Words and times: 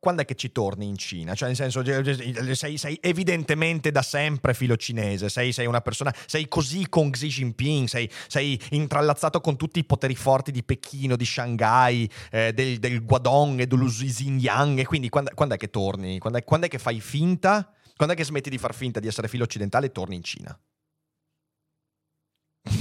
Quando 0.00 0.22
è 0.22 0.24
che 0.24 0.34
ci 0.34 0.50
torni 0.50 0.88
in 0.88 0.96
Cina? 0.96 1.34
Cioè, 1.34 1.48
nel 1.48 1.56
senso, 1.56 1.84
sei, 2.54 2.78
sei 2.78 2.98
evidentemente 3.02 3.92
da 3.92 4.02
sempre 4.02 4.54
filo 4.54 4.76
cinese, 4.76 5.28
sei, 5.28 5.52
sei 5.52 5.66
una 5.66 5.82
persona, 5.82 6.12
sei 6.26 6.48
così 6.48 6.88
con 6.88 7.10
Xi 7.10 7.28
Jinping, 7.28 7.86
sei, 7.86 8.10
sei 8.26 8.58
intrallazzato 8.70 9.40
con 9.40 9.56
tutti 9.56 9.78
i 9.78 9.84
poteri 9.84 10.16
forti 10.16 10.50
di 10.50 10.64
Pechino, 10.64 11.16
di 11.16 11.26
Shanghai, 11.26 12.10
eh, 12.30 12.52
del, 12.52 12.78
del 12.78 13.04
Guadong 13.04 13.60
e 13.60 13.66
dello 13.66 13.84
Xinjiang, 13.84 14.78
e 14.78 14.86
quindi 14.86 15.10
quando, 15.10 15.30
quando 15.34 15.54
è 15.54 15.58
che 15.58 15.68
torni? 15.68 16.18
Quando 16.18 16.38
è, 16.38 16.44
quando 16.44 16.66
è 16.66 16.68
che 16.70 16.78
fai 16.78 17.00
finta? 17.00 17.70
Quando 17.94 18.14
è 18.14 18.18
che 18.18 18.24
smetti 18.24 18.48
di 18.48 18.56
far 18.56 18.74
finta 18.74 18.98
di 18.98 19.08
essere 19.08 19.28
filo 19.28 19.44
occidentale 19.44 19.86
e 19.86 19.92
torni 19.92 20.16
in 20.16 20.22
Cina? 20.22 20.58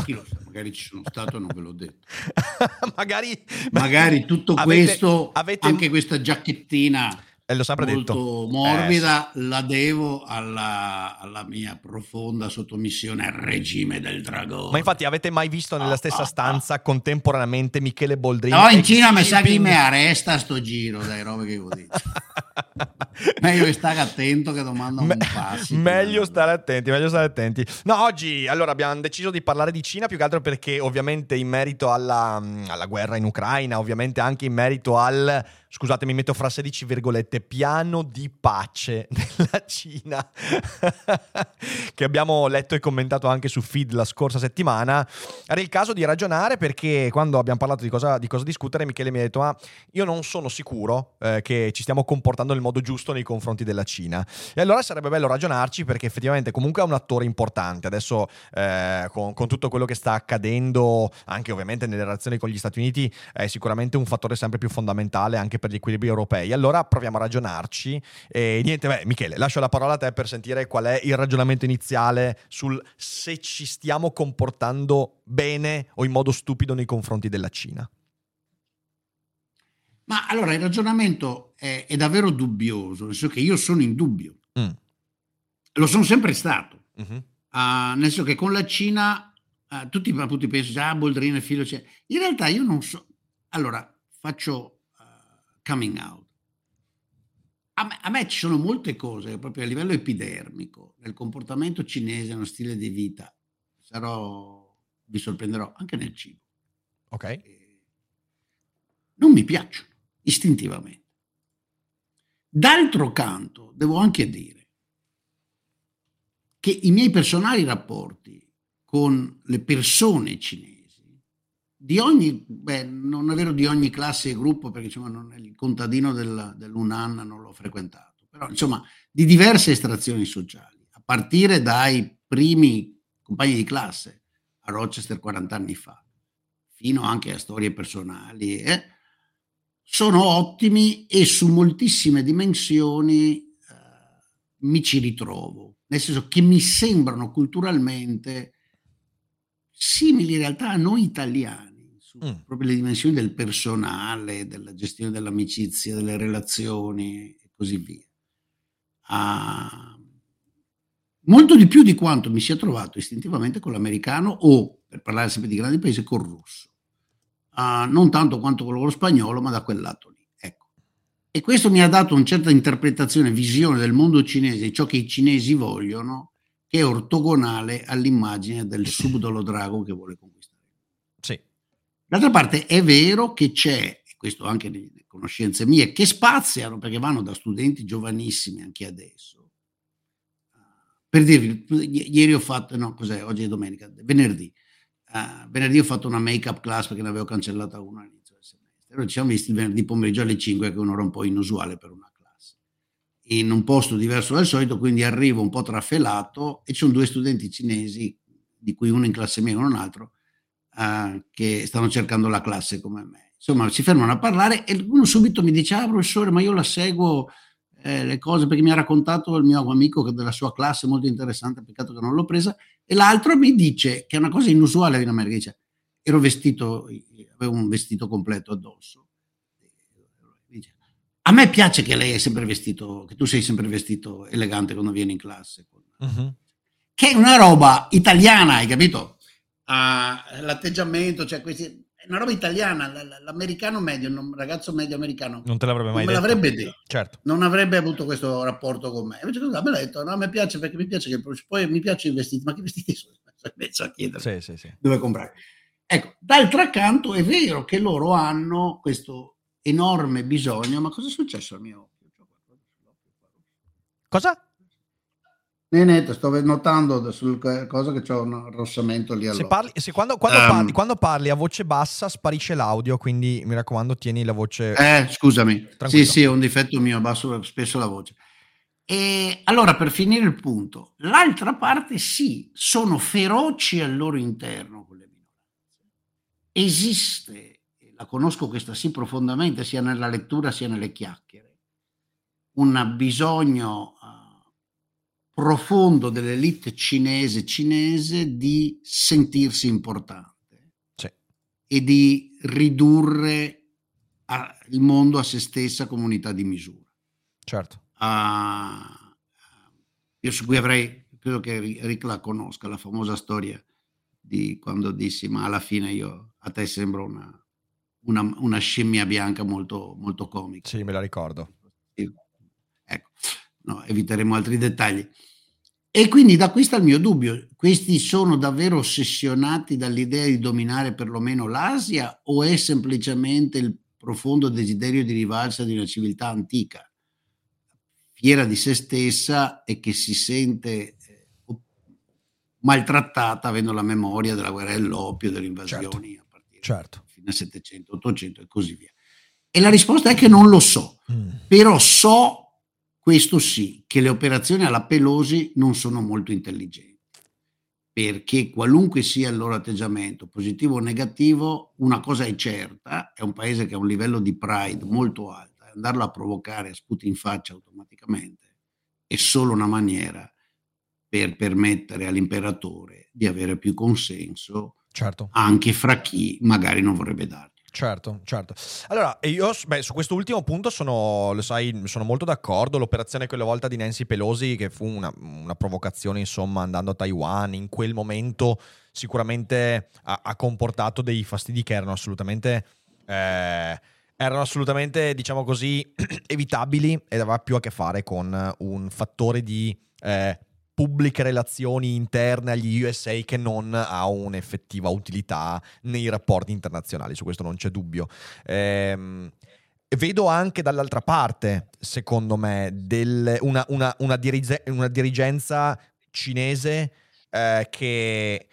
Chi 0.10 0.16
lo 0.16 0.26
sa, 0.28 0.38
magari 0.44 0.74
ci 0.74 0.86
sono 0.88 1.04
stato 1.08 1.38
e 1.38 1.40
non 1.40 1.50
ve 1.54 1.62
l'ho 1.62 1.72
detto. 1.72 2.08
Magari, 2.98 3.40
Magari 3.70 4.26
tutto 4.26 4.54
avete- 4.56 4.86
questo, 4.86 5.30
avete- 5.34 5.68
anche 5.68 5.88
questa 5.90 6.20
giacchettina 6.20 7.16
Eh, 7.46 7.64
sempre 7.64 7.94
molto 7.94 8.14
detto. 8.14 8.48
morbida, 8.50 9.30
la 9.36 9.62
devo 9.62 10.24
alla, 10.24 11.20
alla 11.20 11.44
mia 11.44 11.78
profonda 11.80 12.50
sottomissione 12.50 13.24
al 13.28 13.34
regime 13.34 14.00
del 14.00 14.24
dragone. 14.24 14.72
Ma 14.72 14.78
infatti 14.80 15.06
avete 15.06 15.30
mai 15.30 15.48
visto 15.48 15.78
nella 15.78 15.94
Ah, 15.94 15.98
stessa 15.98 16.24
ah, 16.24 16.26
stanza 16.26 16.82
contemporaneamente 16.82 17.80
Michele 17.80 18.18
Boldrini? 18.18 18.56
No, 18.60 18.68
in 18.70 18.84
Cina 18.84 19.12
mi 19.12 19.24
sa 19.24 19.44
che 19.44 19.60
mi 19.60 19.72
arresta 19.72 20.40
sto 20.40 20.60
giro, 20.60 21.04
dai, 21.06 21.22
robe 21.22 21.46
che 21.46 21.58
vuoi 21.60 21.76
dire. 21.76 21.88
Meglio 23.42 23.72
stare 23.74 24.00
attento 24.00 24.52
che 24.52 24.64
domanda 24.64 25.02
un 25.02 25.08
Me- 25.08 25.18
passi. 25.18 25.76
meglio 25.78 26.26
stare 26.26 26.52
attenti, 26.52 26.92
meglio 26.92 27.10
stare 27.10 27.26
attenti. 27.26 27.66
No, 27.84 28.04
oggi 28.04 28.48
allora 28.48 28.72
abbiamo 28.72 29.00
deciso 29.02 29.32
di 29.32 29.42
parlare 29.42 29.72
di 29.72 29.82
Cina 29.82 30.08
più 30.08 30.18
che 30.18 30.24
altro 30.24 30.42
perché 30.42 30.80
ovviamente 30.80 31.36
in 31.36 31.48
merito 31.48 31.92
alla, 31.92 32.42
alla 32.68 32.86
guerra 32.86 33.18
in 33.18 33.24
Ucraina, 33.24 33.80
ovviamente 33.80 34.22
anche 34.22 34.46
in 34.46 34.54
merito 34.54 34.98
al, 34.98 35.44
scusatemi, 35.68 36.14
metto 36.14 36.34
fra 36.34 36.50
16 36.50 36.86
virgolette, 36.86 37.42
piano 37.42 38.04
di 38.04 38.30
pace 38.30 39.08
della 39.10 39.66
Cina, 39.66 40.30
che 41.94 42.04
abbiamo 42.04 42.48
letto 42.48 42.76
e 42.76 42.80
commentato 42.80 43.28
anche 43.28 43.48
su 43.48 43.62
feed 43.62 43.92
la 43.92 44.06
scorsa 44.06 44.40
settimana, 44.40 45.08
era 45.46 45.62
il 45.62 45.70
caso 45.70 45.94
di 45.94 46.04
ragionare 46.06 46.58
perché 46.58 47.10
quando 47.12 47.38
abbiamo 47.40 47.60
parlato 47.60 47.84
di 47.84 47.90
cosa, 47.90 48.18
di 48.18 48.28
cosa 48.28 48.44
discutere, 48.44 48.86
Michele 48.86 49.12
mi 49.12 49.20
ha 49.20 49.22
detto, 49.24 49.40
ma 49.40 49.56
io 49.92 50.06
non 50.06 50.24
sono 50.24 50.50
sicuro 50.50 51.16
eh, 51.20 51.42
che 51.42 51.72
ci 51.74 51.82
stiamo 51.82 52.04
comportando 52.04 52.54
nel 52.54 52.62
modo 52.62 52.69
giusto 52.82 53.14
nei 53.14 53.24
confronti 53.24 53.64
della 53.64 53.84
Cina. 53.84 54.26
E 54.54 54.62
allora 54.62 54.82
sarebbe 54.82 55.10
bello 55.10 55.28
ragionarci 55.28 55.86
perché 55.86 56.06
effettivamente 56.06 56.52
comunque 56.52 56.82
è 56.82 56.86
un 56.86 56.94
attore 56.94 57.26
importante. 57.26 57.88
Adesso 57.88 58.28
eh, 58.54 59.08
con, 59.12 59.34
con 59.34 59.48
tutto 59.48 59.70
quello 59.70 59.86
che 59.86 59.96
sta 59.96 60.14
accadendo, 60.14 61.12
anche 61.26 61.52
ovviamente 61.52 61.88
nelle 61.88 62.04
relazioni 62.04 62.38
con 62.38 62.50
gli 62.50 62.58
Stati 62.58 62.80
Uniti, 62.80 63.12
è 63.34 63.48
sicuramente 63.48 63.98
un 63.98 64.06
fattore 64.06 64.36
sempre 64.36 64.60
più 64.60 64.70
fondamentale 64.70 65.38
anche 65.38 65.60
per 65.60 65.72
gli 65.72 65.76
equilibri 65.76 66.08
europei. 66.08 66.54
Allora 66.54 66.84
proviamo 66.84 67.18
a 67.18 67.22
ragionarci. 67.22 68.02
E 68.28 68.62
niente, 68.64 68.88
beh, 68.88 69.04
Michele, 69.06 69.38
lascio 69.38 69.60
la 69.60 69.70
parola 69.70 69.94
a 69.94 69.98
te 69.98 70.12
per 70.12 70.28
sentire 70.28 70.68
qual 70.68 70.86
è 70.86 71.00
il 71.04 71.16
ragionamento 71.16 71.66
iniziale 71.66 72.40
sul 72.48 72.82
se 72.96 73.40
ci 73.40 73.66
stiamo 73.66 74.12
comportando 74.12 75.22
bene 75.24 75.88
o 75.96 76.06
in 76.06 76.12
modo 76.12 76.32
stupido 76.32 76.74
nei 76.74 76.86
confronti 76.86 77.30
della 77.30 77.50
Cina. 77.50 77.90
Ma 80.10 80.26
allora 80.28 80.54
il 80.54 80.60
ragionamento 80.60 81.54
è, 81.56 81.86
è 81.88 81.96
davvero 81.96 82.32
dubbioso, 82.32 83.06
nel 83.06 83.16
senso 83.16 83.34
che 83.34 83.42
io 83.42 83.56
sono 83.56 83.84
in 83.84 83.94
dubbio. 83.94 84.40
Mm. 84.60 84.70
Lo 85.74 85.88
sono 85.88 86.04
sempre 86.04 86.34
stato. 86.34 86.86
Mhm. 86.96 87.24
Ah, 87.50 87.94
nel 87.96 88.06
senso 88.06 88.24
che 88.24 88.36
con 88.36 88.52
la 88.52 88.66
Cina 88.66 89.34
ah, 89.68 89.88
tutti, 89.88 90.12
tutti 90.12 90.48
pensano, 90.48 90.90
ah, 90.90 90.96
Boldrini 90.96 91.38
è 91.38 91.42
filo. 91.42 91.64
Cioè. 91.64 91.84
In 92.08 92.20
realtà 92.20 92.48
io 92.48 92.64
non 92.64 92.82
so. 92.82 93.08
Allora, 93.50 93.88
faccio 94.08 94.80
ah, 94.96 95.44
coming 95.64 95.98
out. 96.00 96.26
A 97.76 97.86
me, 97.86 97.98
a 98.02 98.10
me 98.10 98.28
ci 98.28 98.40
sono 98.40 98.58
molte 98.58 98.96
cose, 98.96 99.38
proprio 99.38 99.64
a 99.64 99.68
livello 99.68 99.94
epidermico, 99.94 100.96
nel 101.00 101.14
comportamento 101.14 101.84
cinese, 101.84 102.34
nello 102.34 102.46
stile 102.46 102.76
di 102.76 102.90
vita. 102.90 103.34
Sarò, 103.80 104.76
vi 105.06 105.20
sorprenderò, 105.20 105.72
anche 105.78 105.96
nel 105.96 106.14
cibo. 106.14 106.42
Ok. 107.10 107.24
Eh, 107.24 107.80
Non 109.16 109.32
mi 109.32 109.44
piacciono, 109.44 109.88
istintivamente. 110.30 111.08
D'altro 112.48 113.12
canto, 113.12 113.74
devo 113.76 113.98
anche 113.98 114.30
dire 114.30 114.68
che 116.60 116.72
i 116.72 116.92
miei 116.92 117.10
personali 117.10 117.64
rapporti 117.64 118.46
con 118.86 119.42
le 119.44 119.60
persone 119.60 120.40
cinesi, 120.40 120.78
di 121.82 122.00
ogni, 122.00 122.44
beh, 122.46 122.84
non 122.84 123.32
è 123.32 123.36
vero 123.36 123.54
di 123.54 123.66
ogni 123.66 123.90
classe 123.90 124.30
e 124.30 124.34
gruppo, 124.34 124.70
perché 124.72 124.88
insomma 124.88 125.10
non 125.10 125.34
il 125.38 125.56
contadino 125.56 126.12
del, 126.12 126.56
dell'Unan 126.58 127.16
non 127.16 127.42
l'ho 127.42 127.54
frequentato, 127.54 128.28
però 128.30 128.50
insomma 128.50 128.84
di 129.12 129.26
diverse 129.26 129.72
estrazioni 129.72 130.26
sociali, 130.26 130.86
a 130.92 131.02
partire 131.04 131.62
dai 131.62 132.18
primi 132.28 133.00
compagni 133.22 133.54
di 133.54 133.64
classe 133.64 134.24
a 134.62 134.72
Rochester 134.72 135.20
40 135.20 135.56
anni 135.56 135.76
fa, 135.76 136.04
fino 136.74 137.04
anche 137.04 137.34
a 137.34 137.40
storie 137.40 137.72
personali, 137.72 138.58
eh, 138.58 138.84
sono 139.92 140.24
ottimi 140.24 141.08
e 141.08 141.26
su 141.26 141.48
moltissime 141.48 142.22
dimensioni 142.22 143.38
eh, 143.38 143.46
mi 144.60 144.84
ci 144.84 145.00
ritrovo, 145.00 145.78
nel 145.88 146.00
senso 146.00 146.28
che 146.28 146.42
mi 146.42 146.60
sembrano 146.60 147.32
culturalmente 147.32 148.54
simili 149.72 150.34
in 150.34 150.40
realtà 150.40 150.70
a 150.70 150.78
noi 150.78 151.04
italiani, 151.04 151.98
su 152.00 152.18
Mm. 152.20 152.44
proprio 152.46 152.70
le 152.70 152.76
dimensioni 152.76 153.16
del 153.16 153.34
personale, 153.34 154.46
della 154.48 154.74
gestione 154.76 155.12
dell'amicizia, 155.12 155.96
delle 155.96 156.18
relazioni 156.18 157.30
e 157.30 157.50
così 157.56 157.78
via. 157.78 158.06
Ah, 159.08 159.98
molto 161.26 161.56
di 161.56 161.68
più 161.68 161.82
di 161.82 161.96
quanto 161.96 162.30
mi 162.30 162.40
sia 162.42 162.56
trovato 162.58 162.98
istintivamente 163.00 163.60
con 163.60 163.72
l'americano 163.72 164.30
o, 164.30 164.82
per 164.88 165.02
parlare 165.02 165.30
sempre 165.30 165.50
di 165.50 165.56
grandi 165.58 165.80
paesi, 165.80 166.04
col 166.04 166.22
russo. 166.22 166.69
Ah, 167.52 167.86
non 167.86 168.10
tanto 168.10 168.40
quanto 168.40 168.64
con 168.64 168.80
lo 168.80 168.90
spagnolo, 168.90 169.42
ma 169.42 169.52
da 169.52 169.64
quel 169.64 169.82
lato 169.82 170.10
lì. 170.10 170.26
Ecco. 170.38 170.68
E 171.32 171.42
questo 171.42 171.70
mi 171.70 171.82
ha 171.82 171.90
dato 171.90 172.16
una 172.16 172.24
certa 172.24 172.50
interpretazione, 172.50 173.32
visione 173.32 173.80
del 173.80 173.94
mondo 173.94 174.24
cinese, 174.24 174.64
di 174.64 174.74
ciò 174.74 174.86
che 174.86 174.98
i 174.98 175.08
cinesi 175.08 175.54
vogliono, 175.54 176.34
che 176.68 176.80
è 176.80 176.86
ortogonale 176.86 177.84
all'immagine 177.84 178.68
del 178.68 178.88
subdolo 178.88 179.42
drago 179.42 179.84
che 179.84 179.92
vuole 179.92 180.18
conquistare. 180.18 180.62
Sì. 181.20 181.40
D'altra 182.06 182.30
parte 182.30 182.66
è 182.66 182.84
vero 182.84 183.34
che 183.34 183.52
c'è, 183.52 184.04
e 184.06 184.16
questo 184.16 184.46
anche 184.46 184.70
nelle 184.70 185.06
conoscenze 185.08 185.66
mie, 185.66 185.92
che 185.92 186.06
spaziano 186.06 186.78
perché 186.78 187.00
vanno 187.00 187.22
da 187.22 187.34
studenti 187.34 187.84
giovanissimi 187.86 188.62
anche 188.62 188.86
adesso. 188.86 189.50
Per 191.10 191.24
dirvi, 191.24 191.66
i- 191.84 192.16
ieri 192.16 192.36
ho 192.36 192.40
fatto, 192.40 192.78
no, 192.78 192.94
cos'è? 192.94 193.26
Oggi 193.26 193.44
è 193.44 193.48
domenica, 193.48 193.92
venerdì. 194.04 194.54
Ah, 195.12 195.48
venerdì 195.50 195.80
ho 195.80 195.84
fatto 195.84 196.08
una 196.08 196.20
make-up 196.20 196.60
class 196.60 196.88
perché 196.88 197.02
ne 197.02 197.10
avevo 197.10 197.26
cancellata 197.26 197.80
una 197.80 198.02
all'inizio 198.02 198.36
del 198.36 198.44
semestre. 198.44 198.86
Allora 198.90 199.06
ci 199.06 199.14
siamo 199.14 199.30
visti 199.30 199.50
il 199.50 199.56
venerdì 199.56 199.84
pomeriggio 199.84 200.22
alle 200.22 200.38
5, 200.38 200.70
che 200.70 200.76
è 200.76 200.80
un'ora 200.80 201.02
un 201.02 201.10
po' 201.10 201.24
inusuale 201.24 201.78
per 201.78 201.92
una 201.92 202.12
classe. 202.14 202.56
in 203.32 203.52
un 203.52 203.64
posto 203.64 203.96
diverso 203.96 204.34
dal 204.36 204.46
solito, 204.46 204.78
quindi 204.78 205.04
arrivo 205.04 205.42
un 205.42 205.50
po' 205.50 205.62
trafelato 205.62 206.62
e 206.66 206.74
ci 206.74 206.80
sono 206.80 206.92
due 206.92 207.06
studenti 207.06 207.50
cinesi, 207.50 208.18
di 208.56 208.74
cui 208.74 208.90
uno 208.90 209.06
in 209.06 209.12
classe 209.12 209.42
mia 209.42 209.54
e 209.54 209.56
uno 209.56 209.68
un 209.68 209.76
altro, 209.76 210.12
uh, 210.76 211.24
che 211.32 211.66
stanno 211.66 211.90
cercando 211.90 212.28
la 212.28 212.42
classe 212.42 212.82
come 212.82 213.04
me. 213.04 213.32
Insomma, 213.36 213.70
si 213.70 213.84
fermano 213.84 214.12
a 214.12 214.20
parlare 214.20 214.66
e 214.66 214.86
uno 214.88 215.06
subito 215.06 215.42
mi 215.42 215.52
dice, 215.52 215.74
ah 215.74 215.88
professore, 215.88 216.30
ma 216.30 216.42
io 216.42 216.52
la 216.52 216.64
seguo 216.64 217.30
eh, 217.82 218.04
le 218.04 218.18
cose 218.18 218.48
perché 218.48 218.62
mi 218.62 218.72
ha 218.72 218.76
raccontato 218.76 219.36
il 219.38 219.46
mio 219.46 219.70
amico 219.70 220.12
della 220.12 220.32
sua 220.32 220.52
classe, 220.52 220.88
molto 220.88 221.08
interessante, 221.08 221.64
peccato 221.64 221.94
che 221.94 222.02
non 222.02 222.14
l'ho 222.14 222.26
presa, 222.26 222.56
e 222.92 222.96
l'altro 222.96 223.38
mi 223.38 223.54
dice, 223.54 224.08
che 224.08 224.16
è 224.16 224.20
una 224.20 224.30
cosa 224.30 224.50
inusuale 224.50 225.00
in 225.00 225.10
America, 225.10 225.36
dice, 225.36 225.60
ero 226.02 226.20
vestito, 226.20 226.88
avevo 227.36 227.54
un 227.54 227.70
vestito 227.70 228.08
completo 228.08 228.52
addosso. 228.52 229.10
Dice, 230.48 230.74
a 231.22 231.32
me 231.32 231.50
piace 231.52 231.84
che 231.84 231.96
lei 231.96 232.14
è 232.14 232.18
sempre 232.18 232.46
vestito, 232.46 233.06
che 233.06 233.14
tu 233.14 233.26
sei 233.26 233.44
sempre 233.44 233.68
vestito 233.68 234.26
elegante 234.26 234.74
quando 234.74 234.92
vieni 234.92 235.12
in 235.12 235.20
classe. 235.20 235.68
Uh-huh. 236.00 236.34
Che 236.96 237.12
è 237.12 237.14
una 237.14 237.36
roba 237.36 237.90
italiana, 237.92 238.56
hai 238.56 238.66
capito? 238.66 239.20
Uh, 239.68 240.42
l'atteggiamento, 240.42 241.28
cioè 241.28 241.42
questi, 241.42 241.79
una 242.10 242.20
roba 242.20 242.32
italiana, 242.32 242.92
l'americano 243.24 243.80
medio, 243.80 244.10
un 244.10 244.36
ragazzo 244.36 244.74
medio 244.74 244.96
americano. 244.96 245.44
Non 245.46 245.58
te 245.58 245.66
l'avrebbe 245.68 245.92
mai 245.92 246.06
detto. 246.06 246.20
Me 246.20 246.28
l'avrebbe 246.28 246.54
detto. 246.54 246.76
Certo. 246.86 247.20
Non 247.24 247.44
avrebbe 247.44 247.78
avuto 247.78 248.06
questo 248.06 248.44
rapporto 248.44 248.92
con 248.92 249.08
me. 249.08 249.20
Invece 249.22 249.40
me 249.40 249.50
l'ha 249.50 249.62
detto, 249.62 250.04
no, 250.04 250.18
me 250.18 250.30
piace 250.30 250.58
perché 250.58 250.76
mi 250.76 250.88
piace 250.88 251.10
che 251.10 251.22
poi 251.48 251.70
mi 251.70 251.80
piacciono 251.80 252.16
i 252.16 252.18
vestiti, 252.18 252.44
ma 252.44 252.54
che 252.54 252.62
vestiti 252.62 252.96
sono? 252.96 253.16
Invece 253.56 253.84
a 253.84 253.92
chiedere 253.92 254.20
sì, 254.20 254.42
sì, 254.42 254.58
sì. 254.58 254.74
dove 254.80 254.98
comprare. 254.98 255.34
Ecco, 255.86 256.16
d'altro 256.20 256.70
canto 256.70 257.14
è 257.14 257.24
vero 257.24 257.64
che 257.64 257.80
loro 257.80 258.12
hanno 258.12 258.80
questo 258.82 259.38
enorme 259.62 260.24
bisogno, 260.24 260.82
ma 260.82 260.90
cosa 260.90 261.08
è 261.08 261.12
successo 261.12 261.56
al 261.56 261.62
mio 261.62 261.82
occhio? 261.82 262.00
Cosa? 264.08 264.49
Niente, 265.72 266.16
sto 266.16 266.30
notando 266.42 267.12
sul 267.12 267.38
cosa 267.68 267.92
che 267.92 268.02
c'è 268.02 268.16
un 268.16 268.34
arrossamento 268.34 269.14
lì 269.14 269.32
se 269.32 269.46
parli, 269.46 269.70
se 269.76 269.92
quando, 269.92 270.18
quando, 270.18 270.40
um, 270.40 270.48
parli, 270.48 270.72
quando, 270.72 270.96
parli, 270.96 271.30
a 271.30 271.36
voce 271.36 271.64
bassa 271.64 272.10
sparisce 272.10 272.56
l'audio, 272.56 272.98
quindi 272.98 273.44
mi 273.46 273.54
raccomando 273.54 273.96
tieni 273.96 274.24
la 274.24 274.32
voce... 274.32 274.74
Eh, 274.74 275.08
scusami. 275.08 275.68
Tranquillo. 275.78 276.06
Sì, 276.06 276.12
sì, 276.12 276.22
è 276.24 276.28
un 276.28 276.40
difetto 276.40 276.80
mio, 276.80 276.98
abbasso 276.98 277.44
spesso 277.44 277.78
la 277.78 277.86
voce. 277.86 278.16
E 278.84 279.42
allora, 279.44 279.76
per 279.76 279.92
finire 279.92 280.26
il 280.26 280.34
punto, 280.34 280.96
l'altra 280.98 281.54
parte 281.54 282.00
sì, 282.00 282.50
sono 282.52 282.98
feroci 282.98 283.80
al 283.80 283.96
loro 283.96 284.18
interno 284.18 284.88
con 284.88 284.98
le 284.98 285.06
minoranze. 285.06 286.50
Esiste, 286.52 287.60
la 287.96 288.08
conosco 288.08 288.48
questa 288.48 288.74
sì 288.74 288.90
profondamente, 288.90 289.64
sia 289.64 289.82
nella 289.82 290.08
lettura 290.08 290.50
sia 290.50 290.68
nelle 290.68 290.92
chiacchiere, 290.92 291.58
un 292.54 292.96
bisogno 292.98 293.99
profondo 295.40 296.10
dell'elite 296.10 296.76
cinese 296.76 297.46
cinese 297.46 298.36
di 298.36 298.78
sentirsi 298.84 299.68
importante 299.68 300.74
sì. 300.96 301.10
e 301.66 301.82
di 301.82 302.38
ridurre 302.42 303.68
a, 304.26 304.58
il 304.68 304.82
mondo 304.82 305.18
a 305.18 305.24
se 305.24 305.40
stessa 305.40 305.88
come 305.88 306.04
unità 306.04 306.34
di 306.34 306.44
misura. 306.44 306.86
Certo. 307.40 307.84
Uh, 308.00 309.16
io 310.20 310.32
su 310.32 310.46
cui 310.46 310.58
avrei, 310.58 311.06
credo 311.18 311.40
che 311.40 311.60
Rick 311.60 312.04
la 312.04 312.20
conosca, 312.20 312.68
la 312.68 312.78
famosa 312.78 313.16
storia 313.16 313.64
di 314.20 314.60
quando 314.60 314.92
dissi 314.92 315.30
ma 315.30 315.46
alla 315.46 315.62
fine 315.62 315.92
io 315.94 316.34
a 316.40 316.52
te 316.52 316.66
sembro 316.66 317.06
una, 317.06 317.48
una, 318.08 318.30
una 318.40 318.58
scimmia 318.58 319.06
bianca 319.06 319.44
molto, 319.44 319.96
molto 319.98 320.28
comica. 320.28 320.68
Sì, 320.68 320.84
me 320.84 320.92
la 320.92 321.00
ricordo. 321.00 321.54
Ecco, 321.94 323.12
no, 323.62 323.84
eviteremo 323.84 324.36
altri 324.36 324.58
dettagli. 324.58 325.10
E 325.92 326.08
quindi 326.08 326.36
da 326.36 326.52
qui 326.52 326.64
sta 326.64 326.78
il 326.78 326.84
mio 326.84 327.00
dubbio, 327.00 327.48
questi 327.56 327.98
sono 327.98 328.38
davvero 328.38 328.78
ossessionati 328.78 329.76
dall'idea 329.76 330.26
di 330.26 330.38
dominare 330.38 330.94
perlomeno 330.94 331.48
l'Asia 331.48 332.22
o 332.26 332.44
è 332.44 332.56
semplicemente 332.58 333.58
il 333.58 333.76
profondo 333.98 334.50
desiderio 334.50 335.04
di 335.04 335.14
rivalsa 335.14 335.64
di 335.64 335.74
una 335.76 335.88
civiltà 335.88 336.28
antica, 336.28 336.88
fiera 338.14 338.46
di 338.46 338.56
se 338.56 338.76
stessa 338.76 339.64
e 339.64 339.80
che 339.80 339.94
si 339.94 340.14
sente 340.14 340.70
eh, 340.70 341.28
maltrattata 342.60 343.48
avendo 343.48 343.74
la 343.74 343.82
memoria 343.82 344.36
della 344.36 344.52
guerra 344.52 344.74
dell'oppio, 344.74 345.32
delle 345.32 345.48
invasioni 345.48 346.14
certo. 346.14 346.22
a 346.22 346.26
partire 346.30 346.62
certo. 346.62 347.04
fino 347.08 347.28
al 347.30 347.34
700, 347.34 347.96
800 347.96 348.42
e 348.42 348.48
così 348.48 348.76
via. 348.76 348.92
E 349.50 349.60
la 349.60 349.70
risposta 349.70 350.12
è 350.12 350.14
che 350.14 350.28
non 350.28 350.50
lo 350.50 350.60
so, 350.60 351.00
mm. 351.12 351.30
però 351.48 351.80
so 351.80 352.49
questo 353.00 353.40
sì, 353.40 353.84
che 353.88 354.02
le 354.02 354.10
operazioni 354.10 354.66
alla 354.66 354.86
Pelosi 354.86 355.54
non 355.56 355.74
sono 355.74 356.02
molto 356.02 356.32
intelligenti, 356.32 357.00
perché 357.92 358.50
qualunque 358.50 359.02
sia 359.02 359.30
il 359.30 359.38
loro 359.38 359.56
atteggiamento, 359.56 360.28
positivo 360.28 360.76
o 360.76 360.80
negativo, 360.80 361.74
una 361.78 362.00
cosa 362.00 362.26
è 362.26 362.36
certa, 362.36 363.14
è 363.14 363.22
un 363.22 363.34
paese 363.34 363.66
che 363.66 363.76
ha 363.76 363.80
un 363.80 363.88
livello 363.88 364.20
di 364.20 364.38
pride 364.38 364.84
molto 364.86 365.32
alto, 365.32 365.64
andarlo 365.74 366.04
a 366.04 366.12
provocare, 366.12 366.70
a 366.70 366.74
sputi 366.74 367.08
in 367.08 367.16
faccia 367.16 367.54
automaticamente, 367.54 368.58
è 369.08 369.16
solo 369.16 369.54
una 369.54 369.68
maniera 369.68 370.32
per 371.08 371.36
permettere 371.36 372.06
all'imperatore 372.06 373.10
di 373.12 373.26
avere 373.26 373.58
più 373.58 373.74
consenso 373.74 374.76
certo. 374.92 375.30
anche 375.32 375.74
fra 375.74 376.02
chi 376.02 376.38
magari 376.42 376.82
non 376.82 376.94
vorrebbe 376.94 377.26
dargli. 377.26 377.59
Certo, 377.72 378.20
certo. 378.24 378.54
Allora, 378.88 379.18
io 379.24 379.52
beh, 379.68 379.82
su 379.82 379.94
questo 379.94 380.16
ultimo 380.16 380.42
punto 380.44 380.70
sono, 380.70 381.34
lo 381.34 381.42
sai, 381.42 381.82
sono 381.86 382.04
molto 382.04 382.26
d'accordo. 382.26 382.78
L'operazione 382.78 383.28
quella 383.28 383.44
volta 383.44 383.68
di 383.68 383.78
Nancy 383.78 384.06
Pelosi, 384.06 384.56
che 384.56 384.70
fu 384.70 384.86
una, 384.86 385.12
una 385.20 385.56
provocazione, 385.56 386.20
insomma, 386.20 386.62
andando 386.62 386.92
a 386.92 386.96
Taiwan, 386.96 387.54
in 387.54 387.70
quel 387.70 387.94
momento 387.94 388.60
sicuramente 388.92 389.90
ha, 390.04 390.22
ha 390.24 390.36
comportato 390.36 391.02
dei 391.02 391.24
fastidi 391.24 391.64
che 391.64 391.74
erano 391.74 391.92
assolutamente... 391.92 392.66
Eh, 393.06 393.80
erano 394.22 394.42
assolutamente, 394.42 395.14
diciamo 395.14 395.46
così, 395.46 395.94
evitabili 396.28 396.92
ed 397.08 397.22
aveva 397.22 397.40
più 397.40 397.56
a 397.56 397.62
che 397.62 397.70
fare 397.70 398.04
con 398.04 398.54
un 398.58 398.90
fattore 398.90 399.42
di 399.42 399.78
eh, 400.02 400.38
pubbliche 400.80 401.24
relazioni 401.24 401.96
interne 401.96 402.54
agli 402.54 402.82
USA 402.82 403.12
che 403.26 403.36
non 403.36 403.74
ha 403.74 404.08
un'effettiva 404.08 404.88
utilità 404.88 405.62
nei 405.82 406.08
rapporti 406.08 406.54
internazionali, 406.54 407.16
su 407.16 407.26
questo 407.26 407.44
non 407.44 407.58
c'è 407.58 407.68
dubbio. 407.68 408.08
Ehm, 408.46 409.30
vedo 409.98 410.28
anche 410.28 410.62
dall'altra 410.62 411.02
parte, 411.02 411.68
secondo 411.78 412.38
me, 412.38 412.70
del, 412.72 413.36
una, 413.42 413.66
una, 413.68 413.94
una, 414.00 414.16
dirige, 414.16 414.64
una, 414.68 414.88
dirigenza 414.88 415.78
cinese 416.12 416.94
eh, 417.30 417.68
che, 417.70 418.48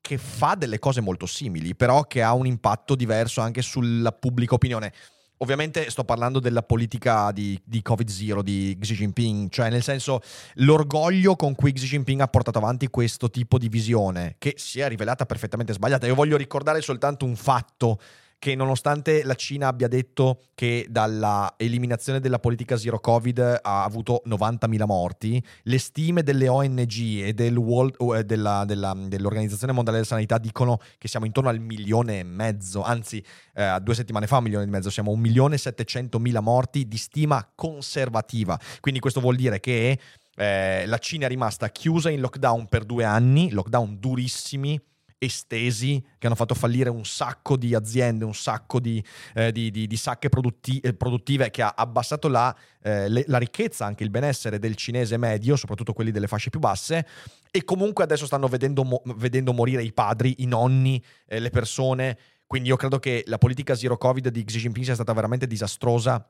che 0.00 0.16
fa 0.16 0.54
delle 0.54 0.78
cose 0.78 1.02
molto 1.02 1.26
simili, 1.26 1.74
però 1.74 2.04
che 2.04 2.22
ha 2.22 2.32
un 2.32 2.46
impatto 2.46 2.94
diverso 2.94 3.42
anche 3.42 3.60
sulla 3.60 4.12
pubblica 4.12 4.54
opinione. 4.54 4.94
Ovviamente 5.38 5.90
sto 5.90 6.04
parlando 6.04 6.40
della 6.40 6.62
politica 6.62 7.30
di, 7.30 7.60
di 7.62 7.82
Covid-0 7.86 8.40
di 8.40 8.76
Xi 8.80 8.94
Jinping, 8.94 9.50
cioè 9.50 9.68
nel 9.68 9.82
senso 9.82 10.20
l'orgoglio 10.54 11.36
con 11.36 11.54
cui 11.54 11.72
Xi 11.72 11.86
Jinping 11.86 12.20
ha 12.20 12.28
portato 12.28 12.56
avanti 12.56 12.88
questo 12.88 13.28
tipo 13.28 13.58
di 13.58 13.68
visione, 13.68 14.36
che 14.38 14.54
si 14.56 14.80
è 14.80 14.88
rivelata 14.88 15.26
perfettamente 15.26 15.74
sbagliata. 15.74 16.06
Io 16.06 16.14
voglio 16.14 16.38
ricordare 16.38 16.80
soltanto 16.80 17.26
un 17.26 17.36
fatto 17.36 17.98
che 18.38 18.54
nonostante 18.54 19.24
la 19.24 19.34
Cina 19.34 19.68
abbia 19.68 19.88
detto 19.88 20.42
che 20.54 20.86
dalla 20.88 21.54
eliminazione 21.56 22.20
della 22.20 22.38
politica 22.38 22.76
zero 22.76 23.00
covid 23.00 23.60
ha 23.62 23.84
avuto 23.84 24.22
90.000 24.26 24.84
morti, 24.84 25.42
le 25.62 25.78
stime 25.78 26.22
delle 26.22 26.48
ONG 26.48 27.24
e 27.24 27.32
del 27.32 27.56
World, 27.56 27.96
eh, 28.16 28.24
della, 28.24 28.64
della, 28.64 28.94
dell'Organizzazione 28.96 29.72
Mondiale 29.72 29.98
della 29.98 30.10
Sanità 30.10 30.38
dicono 30.38 30.78
che 30.98 31.08
siamo 31.08 31.26
intorno 31.26 31.48
al 31.48 31.60
milione 31.60 32.20
e 32.20 32.24
mezzo, 32.24 32.82
anzi 32.82 33.24
eh, 33.54 33.78
due 33.82 33.94
settimane 33.94 34.26
fa 34.26 34.38
un 34.38 34.44
milione 34.44 34.64
e 34.64 34.68
mezzo, 34.68 34.90
siamo 34.90 35.10
a 35.10 35.14
un 35.14 35.20
milione 35.20 35.54
e 35.54 35.58
settecentomila 35.58 36.40
morti 36.40 36.86
di 36.86 36.96
stima 36.96 37.50
conservativa. 37.54 38.58
Quindi 38.80 39.00
questo 39.00 39.20
vuol 39.20 39.36
dire 39.36 39.60
che 39.60 39.98
eh, 40.36 40.84
la 40.86 40.98
Cina 40.98 41.26
è 41.26 41.28
rimasta 41.28 41.70
chiusa 41.70 42.10
in 42.10 42.20
lockdown 42.20 42.66
per 42.68 42.84
due 42.84 43.04
anni, 43.04 43.50
lockdown 43.50 43.98
durissimi, 43.98 44.78
estesi 45.18 46.04
che 46.18 46.26
hanno 46.26 46.36
fatto 46.36 46.54
fallire 46.54 46.90
un 46.90 47.04
sacco 47.04 47.56
di 47.56 47.74
aziende, 47.74 48.24
un 48.24 48.34
sacco 48.34 48.80
di, 48.80 49.02
eh, 49.34 49.52
di, 49.52 49.70
di, 49.70 49.86
di 49.86 49.96
sacche 49.96 50.28
produtti- 50.28 50.80
eh, 50.80 50.94
produttive 50.94 51.50
che 51.50 51.62
ha 51.62 51.74
abbassato 51.76 52.28
la, 52.28 52.54
eh, 52.82 53.08
le, 53.08 53.24
la, 53.26 53.38
ricchezza, 53.38 53.86
anche 53.86 54.04
il 54.04 54.10
benessere 54.10 54.58
del 54.58 54.76
cinese 54.76 55.16
medio, 55.16 55.56
soprattutto 55.56 55.92
quelli 55.92 56.10
delle 56.10 56.26
fasce 56.26 56.50
più 56.50 56.60
basse 56.60 57.06
e 57.50 57.64
comunque 57.64 58.04
adesso 58.04 58.26
stanno 58.26 58.48
vedendo, 58.48 58.84
mo- 58.84 59.02
vedendo 59.16 59.52
morire 59.52 59.82
i 59.82 59.92
padri, 59.92 60.36
i 60.38 60.46
nonni, 60.46 61.02
eh, 61.26 61.38
le 61.38 61.50
persone. 61.50 62.18
Quindi 62.46 62.68
io 62.68 62.76
credo 62.76 62.98
che 62.98 63.24
la 63.26 63.38
politica 63.38 63.74
zero 63.74 63.96
covid 63.96 64.28
di 64.28 64.44
Xi 64.44 64.58
Jinping 64.58 64.84
sia 64.84 64.94
stata 64.94 65.12
veramente 65.12 65.46
disastrosa 65.46 66.24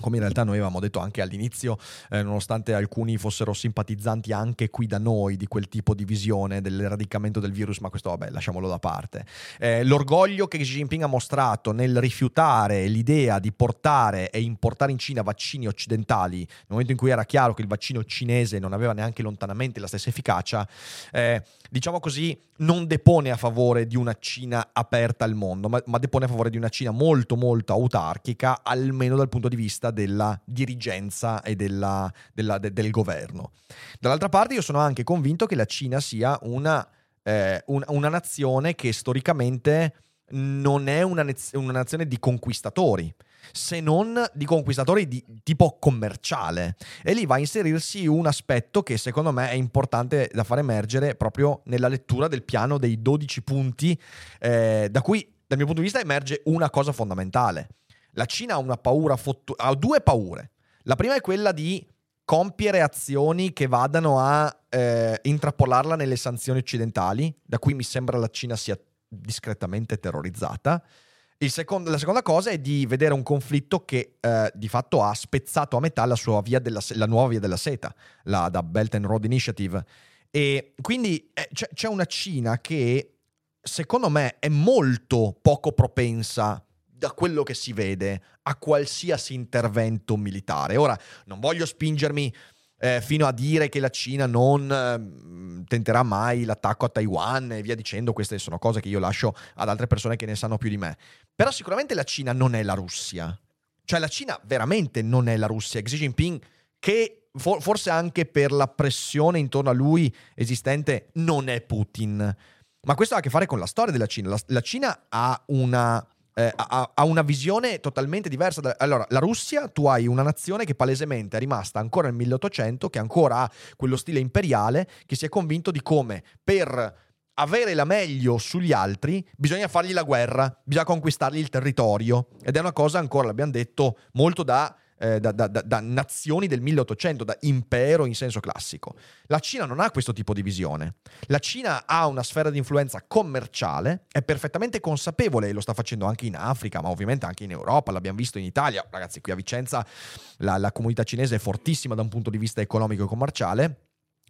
come 0.00 0.16
in 0.16 0.22
realtà 0.22 0.44
noi 0.44 0.54
avevamo 0.54 0.80
detto 0.80 0.98
anche 0.98 1.20
all'inizio, 1.20 1.78
eh, 2.10 2.22
nonostante 2.22 2.74
alcuni 2.74 3.16
fossero 3.16 3.52
simpatizzanti 3.52 4.32
anche 4.32 4.70
qui 4.70 4.86
da 4.86 4.98
noi 4.98 5.36
di 5.36 5.46
quel 5.46 5.68
tipo 5.68 5.94
di 5.94 6.04
visione 6.04 6.60
dell'eradicamento 6.60 7.40
del 7.40 7.52
virus, 7.52 7.78
ma 7.78 7.90
questo 7.90 8.10
vabbè, 8.10 8.30
lasciamolo 8.30 8.68
da 8.68 8.78
parte. 8.78 9.24
Eh, 9.58 9.84
l'orgoglio 9.84 10.46
che 10.48 10.58
Xi 10.58 10.72
Jinping 10.72 11.02
ha 11.02 11.06
mostrato 11.06 11.72
nel 11.72 11.98
rifiutare 11.98 12.86
l'idea 12.86 13.38
di 13.38 13.52
portare 13.52 14.30
e 14.30 14.40
importare 14.40 14.92
in 14.92 14.98
Cina 14.98 15.22
vaccini 15.22 15.66
occidentali, 15.66 16.38
nel 16.38 16.66
momento 16.68 16.92
in 16.92 16.98
cui 16.98 17.10
era 17.10 17.24
chiaro 17.24 17.54
che 17.54 17.62
il 17.62 17.68
vaccino 17.68 18.04
cinese 18.04 18.58
non 18.58 18.72
aveva 18.72 18.92
neanche 18.92 19.22
lontanamente 19.22 19.80
la 19.80 19.86
stessa 19.86 20.08
efficacia, 20.08 20.66
eh, 21.10 21.42
diciamo 21.70 22.00
così, 22.00 22.38
non 22.58 22.86
depone 22.86 23.30
a 23.30 23.36
favore 23.36 23.86
di 23.86 23.96
una 23.96 24.16
Cina 24.18 24.70
aperta 24.72 25.24
al 25.24 25.34
mondo, 25.34 25.68
ma, 25.68 25.82
ma 25.86 25.98
depone 25.98 26.26
a 26.26 26.28
favore 26.28 26.50
di 26.50 26.56
una 26.56 26.68
Cina 26.68 26.90
molto 26.90 27.36
molto 27.36 27.72
autarchica, 27.72 28.60
almeno 28.62 29.16
dal 29.16 29.28
punto 29.28 29.48
di 29.48 29.56
vista 29.56 29.81
della 29.90 30.40
dirigenza 30.44 31.42
e 31.42 31.56
della, 31.56 32.12
della, 32.32 32.58
de, 32.58 32.72
del 32.72 32.90
governo. 32.90 33.52
Dall'altra 33.98 34.28
parte 34.28 34.54
io 34.54 34.62
sono 34.62 34.78
anche 34.78 35.04
convinto 35.04 35.46
che 35.46 35.54
la 35.54 35.64
Cina 35.64 36.00
sia 36.00 36.38
una, 36.42 36.86
eh, 37.22 37.62
un, 37.66 37.82
una 37.88 38.08
nazione 38.08 38.74
che 38.74 38.92
storicamente 38.92 39.94
non 40.30 40.88
è 40.88 41.02
una, 41.02 41.26
una 41.52 41.72
nazione 41.72 42.06
di 42.06 42.18
conquistatori 42.18 43.14
se 43.50 43.80
non 43.80 44.24
di 44.32 44.44
conquistatori 44.44 45.08
di 45.08 45.24
tipo 45.42 45.78
commerciale. 45.80 46.76
E 47.02 47.12
lì 47.12 47.26
va 47.26 47.36
a 47.36 47.38
inserirsi 47.38 48.06
un 48.06 48.26
aspetto 48.26 48.82
che 48.82 48.96
secondo 48.96 49.32
me 49.32 49.50
è 49.50 49.54
importante 49.54 50.30
da 50.32 50.44
far 50.44 50.58
emergere 50.58 51.16
proprio 51.16 51.62
nella 51.64 51.88
lettura 51.88 52.28
del 52.28 52.44
piano 52.44 52.78
dei 52.78 53.02
12 53.02 53.42
punti, 53.42 53.98
eh, 54.38 54.88
da 54.90 55.02
cui 55.02 55.26
dal 55.46 55.58
mio 55.58 55.66
punto 55.66 55.82
di 55.82 55.88
vista 55.88 56.00
emerge 56.00 56.42
una 56.44 56.70
cosa 56.70 56.92
fondamentale. 56.92 57.68
La 58.12 58.26
Cina 58.26 58.56
ha 58.56 59.16
fottu- 59.16 59.58
ha 59.58 59.74
due 59.74 60.00
paure. 60.00 60.50
La 60.82 60.96
prima 60.96 61.14
è 61.14 61.20
quella 61.20 61.52
di 61.52 61.86
compiere 62.24 62.80
azioni 62.80 63.52
che 63.52 63.66
vadano 63.66 64.18
a 64.18 64.64
eh, 64.68 65.18
intrappolarla 65.22 65.96
nelle 65.96 66.16
sanzioni 66.16 66.58
occidentali, 66.58 67.34
da 67.42 67.58
cui 67.58 67.74
mi 67.74 67.82
sembra 67.82 68.18
la 68.18 68.28
Cina 68.28 68.56
sia 68.56 68.78
discretamente 69.08 69.98
terrorizzata. 69.98 70.82
Secondo, 71.38 71.90
la 71.90 71.98
seconda 71.98 72.22
cosa 72.22 72.50
è 72.50 72.58
di 72.58 72.86
vedere 72.86 73.12
un 73.12 73.24
conflitto 73.24 73.84
che 73.84 74.16
eh, 74.20 74.52
di 74.54 74.68
fatto 74.68 75.02
ha 75.02 75.12
spezzato 75.12 75.76
a 75.76 75.80
metà 75.80 76.04
la, 76.06 76.16
via 76.40 76.60
della, 76.60 76.80
la 76.90 77.06
nuova 77.06 77.30
via 77.30 77.40
della 77.40 77.56
seta, 77.56 77.92
la 78.24 78.48
da 78.48 78.62
Belt 78.62 78.94
and 78.94 79.06
Road 79.06 79.24
Initiative. 79.24 79.84
E 80.30 80.74
quindi 80.80 81.32
eh, 81.34 81.48
c'è, 81.52 81.68
c'è 81.74 81.88
una 81.88 82.04
Cina 82.04 82.60
che 82.60 83.16
secondo 83.60 84.08
me 84.08 84.38
è 84.38 84.48
molto 84.48 85.36
poco 85.42 85.72
propensa 85.72 86.64
da 87.02 87.10
quello 87.10 87.42
che 87.42 87.54
si 87.54 87.72
vede 87.72 88.22
a 88.42 88.54
qualsiasi 88.54 89.34
intervento 89.34 90.16
militare. 90.16 90.76
Ora, 90.76 90.96
non 91.24 91.40
voglio 91.40 91.66
spingermi 91.66 92.32
eh, 92.78 93.00
fino 93.00 93.26
a 93.26 93.32
dire 93.32 93.68
che 93.68 93.80
la 93.80 93.88
Cina 93.88 94.26
non 94.26 94.70
eh, 94.70 95.64
tenterà 95.66 96.04
mai 96.04 96.44
l'attacco 96.44 96.84
a 96.84 96.88
Taiwan 96.88 97.50
e 97.50 97.62
via 97.62 97.74
dicendo, 97.74 98.12
queste 98.12 98.38
sono 98.38 98.60
cose 98.60 98.80
che 98.80 98.88
io 98.88 99.00
lascio 99.00 99.34
ad 99.56 99.68
altre 99.68 99.88
persone 99.88 100.14
che 100.14 100.26
ne 100.26 100.36
sanno 100.36 100.58
più 100.58 100.68
di 100.68 100.76
me. 100.76 100.96
Però 101.34 101.50
sicuramente 101.50 101.94
la 101.94 102.04
Cina 102.04 102.32
non 102.32 102.54
è 102.54 102.62
la 102.62 102.74
Russia. 102.74 103.36
Cioè 103.84 103.98
la 103.98 104.06
Cina 104.06 104.38
veramente 104.44 105.02
non 105.02 105.26
è 105.26 105.36
la 105.36 105.46
Russia. 105.46 105.82
Xi 105.82 105.96
Jinping, 105.96 106.40
che 106.78 107.30
for- 107.34 107.60
forse 107.60 107.90
anche 107.90 108.26
per 108.26 108.52
la 108.52 108.68
pressione 108.68 109.40
intorno 109.40 109.70
a 109.70 109.74
lui 109.74 110.14
esistente, 110.36 111.08
non 111.14 111.48
è 111.48 111.60
Putin. 111.62 112.36
Ma 112.84 112.94
questo 112.94 113.16
ha 113.16 113.18
a 113.18 113.20
che 113.20 113.30
fare 113.30 113.46
con 113.46 113.58
la 113.58 113.66
storia 113.66 113.90
della 113.90 114.06
Cina. 114.06 114.28
La, 114.28 114.38
la 114.46 114.60
Cina 114.60 115.06
ha 115.08 115.42
una 115.46 116.04
eh, 116.34 116.52
ha, 116.54 116.90
ha, 116.94 117.04
una 117.04 117.22
visione 117.22 117.80
totalmente 117.80 118.28
diversa. 118.28 118.60
Da... 118.60 118.76
Allora, 118.78 119.06
la 119.10 119.18
Russia, 119.18 119.68
tu 119.68 119.86
hai 119.86 120.06
una 120.06 120.22
nazione 120.22 120.64
che 120.64 120.74
palesemente 120.74 121.36
è 121.36 121.40
rimasta 121.40 121.78
ancora 121.78 122.08
nel 122.08 122.16
1800, 122.16 122.88
che 122.90 122.98
ancora 122.98 123.38
ha 123.38 123.50
quello 123.76 123.96
stile 123.96 124.18
imperiale, 124.18 124.88
che 125.06 125.16
si 125.16 125.24
è 125.24 125.28
convinto 125.28 125.70
di 125.70 125.82
come 125.82 126.22
per 126.42 127.00
avere 127.34 127.72
la 127.72 127.84
meglio 127.84 128.36
sugli 128.36 128.72
altri 128.72 129.26
bisogna 129.36 129.66
fargli 129.66 129.92
la 129.92 130.02
guerra, 130.02 130.54
bisogna 130.64 130.84
conquistargli 130.84 131.38
il 131.38 131.48
territorio. 131.48 132.28
Ed 132.42 132.56
è 132.56 132.60
una 132.60 132.72
cosa 132.72 132.98
ancora, 132.98 133.26
l'abbiamo 133.26 133.52
detto, 133.52 133.98
molto 134.12 134.42
da 134.42 134.74
eh, 135.02 135.18
da, 135.18 135.32
da, 135.32 135.48
da, 135.48 135.80
nazioni 135.80 136.46
del 136.46 136.60
1800, 136.60 137.24
da 137.24 137.36
impero 137.40 138.06
in 138.06 138.14
senso 138.14 138.38
classico. 138.38 138.94
La 139.26 139.40
Cina 139.40 139.64
non 139.64 139.80
ha 139.80 139.90
questo 139.90 140.12
tipo 140.12 140.32
di 140.32 140.42
visione. 140.42 140.94
La 141.26 141.40
Cina 141.40 141.86
ha 141.86 142.06
una 142.06 142.22
sfera 142.22 142.50
di 142.50 142.58
influenza 142.58 143.02
commerciale, 143.04 144.04
è 144.12 144.22
perfettamente 144.22 144.78
consapevole 144.78 145.48
e 145.48 145.52
lo 145.52 145.60
sta 145.60 145.74
facendo 145.74 146.06
anche 146.06 146.26
in 146.26 146.36
Africa, 146.36 146.80
ma 146.80 146.88
ovviamente 146.88 147.26
anche 147.26 147.42
in 147.42 147.50
Europa, 147.50 147.90
l'abbiamo 147.90 148.16
visto 148.16 148.38
in 148.38 148.44
Italia. 148.44 148.86
Ragazzi, 148.88 149.20
qui 149.20 149.32
a 149.32 149.34
Vicenza 149.34 149.84
la, 150.36 150.56
la 150.56 150.70
comunità 150.70 151.02
cinese 151.02 151.34
è 151.34 151.38
fortissima 151.40 151.96
da 151.96 152.02
un 152.02 152.08
punto 152.08 152.30
di 152.30 152.38
vista 152.38 152.60
economico 152.60 153.02
e 153.02 153.06
commerciale. 153.08 153.76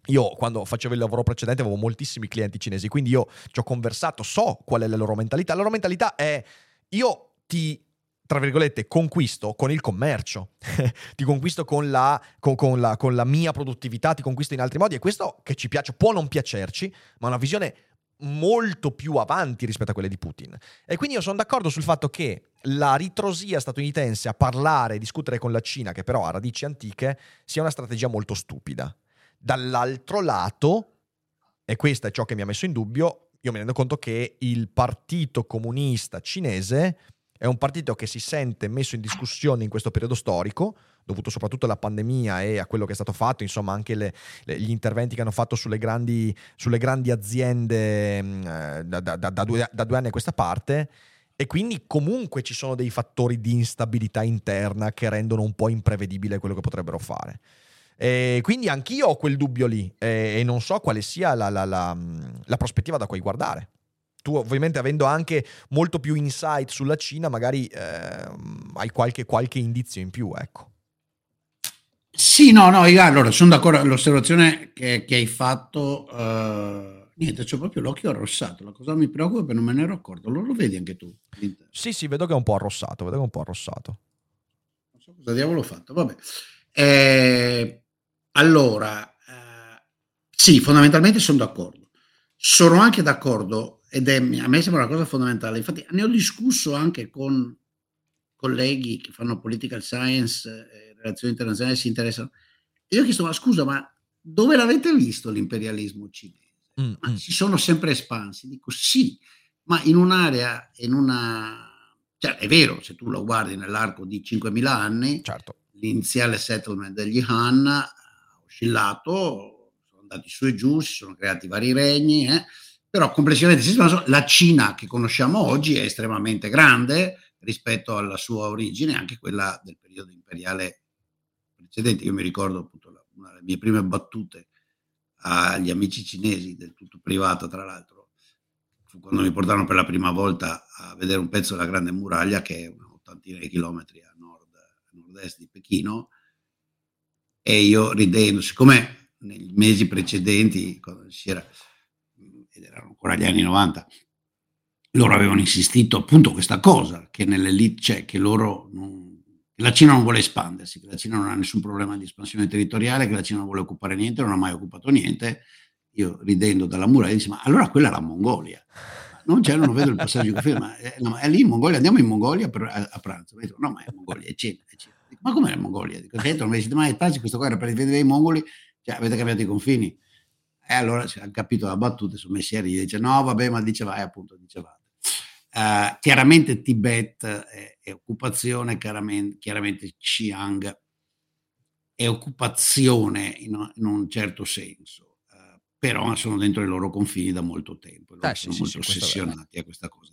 Io 0.07 0.29
quando 0.29 0.65
facevo 0.65 0.95
il 0.95 0.99
lavoro 0.99 1.21
precedente 1.21 1.61
avevo 1.61 1.77
moltissimi 1.77 2.27
clienti 2.27 2.59
cinesi, 2.59 2.87
quindi 2.87 3.11
io 3.11 3.27
ci 3.51 3.59
ho 3.59 3.63
conversato, 3.63 4.23
so 4.23 4.57
qual 4.65 4.81
è 4.81 4.87
la 4.87 4.97
loro 4.97 5.13
mentalità. 5.13 5.53
La 5.53 5.59
loro 5.59 5.69
mentalità 5.69 6.15
è 6.15 6.43
io 6.89 7.27
ti 7.45 7.82
tra 8.25 8.39
virgolette, 8.39 8.87
conquisto 8.87 9.53
con 9.53 9.71
il 9.71 9.81
commercio, 9.81 10.51
ti 11.15 11.23
conquisto 11.23 11.65
con 11.65 11.91
la, 11.91 12.21
con, 12.39 12.55
con, 12.55 12.79
la, 12.79 12.97
con 12.97 13.15
la, 13.15 13.25
mia 13.25 13.51
produttività, 13.51 14.13
ti 14.13 14.21
conquisto 14.21 14.53
in 14.53 14.61
altri 14.61 14.79
modi 14.79 14.95
e 14.95 14.99
questo 14.99 15.39
che 15.43 15.55
ci 15.55 15.67
piace 15.67 15.93
può 15.93 16.11
non 16.11 16.27
piacerci, 16.27 16.89
ma 17.19 17.27
è 17.27 17.29
una 17.29 17.37
visione 17.37 17.75
molto 18.23 18.91
più 18.91 19.15
avanti 19.15 19.65
rispetto 19.65 19.91
a 19.91 19.93
quelle 19.93 20.09
di 20.09 20.17
Putin. 20.17 20.55
E 20.85 20.95
quindi 20.95 21.15
io 21.15 21.21
sono 21.21 21.37
d'accordo 21.37 21.69
sul 21.69 21.83
fatto 21.83 22.09
che 22.09 22.51
la 22.67 22.95
ritrosia 22.95 23.59
statunitense 23.59 24.29
a 24.29 24.33
parlare 24.33 24.95
e 24.95 24.99
discutere 24.99 25.37
con 25.37 25.51
la 25.51 25.59
Cina, 25.59 25.91
che 25.91 26.03
però 26.03 26.25
ha 26.25 26.31
radici 26.31 26.65
antiche, 26.65 27.19
sia 27.43 27.61
una 27.61 27.71
strategia 27.71 28.07
molto 28.07 28.33
stupida. 28.33 28.95
Dall'altro 29.37 30.21
lato, 30.21 30.91
e 31.65 31.75
questo 31.75 32.07
è 32.07 32.11
ciò 32.11 32.23
che 32.23 32.35
mi 32.35 32.41
ha 32.41 32.45
messo 32.45 32.65
in 32.65 32.71
dubbio, 32.71 33.31
io 33.41 33.51
mi 33.51 33.57
rendo 33.57 33.73
conto 33.73 33.97
che 33.97 34.37
il 34.39 34.69
Partito 34.69 35.43
Comunista 35.43 36.21
Cinese 36.21 36.97
è 37.43 37.45
un 37.45 37.57
partito 37.57 37.93
che 37.93 38.07
si 38.07 38.21
sente 38.21 38.69
messo 38.69 38.95
in 38.95 39.01
discussione 39.01 39.65
in 39.65 39.69
questo 39.69 39.91
periodo 39.91 40.15
storico, 40.15 40.77
dovuto 41.03 41.29
soprattutto 41.29 41.65
alla 41.65 41.75
pandemia 41.75 42.41
e 42.41 42.57
a 42.57 42.65
quello 42.65 42.85
che 42.85 42.93
è 42.93 42.95
stato 42.95 43.11
fatto, 43.11 43.43
insomma 43.43 43.73
anche 43.73 43.95
le, 43.95 44.13
le, 44.45 44.57
gli 44.61 44.69
interventi 44.69 45.13
che 45.13 45.19
hanno 45.19 45.29
fatto 45.29 45.57
sulle 45.57 45.77
grandi, 45.77 46.33
sulle 46.55 46.77
grandi 46.77 47.11
aziende 47.11 48.23
mm, 48.23 48.47
eh, 48.47 48.83
da, 48.85 48.99
da, 49.01 49.17
da, 49.17 49.43
due, 49.43 49.69
da 49.73 49.83
due 49.83 49.97
anni 49.97 50.07
a 50.07 50.11
questa 50.11 50.31
parte. 50.31 50.89
E 51.35 51.45
quindi 51.45 51.83
comunque 51.85 52.43
ci 52.43 52.53
sono 52.53 52.75
dei 52.75 52.89
fattori 52.89 53.41
di 53.41 53.51
instabilità 53.55 54.23
interna 54.23 54.93
che 54.93 55.09
rendono 55.09 55.41
un 55.41 55.51
po' 55.51 55.67
imprevedibile 55.67 56.39
quello 56.39 56.55
che 56.55 56.61
potrebbero 56.61 56.97
fare. 56.97 57.41
E 57.97 58.39
quindi 58.41 58.69
anch'io 58.69 59.07
ho 59.07 59.17
quel 59.17 59.35
dubbio 59.35 59.67
lì 59.67 59.93
e, 59.97 60.41
non 60.45 60.61
so 60.61 60.79
quale 60.79 61.01
sia 61.01 61.33
la, 61.33 61.49
la, 61.49 61.65
la, 61.65 61.93
mm, 61.93 62.35
la 62.45 62.55
prospettiva 62.55 62.95
da 62.95 63.05
cui 63.05 63.19
guardare 63.19 63.67
tu 64.23 64.35
ovviamente 64.35 64.79
avendo 64.79 65.05
anche 65.05 65.45
molto 65.69 65.99
più 65.99 66.15
insight 66.15 66.69
sulla 66.69 66.95
Cina, 66.95 67.29
magari 67.29 67.67
eh, 67.67 68.27
hai 68.75 68.89
qualche, 68.89 69.25
qualche, 69.25 69.59
indizio 69.59 70.01
in 70.01 70.09
più, 70.09 70.31
ecco. 70.33 70.71
Sì, 72.09 72.51
no, 72.51 72.69
no, 72.69 72.85
io 72.85 73.03
allora 73.03 73.31
sono 73.31 73.49
d'accordo, 73.49 73.83
l'osservazione 73.83 74.71
che, 74.73 75.03
che 75.05 75.15
hai 75.15 75.27
fatto, 75.27 76.07
uh, 76.09 77.07
niente, 77.15 77.43
c'ho 77.43 77.57
proprio 77.57 77.81
l'occhio 77.81 78.11
arrossato, 78.11 78.63
la 78.63 78.71
cosa 78.71 78.95
mi 78.95 79.09
preoccupa 79.09 79.43
è 79.43 79.47
che 79.47 79.53
non 79.53 79.63
me 79.63 79.73
ne 79.73 79.83
ero 79.83 79.93
accorto, 79.93 80.29
lo, 80.29 80.41
lo 80.41 80.53
vedi 80.53 80.77
anche 80.77 80.95
tu? 80.95 81.13
Sì, 81.69 81.91
sì, 81.91 82.07
vedo 82.07 82.25
che 82.25 82.33
è 82.33 82.35
un 82.35 82.43
po' 82.43 82.55
arrossato, 82.55 83.03
vedo 83.03 83.17
che 83.17 83.21
è 83.21 83.25
un 83.25 83.29
po' 83.29 83.41
arrossato. 83.41 83.97
Non 84.91 85.01
so 85.01 85.13
cosa 85.17 85.33
diavolo 85.33 85.59
ho 85.59 85.63
fatto, 85.63 85.93
vabbè. 85.93 86.15
Eh, 86.71 87.83
allora, 88.33 89.09
eh, 89.09 89.83
sì, 90.29 90.59
fondamentalmente 90.59 91.19
sono 91.19 91.39
d'accordo. 91.39 91.89
Sono 92.35 92.79
anche 92.79 93.01
d'accordo 93.01 93.82
ed 93.93 94.07
è, 94.07 94.15
a 94.15 94.47
me 94.47 94.61
sembra 94.63 94.85
una 94.85 94.91
cosa 94.91 95.05
fondamentale. 95.05 95.59
Infatti 95.59 95.85
ne 95.91 96.01
ho 96.01 96.07
discusso 96.07 96.73
anche 96.73 97.11
con 97.11 97.55
colleghi 98.35 98.97
che 98.97 99.11
fanno 99.11 99.39
political 99.39 99.83
science, 99.83 100.49
eh, 100.49 100.95
relazioni 100.97 101.33
internazionali, 101.33 101.77
si 101.77 101.89
interessano. 101.89 102.31
E 102.87 102.95
io 102.95 103.01
ho 103.01 103.03
chiesto, 103.03 103.23
ma 103.23 103.31
scusa, 103.33 103.63
ma 103.63 103.87
dove 104.19 104.55
l'avete 104.55 104.91
visto 104.95 105.29
l'imperialismo 105.29 106.09
cinese? 106.09 106.53
Mm, 106.81 106.93
ma 107.01 107.11
mm. 107.11 107.15
si 107.17 107.31
sono 107.31 107.55
sempre 107.57 107.91
espansi? 107.91 108.47
Dico 108.47 108.71
sì, 108.71 109.15
ma 109.65 109.79
in 109.83 109.95
un'area, 109.95 110.71
in 110.77 110.93
una... 110.93 111.69
Cioè, 112.17 112.37
è 112.37 112.47
vero, 112.47 112.81
se 112.81 112.95
tu 112.95 113.11
lo 113.11 113.23
guardi 113.23 113.55
nell'arco 113.55 114.05
di 114.05 114.23
5.000 114.25 114.65
anni, 114.65 115.23
certo. 115.23 115.57
l'iniziale 115.73 116.39
settlement 116.39 116.95
degli 116.95 117.23
Han 117.27 117.67
ha 117.67 117.93
oscillato, 118.43 119.73
sono 119.87 120.01
andati 120.01 120.29
su 120.29 120.47
e 120.47 120.55
giù, 120.55 120.79
si 120.79 120.93
sono 120.93 121.13
creati 121.13 121.47
vari 121.47 121.73
regni, 121.73 122.27
eh? 122.27 122.43
Però 122.93 123.11
complessivamente 123.11 123.73
la 124.05 124.23
Cina 124.23 124.75
che 124.75 124.85
conosciamo 124.85 125.39
oggi 125.39 125.73
è 125.73 125.81
estremamente 125.81 126.47
grande 126.49 127.33
rispetto 127.39 127.97
alla 127.97 128.17
sua 128.17 128.49
origine, 128.49 128.95
anche 128.95 129.17
quella 129.17 129.59
del 129.63 129.79
periodo 129.79 130.11
imperiale 130.11 130.83
precedente. 131.55 132.03
Io 132.03 132.13
mi 132.13 132.21
ricordo 132.21 132.59
appunto 132.59 133.07
una 133.15 133.29
delle 133.29 133.41
mie 133.41 133.57
prime 133.57 133.83
battute 133.83 134.49
agli 135.21 135.71
amici 135.71 136.05
cinesi, 136.05 136.55
del 136.55 136.75
tutto 136.75 136.99
privata 137.01 137.47
tra 137.47 137.65
l'altro, 137.65 138.11
fu 138.85 138.99
quando 138.99 139.23
mi 139.23 139.31
portarono 139.31 139.65
per 139.65 139.75
la 139.75 139.85
prima 139.85 140.11
volta 140.11 140.63
a 140.77 140.93
vedere 140.95 141.17
un 141.17 141.29
pezzo 141.29 141.55
della 141.55 141.67
Grande 141.67 141.91
Muraglia 141.91 142.43
che 142.43 142.65
è 142.65 142.67
una 142.67 142.93
ottantina 142.93 143.39
di 143.39 143.49
chilometri 143.49 144.01
a 144.01 144.13
nord, 144.19 144.51
nord-est 144.91 145.39
di 145.39 145.49
Pechino, 145.51 146.09
e 147.41 147.59
io 147.59 147.91
ridendo, 147.91 148.39
siccome 148.39 149.13
nei 149.21 149.51
mesi 149.55 149.87
precedenti, 149.87 150.79
quando 150.79 151.09
si 151.09 151.31
era, 151.31 151.43
ancora 153.03 153.15
gli 153.15 153.25
anni 153.25 153.41
90, 153.41 153.87
loro 154.91 155.13
avevano 155.13 155.39
insistito 155.41 155.97
appunto 155.97 156.31
questa 156.31 156.59
cosa, 156.59 157.09
che 157.11 157.25
nell'elite 157.25 157.81
c'è, 157.81 158.05
che 158.05 158.17
loro 158.17 158.69
non, 158.71 159.21
la 159.55 159.73
Cina 159.73 159.91
non 159.91 160.03
vuole 160.03 160.19
espandersi, 160.19 160.79
che 160.79 160.87
la 160.87 160.95
Cina 160.95 161.17
non 161.17 161.27
ha 161.27 161.35
nessun 161.35 161.59
problema 161.59 161.97
di 161.97 162.05
espansione 162.05 162.47
territoriale, 162.47 163.07
che 163.07 163.13
la 163.13 163.21
Cina 163.21 163.39
non 163.39 163.47
vuole 163.47 163.61
occupare 163.61 163.95
niente, 163.95 164.21
non 164.21 164.31
ha 164.31 164.37
mai 164.37 164.53
occupato 164.53 164.89
niente. 164.89 165.41
Io 165.95 166.19
ridendo 166.23 166.65
dalla 166.65 166.87
muraglia 166.87 167.13
dissi, 167.13 167.29
ma 167.29 167.41
allora 167.43 167.69
quella 167.69 167.89
è 167.89 167.91
la 167.91 168.01
Mongolia. 168.01 168.63
Non 169.25 169.41
c'è, 169.41 169.55
non 169.55 169.73
vedo 169.73 169.91
il 169.91 169.95
passaggio 169.95 170.33
che 170.33 170.57
ma, 170.57 170.75
eh, 170.77 170.95
no, 170.99 171.15
è 171.17 171.29
lì 171.29 171.41
in 171.41 171.47
Mongolia, 171.47 171.75
andiamo 171.75 171.99
in 171.99 172.05
Mongolia 172.05 172.49
per, 172.49 172.63
a, 172.63 172.89
a, 172.91 172.99
pranzo. 172.99 173.37
Dico, 173.37 173.55
no, 173.59 173.71
ma 173.71 173.83
è 173.83 173.91
Mongolia, 173.93 174.27
è 174.27 174.33
Cina. 174.33 174.59
È 174.65 174.75
Cina. 174.75 174.93
Dico, 175.07 175.21
ma 175.23 175.33
com'è 175.33 175.49
la 175.49 175.57
Mongolia? 175.57 176.01
Dico, 176.01 176.17
non 176.17 176.49
mi 176.49 176.67
ma 176.69 176.87
è 176.87 176.95
pace, 176.95 177.19
questo 177.19 177.37
qua 177.37 177.47
era 177.47 177.57
per 177.57 177.69
difendere 177.69 177.99
i 177.99 178.03
mongoli, 178.03 178.43
cioè 178.81 178.95
avete 178.95 179.15
cambiato 179.15 179.41
i 179.41 179.45
confini. 179.45 179.97
E 180.65 180.73
allora 180.73 181.05
hanno 181.19 181.31
capito 181.31 181.67
la 181.67 181.77
battuta, 181.77 182.17
sono 182.17 182.35
messi 182.35 182.55
a 182.55 182.61
ridere, 182.61 182.83
dice 182.83 182.97
no 182.97 183.21
vabbè 183.23 183.49
ma 183.49 183.61
diceva, 183.61 183.95
appunto 183.95 184.35
dicevate. 184.37 184.81
Uh, 185.53 185.97
chiaramente 185.99 186.61
Tibet 186.61 187.25
è, 187.25 187.77
è 187.79 187.93
occupazione, 187.93 188.77
chiaramente, 188.77 189.37
chiaramente 189.37 189.93
Xi'an 189.97 190.75
è 191.95 192.07
occupazione 192.09 193.35
in, 193.37 193.71
in 193.75 193.85
un 193.85 194.09
certo 194.09 194.45
senso, 194.45 195.19
uh, 195.29 195.59
però 195.77 196.15
sono 196.15 196.37
dentro 196.37 196.63
i 196.63 196.65
loro 196.65 196.89
confini 196.89 197.31
da 197.31 197.41
molto 197.41 197.77
tempo, 197.77 198.19
eh, 198.19 198.35
sono 198.35 198.53
sì, 198.53 198.61
molto 198.61 198.81
sì, 198.81 198.97
ossessionati 198.97 199.59
a 199.59 199.63
questa 199.63 199.89
cosa. 199.89 200.11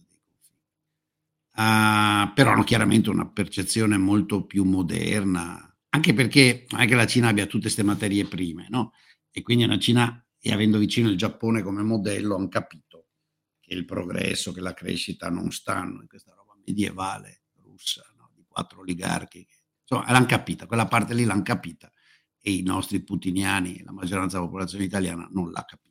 Uh, 1.53 2.33
però 2.35 2.53
hanno 2.53 2.65
chiaramente 2.65 3.11
una 3.11 3.29
percezione 3.29 3.99
molto 3.99 4.45
più 4.45 4.65
moderna, 4.65 5.75
anche 5.89 6.13
perché 6.15 6.67
non 6.71 6.81
è 6.81 6.87
che 6.87 6.95
la 6.95 7.07
Cina 7.07 7.29
abbia 7.29 7.47
tutte 7.47 7.63
queste 7.63 7.83
materie 7.83 8.25
prime, 8.27 8.67
no? 8.69 8.93
E 9.31 9.43
quindi 9.43 9.67
la 9.67 9.79
Cina, 9.79 10.25
e 10.43 10.53
avendo 10.53 10.79
vicino 10.79 11.11
il 11.11 11.19
Giappone 11.19 11.63
come 11.63 11.83
modello, 11.83 12.35
hanno 12.35 12.49
capito 12.49 13.09
che 13.61 13.75
il 13.75 13.85
progresso, 13.85 14.53
che 14.53 14.61
la 14.61 14.73
crescita 14.73 15.29
non 15.29 15.51
stanno 15.51 16.01
in 16.01 16.09
questa 16.09 16.35
roba 16.35 16.57
medievale 16.65 17.43
russa, 17.63 18.03
no? 18.17 18.31
di 18.35 18.45
quattro 18.49 18.81
oligarchi. 18.81 19.47
Insomma, 19.83 20.11
l'hanno 20.11 20.27
capita, 20.27 20.67
quella 20.67 20.87
parte 20.87 21.15
lì 21.15 21.25
l'hanno 21.25 21.43
capita 21.43 21.93
e 22.41 22.53
i 22.53 22.63
nostri 22.63 23.03
putiniani, 23.03 23.83
la 23.83 23.93
maggioranza 23.93 24.37
della 24.37 24.49
popolazione 24.49 24.85
italiana 24.85 25.29
non 25.31 25.51
l'ha 25.51 25.65
capita. 25.65 25.89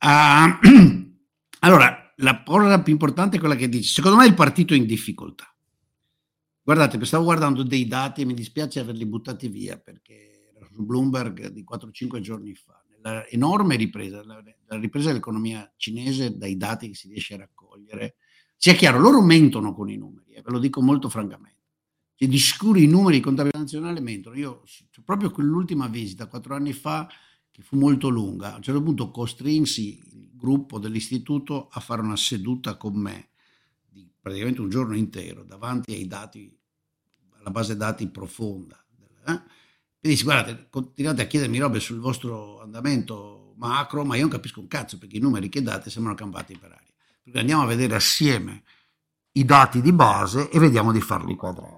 Uh, 0.00 1.16
allora, 1.60 2.12
la 2.16 2.42
cosa 2.42 2.82
più 2.82 2.92
importante 2.92 3.36
è 3.36 3.40
quella 3.40 3.54
che 3.54 3.70
dice, 3.70 3.90
secondo 3.94 4.18
me 4.18 4.26
il 4.26 4.34
partito 4.34 4.74
è 4.74 4.76
in 4.76 4.86
difficoltà. 4.86 5.50
Guardate, 6.62 7.02
stavo 7.06 7.24
guardando 7.24 7.62
dei 7.62 7.86
dati 7.86 8.20
e 8.20 8.24
mi 8.26 8.34
dispiace 8.34 8.80
averli 8.80 9.06
buttati 9.06 9.48
via 9.48 9.78
perché 9.78 10.52
era 10.54 10.66
su 10.70 10.84
Bloomberg 10.84 11.46
di 11.46 11.64
4-5 11.64 12.20
giorni 12.20 12.54
fa 12.54 12.77
la 13.00 13.26
enorme 13.28 13.76
ripresa, 13.76 14.24
la, 14.24 14.42
la 14.66 14.78
ripresa 14.78 15.08
dell'economia 15.08 15.70
cinese 15.76 16.36
dai 16.36 16.56
dati 16.56 16.88
che 16.88 16.94
si 16.94 17.08
riesce 17.08 17.34
a 17.34 17.38
raccogliere, 17.38 18.16
sia 18.56 18.74
chiaro, 18.74 18.98
loro 18.98 19.22
mentono 19.22 19.72
con 19.72 19.88
i 19.88 19.96
numeri, 19.96 20.32
eh, 20.32 20.42
ve 20.42 20.50
lo 20.50 20.58
dico 20.58 20.82
molto 20.82 21.08
francamente. 21.08 21.56
Cioè, 22.14 22.28
di 22.28 22.38
sicuro 22.38 22.80
i 22.80 22.86
numeri 22.86 23.18
di 23.18 23.22
contabilità 23.22 23.60
nazionale 23.60 24.00
mentono. 24.00 24.36
Io, 24.36 24.62
cioè, 24.64 25.04
proprio 25.04 25.30
quell'ultima 25.30 25.86
visita, 25.86 26.26
quattro 26.26 26.56
anni 26.56 26.72
fa, 26.72 27.08
che 27.52 27.62
fu 27.62 27.76
molto 27.76 28.08
lunga, 28.08 28.52
a 28.52 28.56
un 28.56 28.62
certo 28.62 28.82
punto 28.82 29.10
costrinsi 29.12 29.98
il 30.12 30.30
gruppo 30.34 30.80
dell'istituto 30.80 31.68
a 31.70 31.78
fare 31.78 32.02
una 32.02 32.16
seduta 32.16 32.76
con 32.76 32.94
me, 32.94 33.28
di 33.88 34.08
praticamente 34.20 34.60
un 34.60 34.68
giorno 34.68 34.96
intero, 34.96 35.44
davanti 35.44 35.92
ai 35.92 36.08
dati, 36.08 36.52
alla 37.38 37.50
base 37.50 37.76
dati 37.76 38.08
profonda. 38.08 38.84
Eh? 39.26 39.40
E 40.00 40.08
dici 40.08 40.22
guardate, 40.22 40.66
continuate 40.70 41.22
a 41.22 41.26
chiedermi 41.26 41.58
robe 41.58 41.80
sul 41.80 41.98
vostro 41.98 42.60
andamento 42.60 43.54
macro, 43.56 44.04
ma 44.04 44.14
io 44.14 44.22
non 44.22 44.30
capisco 44.30 44.60
un 44.60 44.68
cazzo 44.68 44.98
perché 44.98 45.16
i 45.16 45.20
numeri 45.20 45.48
che 45.48 45.62
date 45.62 45.90
sembrano 45.90 46.16
campati 46.16 46.56
per 46.56 46.70
aria. 46.70 46.92
Quindi 47.22 47.40
andiamo 47.40 47.62
a 47.62 47.66
vedere 47.66 47.96
assieme 47.96 48.62
i 49.32 49.44
dati 49.44 49.80
di 49.80 49.92
base 49.92 50.50
e 50.50 50.58
vediamo 50.58 50.92
di 50.92 51.00
farli 51.00 51.34
quadrare. 51.34 51.77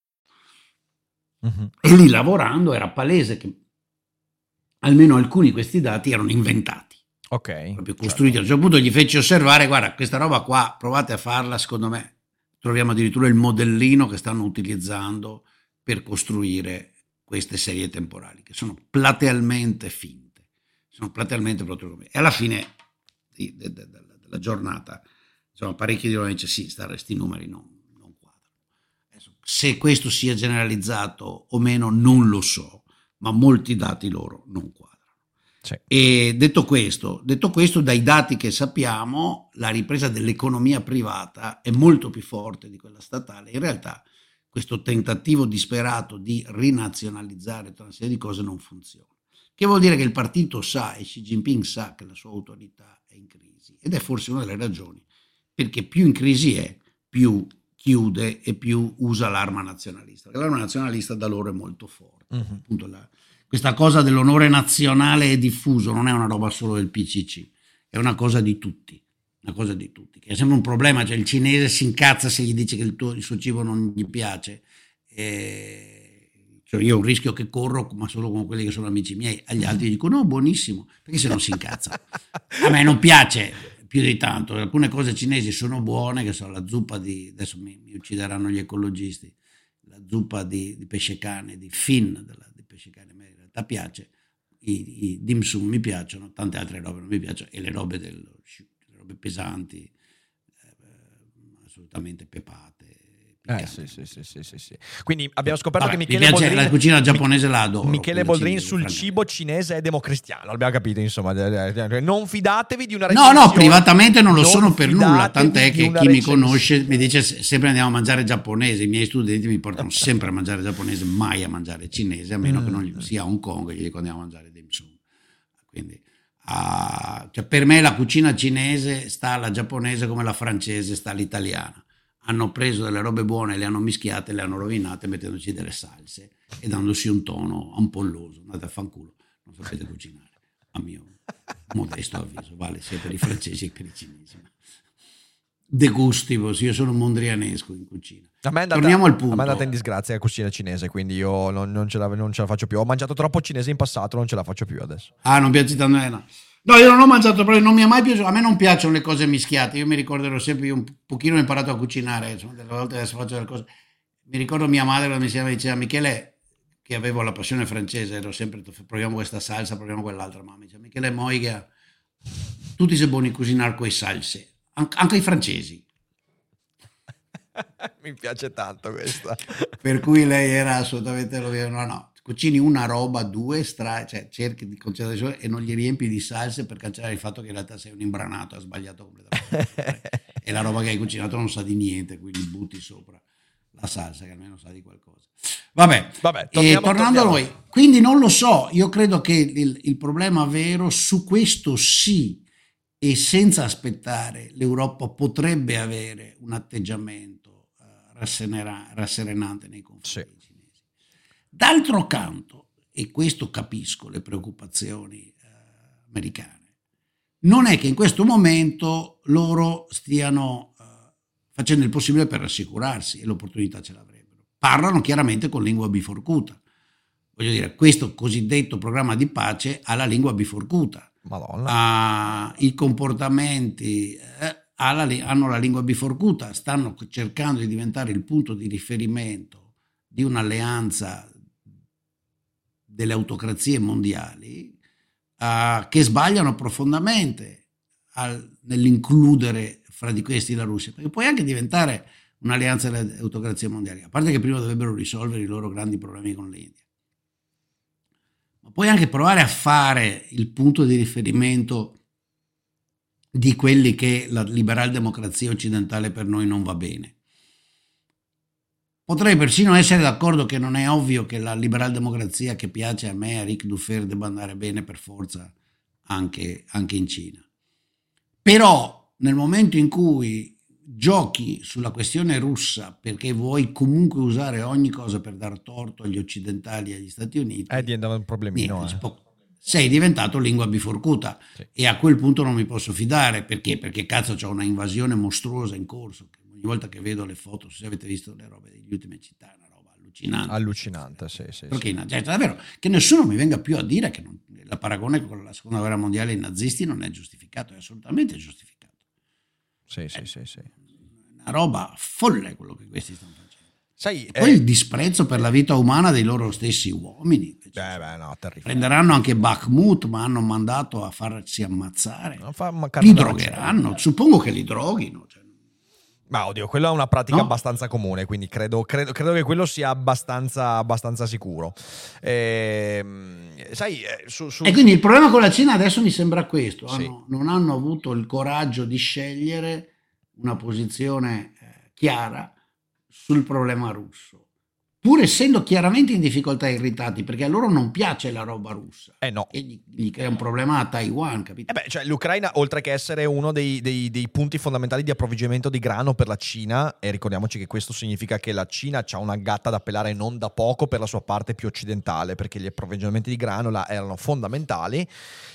Uh-huh. 1.41 1.69
E 1.81 1.95
lì 1.95 2.07
lavorando 2.07 2.73
era 2.73 2.89
palese 2.89 3.37
che 3.37 3.53
almeno 4.79 5.17
alcuni 5.17 5.47
di 5.47 5.53
questi 5.53 5.81
dati 5.81 6.11
erano 6.11 6.31
inventati. 6.31 6.95
Ok. 7.29 7.73
Proprio 7.73 7.95
costruiti. 7.95 8.35
Certo. 8.35 8.37
A 8.37 8.41
un 8.41 8.45
certo 8.45 8.61
punto 8.61 8.79
gli 8.79 8.91
feci 8.91 9.17
osservare, 9.17 9.67
guarda, 9.67 9.93
questa 9.93 10.17
roba 10.17 10.41
qua, 10.41 10.75
provate 10.77 11.13
a 11.13 11.17
farla, 11.17 11.57
secondo 11.57 11.89
me. 11.89 12.17
Troviamo 12.59 12.91
addirittura 12.91 13.27
il 13.27 13.33
modellino 13.33 14.07
che 14.07 14.17
stanno 14.17 14.43
utilizzando 14.43 15.45
per 15.81 16.03
costruire 16.03 16.93
queste 17.23 17.57
serie 17.57 17.89
temporali, 17.89 18.43
che 18.43 18.53
sono 18.53 18.77
platealmente 18.89 19.89
finte. 19.89 20.49
Sono 20.87 21.09
platealmente 21.09 21.63
proprio 21.63 21.97
E 22.01 22.19
alla 22.19 22.29
fine 22.29 22.75
della 23.33 24.37
giornata, 24.39 25.01
insomma, 25.49 25.73
parecchi 25.73 26.07
di 26.07 26.13
loro 26.13 26.27
dicono, 26.27 26.47
sì, 26.47 26.71
questi 26.75 27.15
numeri 27.15 27.47
non, 27.47 27.80
se 29.53 29.77
questo 29.77 30.09
sia 30.09 30.33
generalizzato 30.33 31.47
o 31.49 31.59
meno 31.59 31.89
non 31.89 32.29
lo 32.29 32.39
so, 32.39 32.83
ma 33.17 33.31
molti 33.31 33.75
dati 33.75 34.07
loro 34.07 34.45
non 34.47 34.71
quadrano. 34.71 35.17
Sì. 35.61 35.77
E 35.87 36.35
detto 36.37 36.63
questo, 36.63 37.21
detto 37.25 37.49
questo, 37.49 37.81
dai 37.81 38.01
dati 38.01 38.37
che 38.37 38.49
sappiamo, 38.49 39.49
la 39.55 39.67
ripresa 39.67 40.07
dell'economia 40.07 40.79
privata 40.79 41.59
è 41.59 41.69
molto 41.69 42.09
più 42.09 42.21
forte 42.21 42.69
di 42.69 42.77
quella 42.77 43.01
statale. 43.01 43.51
In 43.51 43.59
realtà 43.59 44.01
questo 44.47 44.81
tentativo 44.81 45.45
disperato 45.45 46.15
di 46.15 46.45
rinazionalizzare 46.47 47.71
tutta 47.71 47.83
una 47.83 47.91
serie 47.91 48.13
di 48.13 48.17
cose 48.17 48.41
non 48.43 48.57
funziona. 48.57 49.13
Che 49.53 49.65
vuol 49.65 49.81
dire 49.81 49.97
che 49.97 50.03
il 50.03 50.13
partito 50.13 50.61
sa 50.61 50.95
e 50.95 51.03
Xi 51.03 51.21
Jinping 51.21 51.63
sa 51.63 51.93
che 51.93 52.05
la 52.05 52.15
sua 52.15 52.29
autorità 52.29 53.03
è 53.05 53.15
in 53.15 53.27
crisi 53.27 53.77
ed 53.81 53.93
è 53.93 53.99
forse 53.99 54.31
una 54.31 54.45
delle 54.45 54.55
ragioni 54.55 55.03
perché 55.53 55.83
più 55.83 56.05
in 56.05 56.13
crisi 56.13 56.55
è, 56.55 56.73
più 57.09 57.45
chiude 57.81 58.41
e 58.41 58.53
più 58.53 58.93
usa 58.99 59.27
l'arma 59.27 59.63
nazionalista. 59.63 60.29
L'arma 60.31 60.57
nazionalista 60.57 61.15
da 61.15 61.25
loro 61.25 61.49
è 61.49 61.51
molto 61.51 61.87
forte. 61.87 62.25
Uh-huh. 62.35 62.59
Appunto 62.61 62.85
la, 62.85 63.09
questa 63.47 63.73
cosa 63.73 64.03
dell'onore 64.03 64.49
nazionale 64.49 65.31
è 65.31 65.37
diffuso, 65.39 65.91
non 65.91 66.07
è 66.07 66.11
una 66.11 66.27
roba 66.27 66.51
solo 66.51 66.75
del 66.75 66.89
PCC, 66.89 67.49
è 67.89 67.97
una 67.97 68.13
cosa 68.13 68.39
di 68.39 68.59
tutti. 68.59 69.01
Una 69.43 69.53
cosa 69.55 69.73
di 69.73 69.91
tutti, 69.91 70.19
che 70.19 70.29
è 70.29 70.35
sempre 70.35 70.55
un 70.55 70.61
problema, 70.61 71.03
cioè 71.03 71.17
il 71.17 71.25
cinese 71.25 71.67
si 71.67 71.83
incazza 71.83 72.29
se 72.29 72.43
gli 72.43 72.53
dice 72.53 72.75
che 72.75 72.83
il, 72.83 72.95
tuo, 72.95 73.13
il 73.13 73.23
suo 73.23 73.39
cibo 73.39 73.63
non 73.63 73.91
gli 73.95 74.05
piace. 74.05 74.61
E, 75.07 76.29
cioè 76.63 76.83
io 76.83 76.93
ho 76.93 76.99
un 76.99 77.03
rischio 77.03 77.33
che 77.33 77.49
corro, 77.49 77.89
ma 77.95 78.07
solo 78.07 78.29
con 78.29 78.45
quelli 78.45 78.63
che 78.63 78.69
sono 78.69 78.85
amici 78.85 79.15
miei, 79.15 79.41
agli 79.47 79.63
altri 79.63 79.89
dico 79.89 80.07
no, 80.07 80.23
buonissimo, 80.23 80.87
perché 81.01 81.19
se 81.19 81.27
non 81.27 81.39
si 81.39 81.49
incazza. 81.49 81.99
A 82.63 82.69
me 82.69 82.83
non 82.83 82.99
piace, 82.99 83.51
più 83.91 84.01
di 84.01 84.15
tanto. 84.15 84.53
Alcune 84.53 84.87
cose 84.87 85.13
cinesi 85.13 85.51
sono 85.51 85.81
buone, 85.81 86.23
che 86.23 86.31
sono 86.31 86.53
la 86.53 86.65
zuppa 86.65 86.97
di, 86.97 87.27
adesso 87.29 87.59
mi, 87.59 87.77
mi 87.83 87.93
uccideranno 87.93 88.49
gli 88.49 88.57
ecologisti, 88.57 89.35
la 89.81 90.01
zuppa 90.07 90.45
di, 90.45 90.77
di 90.77 90.85
pesce 90.85 91.17
cane, 91.17 91.57
di 91.57 91.69
fin 91.69 92.13
della, 92.25 92.49
di 92.55 92.63
pesce 92.63 92.89
cane, 92.89 93.11
a 93.11 93.15
me 93.15 93.27
in 93.27 93.35
realtà 93.35 93.65
piace, 93.65 94.09
i, 94.59 95.11
i 95.11 95.19
dim 95.21 95.41
sum 95.41 95.67
mi 95.67 95.81
piacciono, 95.81 96.31
tante 96.31 96.55
altre 96.55 96.79
robe 96.79 97.01
non 97.01 97.09
mi 97.09 97.19
piacciono, 97.19 97.49
e 97.51 97.59
le 97.59 97.69
robe, 97.69 97.99
del, 97.99 98.15
le 98.15 98.97
robe 98.97 99.15
pesanti, 99.15 99.83
eh, 99.83 100.75
assolutamente 101.65 102.25
pepate, 102.25 102.80
eh, 103.43 103.65
sì, 103.65 103.87
sì, 103.87 104.05
sì, 104.05 104.21
sì, 104.23 104.57
sì, 104.59 104.77
Quindi 105.03 105.27
abbiamo 105.33 105.57
scoperto 105.57 105.87
Vabbè, 105.87 105.97
che 105.97 106.05
Michele 106.05 106.29
Boldrin, 106.29 106.55
la 106.55 106.69
cucina 106.69 107.01
giapponese 107.01 107.47
la 107.47 107.63
adoro. 107.63 107.87
Michele 107.87 108.23
Boldrin 108.23 108.59
sul 108.59 108.85
cibo 108.85 109.25
cinese 109.25 109.77
è 109.77 109.81
democristiano, 109.81 110.45
l'abbiamo 110.45 110.71
capito, 110.71 110.99
insomma. 110.99 111.33
Non 111.33 112.27
fidatevi 112.27 112.85
di 112.85 112.93
una 112.93 113.07
recensione. 113.07 113.39
No, 113.39 113.45
no, 113.47 113.51
privatamente 113.51 114.21
non 114.21 114.35
lo 114.35 114.43
non 114.43 114.51
sono 114.51 114.73
per 114.73 114.89
nulla, 114.89 115.29
tant'è 115.29 115.71
che 115.71 115.71
chi 115.71 115.81
recensione. 115.81 116.11
mi 116.11 116.21
conosce 116.21 116.85
mi 116.87 116.97
dice 116.97 117.23
sempre 117.23 117.69
andiamo 117.69 117.89
a 117.89 117.91
mangiare 117.91 118.23
giapponese, 118.23 118.83
i 118.83 118.87
miei 118.87 119.07
studenti 119.07 119.47
mi 119.47 119.57
portano 119.57 119.89
sempre 119.89 120.27
a 120.27 120.31
mangiare 120.31 120.61
giapponese, 120.61 121.03
mai 121.05 121.43
a 121.43 121.49
mangiare 121.49 121.89
cinese, 121.89 122.35
a 122.35 122.37
meno 122.37 122.61
mm. 122.61 122.65
che 122.65 122.69
non 122.69 123.01
sia 123.01 123.23
a 123.23 123.25
Hong 123.25 123.39
Kong, 123.39 123.71
gli 123.71 123.81
dico 123.81 123.97
andiamo 123.97 124.19
a 124.19 124.21
mangiare 124.21 124.51
dim 124.51 124.67
sum. 124.69 124.87
Quindi 125.65 125.99
uh, 126.45 127.27
cioè 127.31 127.43
per 127.43 127.65
me 127.65 127.81
la 127.81 127.95
cucina 127.95 128.35
cinese 128.35 129.09
sta 129.09 129.29
alla 129.29 129.49
giapponese 129.49 130.05
come 130.05 130.23
la 130.23 130.33
francese 130.33 130.93
sta 130.93 131.09
all'italiana 131.09 131.83
hanno 132.25 132.51
preso 132.51 132.83
delle 132.83 133.01
robe 133.01 133.23
buone, 133.25 133.57
le 133.57 133.65
hanno 133.65 133.79
mischiate, 133.79 134.33
le 134.33 134.41
hanno 134.41 134.57
rovinate 134.57 135.07
mettendoci 135.07 135.53
delle 135.53 135.71
salse 135.71 136.31
e 136.59 136.67
dandosi 136.67 137.07
un 137.09 137.23
tono 137.23 137.73
ampolloso. 137.75 138.41
Andate 138.41 138.65
a 138.65 138.69
fanculo, 138.69 139.15
non 139.43 139.55
sapete 139.55 139.85
cucinare, 139.85 140.29
a 140.71 140.81
mio 140.81 141.05
modesto 141.73 142.17
avviso, 142.17 142.55
vale 142.55 142.81
sia 142.81 142.99
per 142.99 143.11
i 143.13 143.17
francesi 143.17 143.71
che 143.71 143.83
per 143.83 143.85
i 143.91 143.93
cinesi. 143.95 144.37
Degustivos, 145.73 146.59
io 146.59 146.73
sono 146.73 146.91
mondrianesco 146.91 147.73
in 147.73 147.87
cucina. 147.87 148.27
Andata, 148.41 148.73
Torniamo 148.75 149.05
al 149.05 149.15
punto. 149.15 149.33
A 149.33 149.37
me 149.37 149.43
è 149.43 149.45
andata 149.45 149.63
in 149.63 149.69
disgrazia 149.69 150.15
la 150.15 150.19
cucina 150.19 150.49
cinese, 150.49 150.89
quindi 150.89 151.15
io 151.15 151.49
non, 151.49 151.71
non 151.71 151.87
ce 151.87 151.97
la, 151.97 152.07
non 152.07 152.33
ce 152.33 152.41
la 152.41 152.47
faccio 152.47 152.67
più. 152.67 152.77
Ho 152.77 152.83
mangiato 152.83 153.13
troppo 153.13 153.39
cinese 153.39 153.69
in 153.69 153.77
passato, 153.77 154.17
non 154.17 154.27
ce 154.27 154.35
la 154.35 154.43
faccio 154.43 154.65
più 154.65 154.81
adesso. 154.81 155.13
Ah, 155.21 155.39
non 155.39 155.49
piace 155.51 155.77
tanto. 155.77 155.97
eh, 155.97 156.09
no. 156.09 156.25
No, 156.63 156.75
io 156.75 156.89
non 156.89 156.99
ho 156.99 157.07
mangiato 157.07 157.43
proprio, 157.43 157.59
non 157.59 157.73
mi 157.73 157.81
è 157.81 157.87
mai 157.87 158.03
piaciuto. 158.03 158.27
A 158.27 158.31
me 158.31 158.41
non 158.41 158.55
piacciono 158.55 158.93
le 158.93 159.01
cose 159.01 159.25
mischiate. 159.25 159.77
Io 159.77 159.87
mi 159.87 159.95
ricorderò 159.95 160.37
sempre, 160.37 160.67
io 160.67 160.75
un 160.75 160.85
pochino 161.05 161.35
ho 161.35 161.39
imparato 161.39 161.71
a 161.71 161.77
cucinare, 161.77 162.31
insomma, 162.31 162.53
delle 162.53 162.69
volte 162.69 162.95
adesso 162.95 163.17
faccio 163.17 163.33
delle 163.33 163.45
cose. 163.47 163.65
Mi 164.25 164.37
ricordo 164.37 164.67
mia 164.67 164.83
madre 164.83 165.07
quando 165.07 165.25
mi 165.25 165.55
diceva, 165.55 165.75
Michele, 165.75 166.37
che 166.83 166.95
avevo 166.95 167.23
la 167.23 167.31
passione 167.31 167.65
francese, 167.65 168.15
ero 168.15 168.31
sempre, 168.31 168.61
proviamo 168.85 169.15
questa 169.15 169.39
salsa, 169.39 169.75
proviamo 169.75 170.01
quell'altra. 170.03 170.43
Ma 170.43 170.55
mi 170.55 170.65
diceva, 170.65 170.83
Michele 170.83 171.09
Moiga, 171.09 171.67
tutti 172.75 172.95
sei 172.95 173.07
buoni 173.07 173.29
a 173.29 173.31
cucinare 173.31 173.75
le 173.77 173.89
salse, 173.89 174.47
An- 174.73 174.87
anche 174.95 175.17
i 175.17 175.21
francesi. 175.21 175.83
mi 178.03 178.13
piace 178.13 178.51
tanto 178.53 178.91
questa. 178.91 179.35
per 179.81 179.99
cui 179.99 180.25
lei 180.25 180.49
era 180.51 180.75
assolutamente 180.75 181.39
no 181.39 181.85
no 181.85 182.10
cucini 182.31 182.57
una 182.57 182.85
roba 182.85 183.23
due 183.23 183.63
stra 183.63 184.05
cioè 184.05 184.27
cerchi 184.29 184.67
di 184.67 184.77
concentrare 184.77 185.39
e 185.39 185.47
non 185.47 185.61
gli 185.61 185.73
riempi 185.75 186.07
di 186.07 186.19
salse 186.19 186.65
per 186.65 186.77
cancellare 186.77 187.13
il 187.13 187.19
fatto 187.19 187.41
che 187.41 187.47
in 187.47 187.53
realtà 187.53 187.77
sei 187.77 187.91
un 187.91 188.01
imbranato 188.01 188.55
ha 188.55 188.59
sbagliato 188.59 189.05
completamente 189.05 190.09
e 190.43 190.51
la 190.51 190.61
roba 190.61 190.81
che 190.81 190.89
hai 190.89 190.97
cucinato 190.97 191.35
non 191.37 191.49
sa 191.49 191.61
di 191.63 191.75
niente 191.75 192.17
quindi 192.19 192.39
butti 192.41 192.79
sopra 192.81 193.21
la 193.71 193.87
salsa 193.87 194.25
che 194.25 194.31
almeno 194.31 194.57
sa 194.57 194.71
di 194.71 194.81
qualcosa 194.81 195.27
vabbè, 195.73 196.09
Vabbè 196.21 196.41
e 196.43 196.47
torniamo, 196.51 196.81
tornando 196.85 197.21
torniamo. 197.21 197.35
a 197.35 197.39
noi 197.51 197.63
quindi 197.69 197.99
non 198.01 198.19
lo 198.19 198.29
so 198.29 198.69
io 198.71 198.89
credo 198.89 199.21
che 199.21 199.33
il, 199.33 199.79
il 199.83 199.97
problema 199.97 200.45
vero 200.45 200.89
su 200.89 201.23
questo 201.23 201.75
sì 201.75 202.43
e 202.97 203.15
senza 203.15 203.63
aspettare 203.63 204.51
l'Europa 204.53 205.09
potrebbe 205.09 205.77
avere 205.77 206.35
un 206.41 206.51
atteggiamento 206.53 207.69
rassenera- 208.13 208.91
rasserenante 208.93 209.67
nei 209.67 209.81
confronti 209.81 210.09
Sì. 210.39 210.40
D'altro 211.53 212.07
canto, 212.07 212.67
e 212.93 213.11
questo 213.11 213.49
capisco 213.49 214.07
le 214.07 214.21
preoccupazioni 214.21 215.23
eh, 215.23 215.33
americane, 216.07 216.59
non 217.39 217.65
è 217.65 217.77
che 217.77 217.87
in 217.87 217.95
questo 217.95 218.23
momento 218.23 219.19
loro 219.25 219.87
stiano 219.89 220.73
eh, 220.79 220.83
facendo 221.49 221.83
il 221.83 221.89
possibile 221.89 222.25
per 222.25 222.39
rassicurarsi 222.39 223.19
e 223.19 223.25
l'opportunità 223.25 223.81
ce 223.81 223.91
l'avrebbero. 223.91 224.45
Parlano 224.57 225.01
chiaramente 225.01 225.49
con 225.49 225.61
lingua 225.61 225.89
biforcuta. 225.89 226.59
Voglio 227.33 227.51
dire, 227.51 227.75
questo 227.75 228.13
cosiddetto 228.13 228.77
programma 228.77 229.15
di 229.15 229.27
pace 229.27 229.81
ha 229.83 229.95
la 229.95 230.05
lingua 230.05 230.33
biforcuta 230.33 231.11
Madonna. 231.23 231.65
ha 231.67 232.55
i 232.59 232.73
comportamenti, 232.73 234.13
eh, 234.13 234.55
ha 234.75 234.91
la 234.93 235.03
hanno 235.25 235.49
la 235.49 235.57
lingua 235.57 235.83
biforcuta, 235.83 236.53
stanno 236.53 236.95
cercando 237.09 237.59
di 237.59 237.67
diventare 237.67 238.11
il 238.11 238.23
punto 238.23 238.53
di 238.53 238.67
riferimento 238.67 239.73
di 240.07 240.23
un'alleanza 240.23 241.30
delle 243.01 243.13
autocrazie 243.13 243.79
mondiali 243.79 244.77
eh, 245.37 245.87
che 245.89 246.03
sbagliano 246.03 246.55
profondamente 246.55 247.67
al- 248.13 248.57
nell'includere 248.61 249.81
fra 249.89 250.11
di 250.11 250.21
questi 250.21 250.55
la 250.55 250.63
Russia, 250.63 250.91
perché 250.93 251.09
puoi 251.09 251.25
anche 251.25 251.43
diventare 251.43 252.07
un'alleanza 252.39 252.89
delle 252.89 253.19
autocrazie 253.19 253.67
mondiali, 253.67 254.01
a 254.01 254.09
parte 254.09 254.31
che 254.31 254.39
prima 254.39 254.59
dovrebbero 254.59 254.95
risolvere 254.95 255.41
i 255.41 255.45
loro 255.45 255.69
grandi 255.69 255.97
problemi 255.97 256.33
con 256.33 256.49
l'India 256.49 256.81
ma 258.61 258.71
puoi 258.71 258.87
anche 258.87 259.07
provare 259.07 259.41
a 259.41 259.47
fare 259.47 260.27
il 260.29 260.47
punto 260.47 260.85
di 260.85 260.95
riferimento 260.95 261.97
di 263.29 263.55
quelli 263.55 263.95
che 263.95 264.27
la 264.29 264.43
liberal 264.43 264.91
democrazia 264.91 265.51
occidentale 265.51 266.11
per 266.11 266.25
noi 266.25 266.45
non 266.45 266.63
va 266.63 266.75
bene. 266.75 267.20
Potrei 269.11 269.35
persino 269.35 269.73
essere 269.75 270.01
d'accordo 270.01 270.45
che 270.45 270.57
non 270.57 270.75
è 270.75 270.89
ovvio 270.89 271.25
che 271.25 271.37
la 271.37 271.53
liberal 271.53 271.91
democrazia 271.91 272.55
che 272.55 272.69
piace 272.69 273.09
a 273.09 273.13
me, 273.13 273.41
a 273.41 273.43
Ric 273.43 273.65
Dufer, 273.65 274.05
debba 274.05 274.25
andare 274.27 274.55
bene 274.55 274.83
per 274.83 274.95
forza 274.95 275.51
anche, 276.03 276.63
anche 276.69 276.95
in 276.95 277.07
Cina. 277.07 277.45
Però 278.41 279.11
nel 279.17 279.35
momento 279.35 279.75
in 279.75 279.89
cui 279.89 280.57
giochi 280.81 281.59
sulla 281.61 281.91
questione 281.91 282.39
russa 282.39 282.97
perché 282.97 283.33
vuoi 283.33 283.73
comunque 283.73 284.21
usare 284.21 284.61
ogni 284.61 284.89
cosa 284.89 285.19
per 285.19 285.33
dar 285.33 285.59
torto 285.59 286.03
agli 286.03 286.17
occidentali 286.17 286.93
e 286.93 286.95
agli 286.95 287.09
Stati 287.09 287.37
Uniti, 287.37 287.65
Eh, 287.69 287.83
diventa 287.83 288.07
un 288.07 288.23
problemino. 288.23 288.77
niente, 288.77 289.05
eh. 289.05 289.11
sei 289.59 289.89
diventato 289.89 290.39
lingua 290.39 290.67
biforcuta 290.67 291.37
Sì. 291.53 291.67
e 291.73 291.85
a 291.85 291.97
quel 291.97 292.15
punto 292.15 292.43
non 292.43 292.53
mi 292.53 292.63
posso 292.63 292.93
fidare 292.93 293.43
perché? 293.43 293.77
Perché 293.77 294.05
cazzo 294.05 294.35
c'è 294.35 294.47
una 294.47 294.63
invasione 294.63 295.15
mostruosa 295.15 295.75
in 295.75 295.85
corso. 295.85 296.29
che 296.31 296.39
Ogni 296.61 296.69
volta 296.73 296.89
che 296.89 296.99
vedo 297.01 297.25
le 297.25 297.33
foto, 297.33 297.69
se 297.71 297.87
avete 297.87 298.05
visto 298.05 298.35
le 298.35 298.47
robe 298.47 298.69
degli 298.69 298.85
ultime 298.91 299.19
città, 299.19 299.51
è 299.51 299.55
una 299.57 299.67
roba 299.73 299.91
allucinante. 299.97 300.51
Allucinante, 300.51 301.27
sì, 301.27 301.43
sì. 301.49 301.65
Perché 301.65 301.89
sì. 301.89 301.95
in- 301.95 302.07
cioè, 302.07 302.21
davvero, 302.21 302.59
che 302.77 302.87
nessuno 302.87 303.25
mi 303.25 303.35
venga 303.35 303.57
più 303.59 303.75
a 303.77 303.81
dire 303.81 304.11
che 304.11 304.21
non- 304.21 304.39
la 304.65 304.77
paragone 304.77 305.25
con 305.25 305.43
la 305.43 305.53
seconda 305.53 305.79
guerra 305.79 305.97
mondiale 305.97 306.33
e 306.33 306.35
i 306.35 306.39
nazisti 306.39 306.85
non 306.85 307.01
è 307.01 307.09
giustificato, 307.09 307.73
è 307.73 307.77
assolutamente 307.77 308.35
giustificato. 308.37 308.93
Sì, 309.87 310.07
sì, 310.07 310.21
sì, 310.25 310.41
sì. 310.45 310.59
È 310.59 311.41
una 311.41 311.49
roba 311.51 311.93
folle 311.97 312.55
quello 312.55 312.75
che 312.75 312.87
questi 312.87 313.15
stanno 313.15 313.31
facendo. 313.33 313.49
Sai, 313.95 314.29
Poi 314.31 314.49
eh, 314.49 314.53
il 314.53 314.63
disprezzo 314.63 315.25
per 315.25 315.39
la 315.39 315.49
vita 315.49 315.75
umana 315.75 316.11
dei 316.11 316.23
loro 316.23 316.51
stessi 316.51 316.91
uomini. 316.91 317.57
beh, 317.73 317.97
beh, 317.97 318.17
no. 318.17 318.35
Prenderanno 318.61 319.13
anche 319.13 319.35
Bakhmut, 319.35 320.05
ma 320.05 320.23
hanno 320.23 320.41
mandato 320.41 321.03
a 321.03 321.09
farsi 321.11 321.63
ammazzare. 321.63 322.37
Non 322.37 322.53
fa 322.53 322.71
Li 322.99 323.13
drogheranno, 323.13 323.97
suppongo 323.97 324.37
che 324.37 324.51
li 324.51 324.63
droghino. 324.63 325.25
cioè. 325.27 325.40
Ma 326.31 326.47
oddio, 326.47 326.65
quella 326.67 326.87
è 326.87 326.91
una 326.91 327.07
pratica 327.07 327.37
No? 327.37 327.43
abbastanza 327.43 327.89
comune, 327.89 328.23
quindi 328.23 328.47
credo, 328.47 328.83
credo- 328.83 329.11
credo 329.11 329.33
che 329.33 329.43
quello 329.43 329.65
sia 329.65 329.89
abbastanza, 329.89 330.77
abbastanza 330.77 331.25
sicuro. 331.25 331.73
Ehm, 332.21 333.49
sai, 333.71 334.01
eh, 334.01 334.23
su, 334.27 334.49
su- 334.49 334.63
E 334.65 334.71
quindi 334.71 334.91
il 334.91 334.99
problema 334.99 335.29
con 335.29 335.41
la 335.41 335.49
Cina 335.51 335.73
adesso 335.73 336.01
mi 336.01 336.09
sembra 336.09 336.45
questo: 336.45 336.87
Sì. 336.87 337.03
hanno- 337.03 337.25
non 337.27 337.49
hanno 337.49 337.73
avuto 337.73 338.11
il 338.13 338.25
coraggio 338.25 338.85
di 338.85 338.95
scegliere 338.97 339.89
una 340.37 340.55
posizione 340.55 341.51
eh, 341.59 341.91
chiara 341.93 342.53
sul 343.09 343.43
problema 343.43 343.91
russo, 343.91 344.40
pur 345.01 345.19
essendo 345.19 345.63
chiaramente 345.63 346.11
in 346.13 346.19
difficoltà 346.21 346.67
e 346.67 346.73
irritati, 346.73 347.23
perché 347.23 347.45
a 347.45 347.47
loro 347.47 347.67
non 347.71 347.89
piace 347.89 348.31
la 348.31 348.43
roba 348.43 348.71
russa. 348.71 349.13
Eh 349.17 349.31
no. 349.31 349.47
E 349.49 349.61
gli, 349.61 349.81
gli 349.83 350.11
crea 350.11 350.29
un 350.29 350.35
problema 350.35 350.77
a 350.77 350.85
Taiwan, 350.85 351.41
capito? 351.41 351.71
Eh 351.71 351.73
beh, 351.73 351.89
cioè, 351.89 352.03
l'Ucraina, 352.05 352.51
oltre 352.55 352.81
che 352.81 352.91
essere 352.91 353.25
uno 353.25 353.51
dei, 353.51 353.81
dei- 353.81 354.11
dei 354.11 354.29
punti 354.29 354.59
fondamentali 354.59 355.01
di 355.01 355.09
approvvigionamento 355.09 355.69
di 355.69 355.79
grano 355.79 356.13
per 356.13 356.27
la 356.27 356.35
Cina, 356.35 356.99
e 356.99 357.09
ricordiamoci 357.09 357.57
che 357.57 357.65
questo 357.65 357.93
significa 357.93 358.37
che 358.37 358.51
la 358.51 358.65
Cina 358.65 359.03
ha 359.09 359.17
una 359.17 359.37
gatta 359.37 359.71
da 359.71 359.79
pelare 359.79 360.13
non 360.13 360.37
da 360.37 360.51
poco 360.51 360.85
per 360.85 360.99
la 360.99 361.07
sua 361.07 361.21
parte 361.21 361.55
più 361.55 361.67
occidentale, 361.67 362.35
perché 362.35 362.59
gli 362.59 362.67
approvvigionamenti 362.67 363.31
di 363.31 363.37
grano 363.37 363.71
là 363.71 363.89
erano 363.89 364.15
fondamentali, 364.17 365.07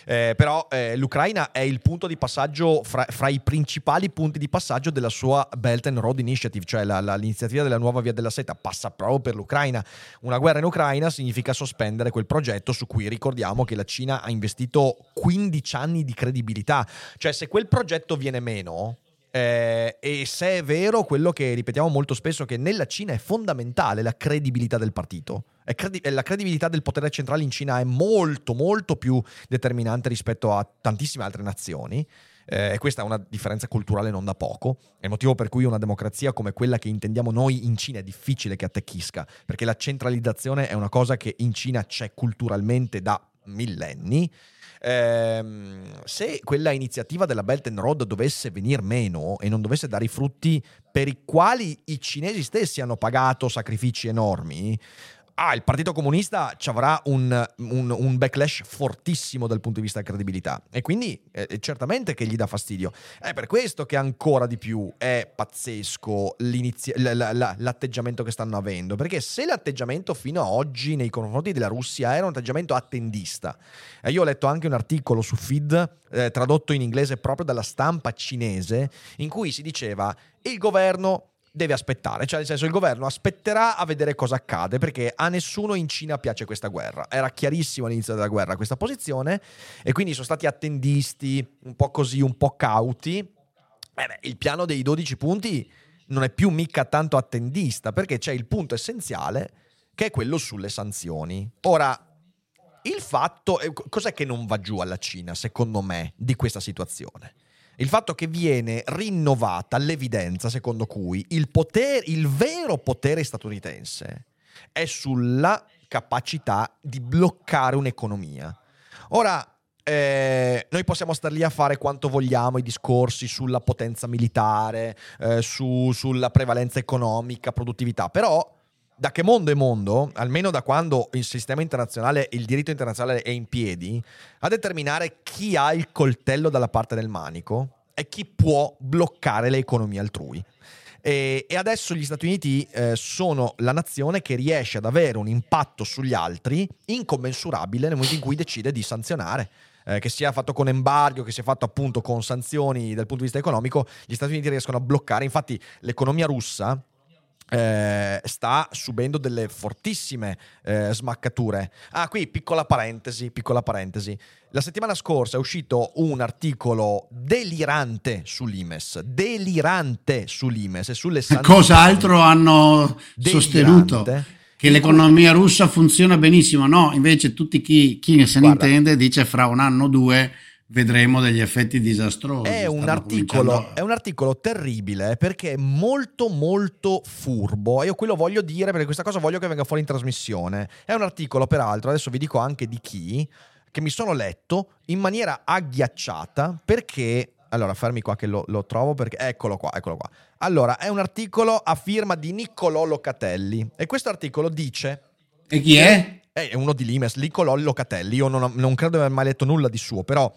eh, 0.07 0.35
però 0.37 0.67
eh, 0.69 0.97
l'Ucraina 0.97 1.53
è 1.53 1.61
il 1.61 1.81
punto 1.81 2.09
di 2.09 2.17
passaggio 2.17 2.83
fra, 2.83 3.07
fra 3.09 3.29
i 3.29 3.39
principali 3.39 4.11
punti 4.11 4.41
di 4.41 4.49
passaggio 4.49 4.91
della 4.91 5.09
sua 5.09 5.49
Belt 5.57 5.87
and 5.87 5.99
Road 5.99 6.19
Initiative, 6.19 6.65
cioè 6.65 6.83
la- 6.83 7.01
la- 7.01 7.15
l'iniziativa 7.15 7.63
della 7.63 7.79
nuova 7.79 8.01
via 8.01 8.13
della 8.13 8.31
seta, 8.31 8.57
passa 8.57 8.91
proprio 8.91 9.21
per 9.21 9.35
l'Ucraina. 9.37 9.85
Una 10.23 10.39
guerra 10.39 10.59
in 10.59 10.65
Ucraina 10.65 11.11
significa 11.11 11.53
sospendere 11.53 12.11
quel 12.11 12.27
progetto 12.27 12.73
su 12.73 12.87
cui 12.87 13.09
ricordiamo 13.09 13.65
che 13.65 13.77
la 13.77 13.85
Cina 13.85 14.23
ha 14.23 14.31
investito 14.31 14.97
15 15.13 15.77
anni 15.77 16.05
di 16.05 16.15
credibilità. 16.15 16.87
Cioè 17.17 17.33
se 17.33 17.47
quel 17.47 17.69
progetto 17.69 18.17
viene 18.17 18.41
meno... 18.41 18.97
eh, 19.31 19.99
e 20.01 20.25
se 20.25 20.59
è 20.59 20.65
vero 20.65 21.05
quello 21.05 21.31
che 21.31 21.53
ripetiamo 21.53 21.89
molto 21.89 22.15
spesso, 22.15 22.47
che 22.47 22.57
nella 22.57 22.87
Cina 22.87 23.13
è 23.13 23.19
fondamentale 23.19 24.01
la 24.01 24.17
credibilità 24.17 24.79
del 24.79 24.93
partito, 24.93 25.45
credi- 25.75 26.01
la 26.11 26.23
credibilità 26.23 26.69
del 26.69 26.83
potere 26.83 27.11
centrale 27.11 27.43
in 27.43 27.51
Cina 27.51 27.79
è 27.79 27.85
molto 27.85 28.55
molto 28.55 28.97
più 28.97 29.21
determinante 29.49 30.09
rispetto 30.09 30.53
a 30.53 30.67
tantissime 30.81 31.25
altre 31.25 31.43
nazioni. 31.43 32.07
Eh, 32.47 32.75
e 32.75 32.79
questa 32.79 33.03
è 33.03 33.05
una 33.05 33.23
differenza 33.29 33.69
culturale 33.69 34.11
non 34.11 34.25
da 34.25 34.35
poco. 34.35 34.79
È 34.99 35.05
il 35.05 35.11
motivo 35.11 35.35
per 35.35 35.49
cui 35.49 35.65
una 35.65 35.79
democrazia 35.79 36.33
come 36.33 36.53
quella 36.53 36.79
che 36.79 36.89
intendiamo 36.89 37.31
noi 37.31 37.67
in 37.67 37.77
Cina 37.77 37.99
è 37.99 38.03
difficile 38.03 38.57
che 38.57 38.65
attecchisca, 38.65 39.27
perché 39.45 39.65
la 39.65 39.75
centralizzazione 39.75 40.69
è 40.69 40.73
una 40.73 40.89
cosa 40.89 41.17
che 41.17 41.35
in 41.39 41.53
Cina 41.53 41.85
c'è 41.85 42.15
culturalmente 42.15 43.03
da 43.03 43.21
millenni. 43.47 44.31
Ehm, 44.81 46.03
se 46.05 46.41
quella 46.45 46.71
iniziativa 46.71 47.27
della 47.27 47.43
Belt 47.43 47.67
and 47.67 47.79
Road 47.79 48.05
dovesse 48.05 48.51
venir 48.51 48.83
meno 48.83 49.39
e 49.39 49.49
non 49.49 49.61
dovesse 49.61 49.89
dare 49.89 50.05
i 50.05 50.09
frutti 50.09 50.63
per 50.93 51.09
i 51.09 51.23
quali 51.25 51.79
i 51.87 52.01
cinesi 52.01 52.43
stessi 52.43 52.81
hanno 52.81 52.97
pagato 52.97 53.49
sacrifici 53.49 54.09
enormi, 54.09 54.79
ah, 55.37 55.55
il 55.55 55.63
Partito 55.63 55.93
Comunista 55.93 56.55
ci 56.57 56.69
avrà 56.69 57.01
un, 57.05 57.47
un, 57.59 57.91
un, 57.91 58.19
backlash 58.19 58.63
fortissimo 58.65 59.47
dal 59.47 59.61
punto 59.61 59.79
di 59.79 59.85
vista 59.85 60.01
della 60.01 60.11
credibilità 60.11 60.63
e 60.71 60.81
quindi 60.83 61.21
eh, 61.31 61.59
certamente 61.61 62.15
che 62.15 62.27
gli 62.27 62.37
dà 62.37 62.47
fastidio. 62.47 62.93
È 63.19 63.33
per 63.35 63.47
questo 63.47 63.87
che 63.87 63.97
ancora 63.97 64.47
di 64.47 64.57
più 64.57 64.93
è 64.97 65.31
pazzesco 65.35 66.37
l- 66.39 66.59
l- 66.95 67.55
l'atteggiamento 67.59 68.23
che 68.23 68.31
stanno 68.31 68.57
avendo, 68.57 68.97
perché 68.97 69.21
se 69.21 69.45
l'atteggiamento 69.45 70.15
fino 70.15 70.41
ad 70.41 70.49
oggi 70.49 70.97
nei 70.97 71.11
confronti 71.11 71.53
della 71.53 71.69
Russia 71.69 72.15
era 72.15 72.25
un 72.25 72.31
atteggiamento 72.31 72.75
attendista, 72.75 73.57
e 74.03 74.11
io 74.11 74.23
ho 74.23 74.25
letto 74.25 74.47
anche 74.47 74.67
un 74.67 74.73
articolo 74.73 75.21
su 75.21 75.37
Feed 75.37 75.99
eh, 76.11 76.31
tradotto 76.31 76.73
in 76.73 76.81
inglese 76.81 77.17
proprio 77.19 77.45
dalla 77.45 77.63
stampa 77.63 78.13
cinese 78.13 78.91
in 79.17 79.29
cui 79.29 79.53
si 79.53 79.63
diceva 79.63 80.15
il 80.43 80.59
governo 80.59 81.31
deve 81.57 81.73
aspettare, 81.73 82.27
cioè 82.27 82.41
nel 82.41 82.47
senso 82.47 82.67
il 82.67 82.71
governo 82.71 83.07
aspetterà 83.07 83.79
a 83.79 83.87
vedere 83.87 84.15
cosa 84.15 84.35
accade 84.35 84.77
perché 84.77 85.11
a 85.17 85.31
nessuno 85.31 85.73
in 85.75 85.89
Cina 85.89 86.19
piace 86.19 86.45
questa 86.45 86.69
guerra. 86.69 87.07
Era 87.09 87.31
chiarissimo 87.31 87.87
all'inizio 87.87 88.13
della 88.13 88.29
guerra 88.29 88.57
questa 88.57 88.77
posizione 88.77 89.41
e 89.83 89.93
quindi 89.93 90.13
sono 90.13 90.27
stati 90.27 90.45
attendisti, 90.45 91.45
un 91.63 91.75
po' 91.75 91.91
così, 91.91 92.21
un 92.21 92.37
po' 92.37 92.57
cauti. 92.57 93.19
Eh 93.19 94.07
beh, 94.07 94.19
il 94.23 94.37
piano 94.37 94.67
dei 94.67 94.83
12 94.83 95.17
punti 95.17 95.73
non 96.09 96.25
è 96.25 96.31
più 96.31 96.51
mica 96.51 96.85
tanto 96.85 97.17
attendista 97.17 97.93
perché 97.93 98.19
c'è 98.19 98.33
il 98.33 98.45
punto 98.45 98.75
essenziale 98.75 99.51
che 99.95 100.07
è 100.07 100.11
quello 100.11 100.37
sulle 100.37 100.69
sanzioni. 100.69 101.51
Ora, 101.63 101.99
il 102.83 103.01
fatto, 103.01 103.59
cos'è 103.89 104.13
che 104.13 104.27
non 104.27 104.45
va 104.45 104.61
giù 104.61 104.79
alla 104.81 104.99
Cina, 104.99 105.35
secondo 105.35 105.81
me, 105.81 106.13
di 106.17 106.37
questa 106.37 106.61
situazione? 106.61 107.33
Il 107.77 107.89
fatto 107.89 108.15
che 108.15 108.27
viene 108.27 108.83
rinnovata 108.87 109.79
l'evidenza 109.79 110.49
secondo 110.49 110.87
cui 110.87 111.25
il, 111.31 111.49
potere, 111.49 112.03
il 112.07 112.29
vero 112.29 112.79
potere 112.79 113.23
statunitense 113.23 114.25
è 114.73 114.85
sulla 114.87 115.65
capacità 115.89 116.71
di 116.81 117.01
bloccare 117.01 117.77
un'economia. 117.77 118.57
Ora, 119.11 119.47
eh, 119.83 120.67
noi 120.69 120.85
possiamo 120.85 121.13
star 121.13 121.31
lì 121.31 121.43
a 121.43 121.51
fare 121.51 121.79
quanto 121.79 122.09
vogliamo 122.09 122.59
i 122.59 122.63
discorsi 122.63 123.29
sulla 123.29 123.61
potenza 123.61 124.09
militare, 124.09 124.97
eh, 125.21 125.43
su, 125.43 125.93
sulla 125.93 126.31
prevalenza 126.31 126.79
economica, 126.79 127.53
produttività, 127.53 128.09
però 128.09 128.56
da 128.99 129.13
che 129.13 129.23
mondo 129.23 129.51
è 129.51 129.55
mondo, 129.55 130.11
almeno 130.15 130.51
da 130.51 130.63
quando 130.63 131.11
il 131.13 131.25
sistema 131.25 131.61
internazionale, 131.61 132.29
il 132.33 132.47
diritto 132.47 132.71
internazionale 132.71 133.21
è 133.21 133.31
in 133.31 133.47
piedi, 133.47 134.03
a 134.41 134.49
determinare 134.49 135.19
chi 135.23 135.55
ha 135.55 135.75
il 135.75 135.93
coltello 135.93 136.49
dalla 136.49 136.69
parte 136.69 136.95
del 136.95 137.09
manico 137.09 137.69
e 137.93 138.09
chi 138.09 138.25
può 138.25 138.75
bloccare 138.79 139.51
le 139.51 139.59
economie 139.59 140.01
altrui. 140.01 140.43
E, 141.03 141.45
e 141.47 141.57
adesso 141.57 141.95
gli 141.95 142.05
Stati 142.05 142.27
Uniti 142.27 142.67
eh, 142.73 142.97
sono 142.97 143.55
la 143.59 143.73
nazione 143.73 144.23
che 144.23 144.35
riesce 144.35 144.79
ad 144.79 144.87
avere 144.87 145.19
un 145.19 145.29
impatto 145.29 145.85
sugli 145.85 146.15
altri 146.15 146.67
incommensurabile 146.87 147.89
nel 147.89 147.97
momento 147.97 148.15
in 148.15 148.21
cui 148.21 148.35
decide 148.35 148.73
di 148.73 148.83
sanzionare. 148.83 149.51
Eh, 149.89 150.01
che 150.01 150.09
sia 150.09 150.33
fatto 150.33 150.53
con 150.53 150.67
embargo, 150.67 151.23
che 151.23 151.31
sia 151.31 151.45
fatto 151.45 151.65
appunto 151.65 152.01
con 152.01 152.21
sanzioni 152.21 152.89
dal 152.93 153.07
punto 153.07 153.19
di 153.19 153.31
vista 153.31 153.39
economico, 153.39 153.87
gli 154.05 154.15
Stati 154.15 154.33
Uniti 154.33 154.49
riescono 154.49 154.79
a 154.79 154.81
bloccare. 154.81 155.23
Infatti, 155.23 155.61
l'economia 155.81 156.27
russa, 156.27 156.83
eh, 157.49 158.21
sta 158.25 158.69
subendo 158.73 159.19
delle 159.19 159.49
fortissime 159.49 160.37
eh, 160.65 160.93
smaccature. 160.93 161.71
Ah, 161.91 162.09
qui 162.09 162.27
piccola 162.27 162.65
parentesi, 162.65 163.31
piccola 163.31 163.63
parentesi. 163.63 164.17
La 164.51 164.61
settimana 164.61 164.95
scorsa 164.95 165.37
è 165.37 165.41
uscito 165.41 165.93
un 165.97 166.21
articolo 166.21 167.09
delirante 167.11 168.23
sull'Imes, 168.25 169.01
delirante 169.01 170.27
sull'Imes 170.27 170.89
e 170.89 170.95
sulle 170.95 171.21
sanzioni. 171.21 171.59
Cos'altro 171.59 172.21
hanno 172.21 172.99
delirante. 173.15 173.31
sostenuto? 173.31 174.25
Che 174.57 174.71
l'economia 174.71 175.33
russa 175.33 175.69
funziona 175.69 176.17
benissimo, 176.17 176.67
no? 176.67 176.93
Invece 176.95 177.35
tutti 177.35 177.61
chi, 177.61 177.99
chi 177.99 178.27
se 178.27 178.41
ne 178.41 178.47
Guarda, 178.47 178.67
intende 178.67 178.97
dice 178.97 179.27
fra 179.27 179.47
un 179.47 179.61
anno 179.61 179.85
o 179.85 179.89
due 179.89 180.33
vedremo 180.69 181.21
degli 181.21 181.41
effetti 181.41 181.81
disastrosi. 181.81 182.51
È 182.51 182.67
un, 182.67 182.89
articolo, 182.89 183.75
è 183.75 183.81
un, 183.81 183.91
articolo, 183.91 184.39
terribile 184.39 185.17
perché 185.17 185.53
è 185.53 185.57
molto 185.57 186.29
molto 186.29 187.03
furbo 187.05 187.83
e 187.83 187.87
io 187.87 187.95
qui 187.95 188.07
lo 188.07 188.17
voglio 188.17 188.43
dire 188.43 188.71
perché 188.71 188.85
questa 188.85 189.03
cosa 189.03 189.19
voglio 189.19 189.39
che 189.39 189.47
venga 189.47 189.65
fuori 189.65 189.83
in 189.83 189.87
trasmissione. 189.87 190.69
È 190.85 190.93
un 190.93 191.03
articolo 191.03 191.47
peraltro, 191.47 191.91
adesso 191.91 192.11
vi 192.11 192.19
dico 192.19 192.39
anche 192.39 192.67
di 192.67 192.79
chi, 192.81 193.29
che 193.71 193.81
mi 193.81 193.91
sono 193.91 194.13
letto 194.13 194.71
in 194.87 194.99
maniera 194.99 195.43
agghiacciata 195.45 196.61
perché... 196.65 197.33
Allora, 197.51 197.75
fermi 197.75 198.01
qua 198.01 198.17
che 198.17 198.27
lo, 198.27 198.45
lo 198.49 198.67
trovo 198.67 198.95
perché... 198.95 199.17
Eccolo 199.19 199.57
qua, 199.57 199.73
eccolo 199.73 199.97
qua. 199.97 200.11
Allora, 200.39 200.79
è 200.79 200.89
un 200.89 200.99
articolo 200.99 201.55
a 201.55 201.77
firma 201.77 202.17
di 202.17 202.33
Niccolò 202.33 202.85
Locatelli 202.85 203.71
e 203.77 203.87
questo 203.87 204.09
articolo 204.09 204.49
dice... 204.49 205.03
E 205.49 205.61
chi 205.61 205.77
è? 205.77 206.23
È 206.33 206.55
uno 206.55 206.73
di 206.73 206.85
Limes, 206.85 207.15
Niccolò 207.15 207.55
Locatelli. 207.55 208.17
Io 208.17 208.27
non, 208.27 208.53
non 208.57 208.75
credo 208.75 208.97
di 208.97 209.05
aver 209.05 209.13
mai 209.13 209.27
letto 209.27 209.45
nulla 209.45 209.69
di 209.69 209.79
suo, 209.79 210.03
però 210.03 210.31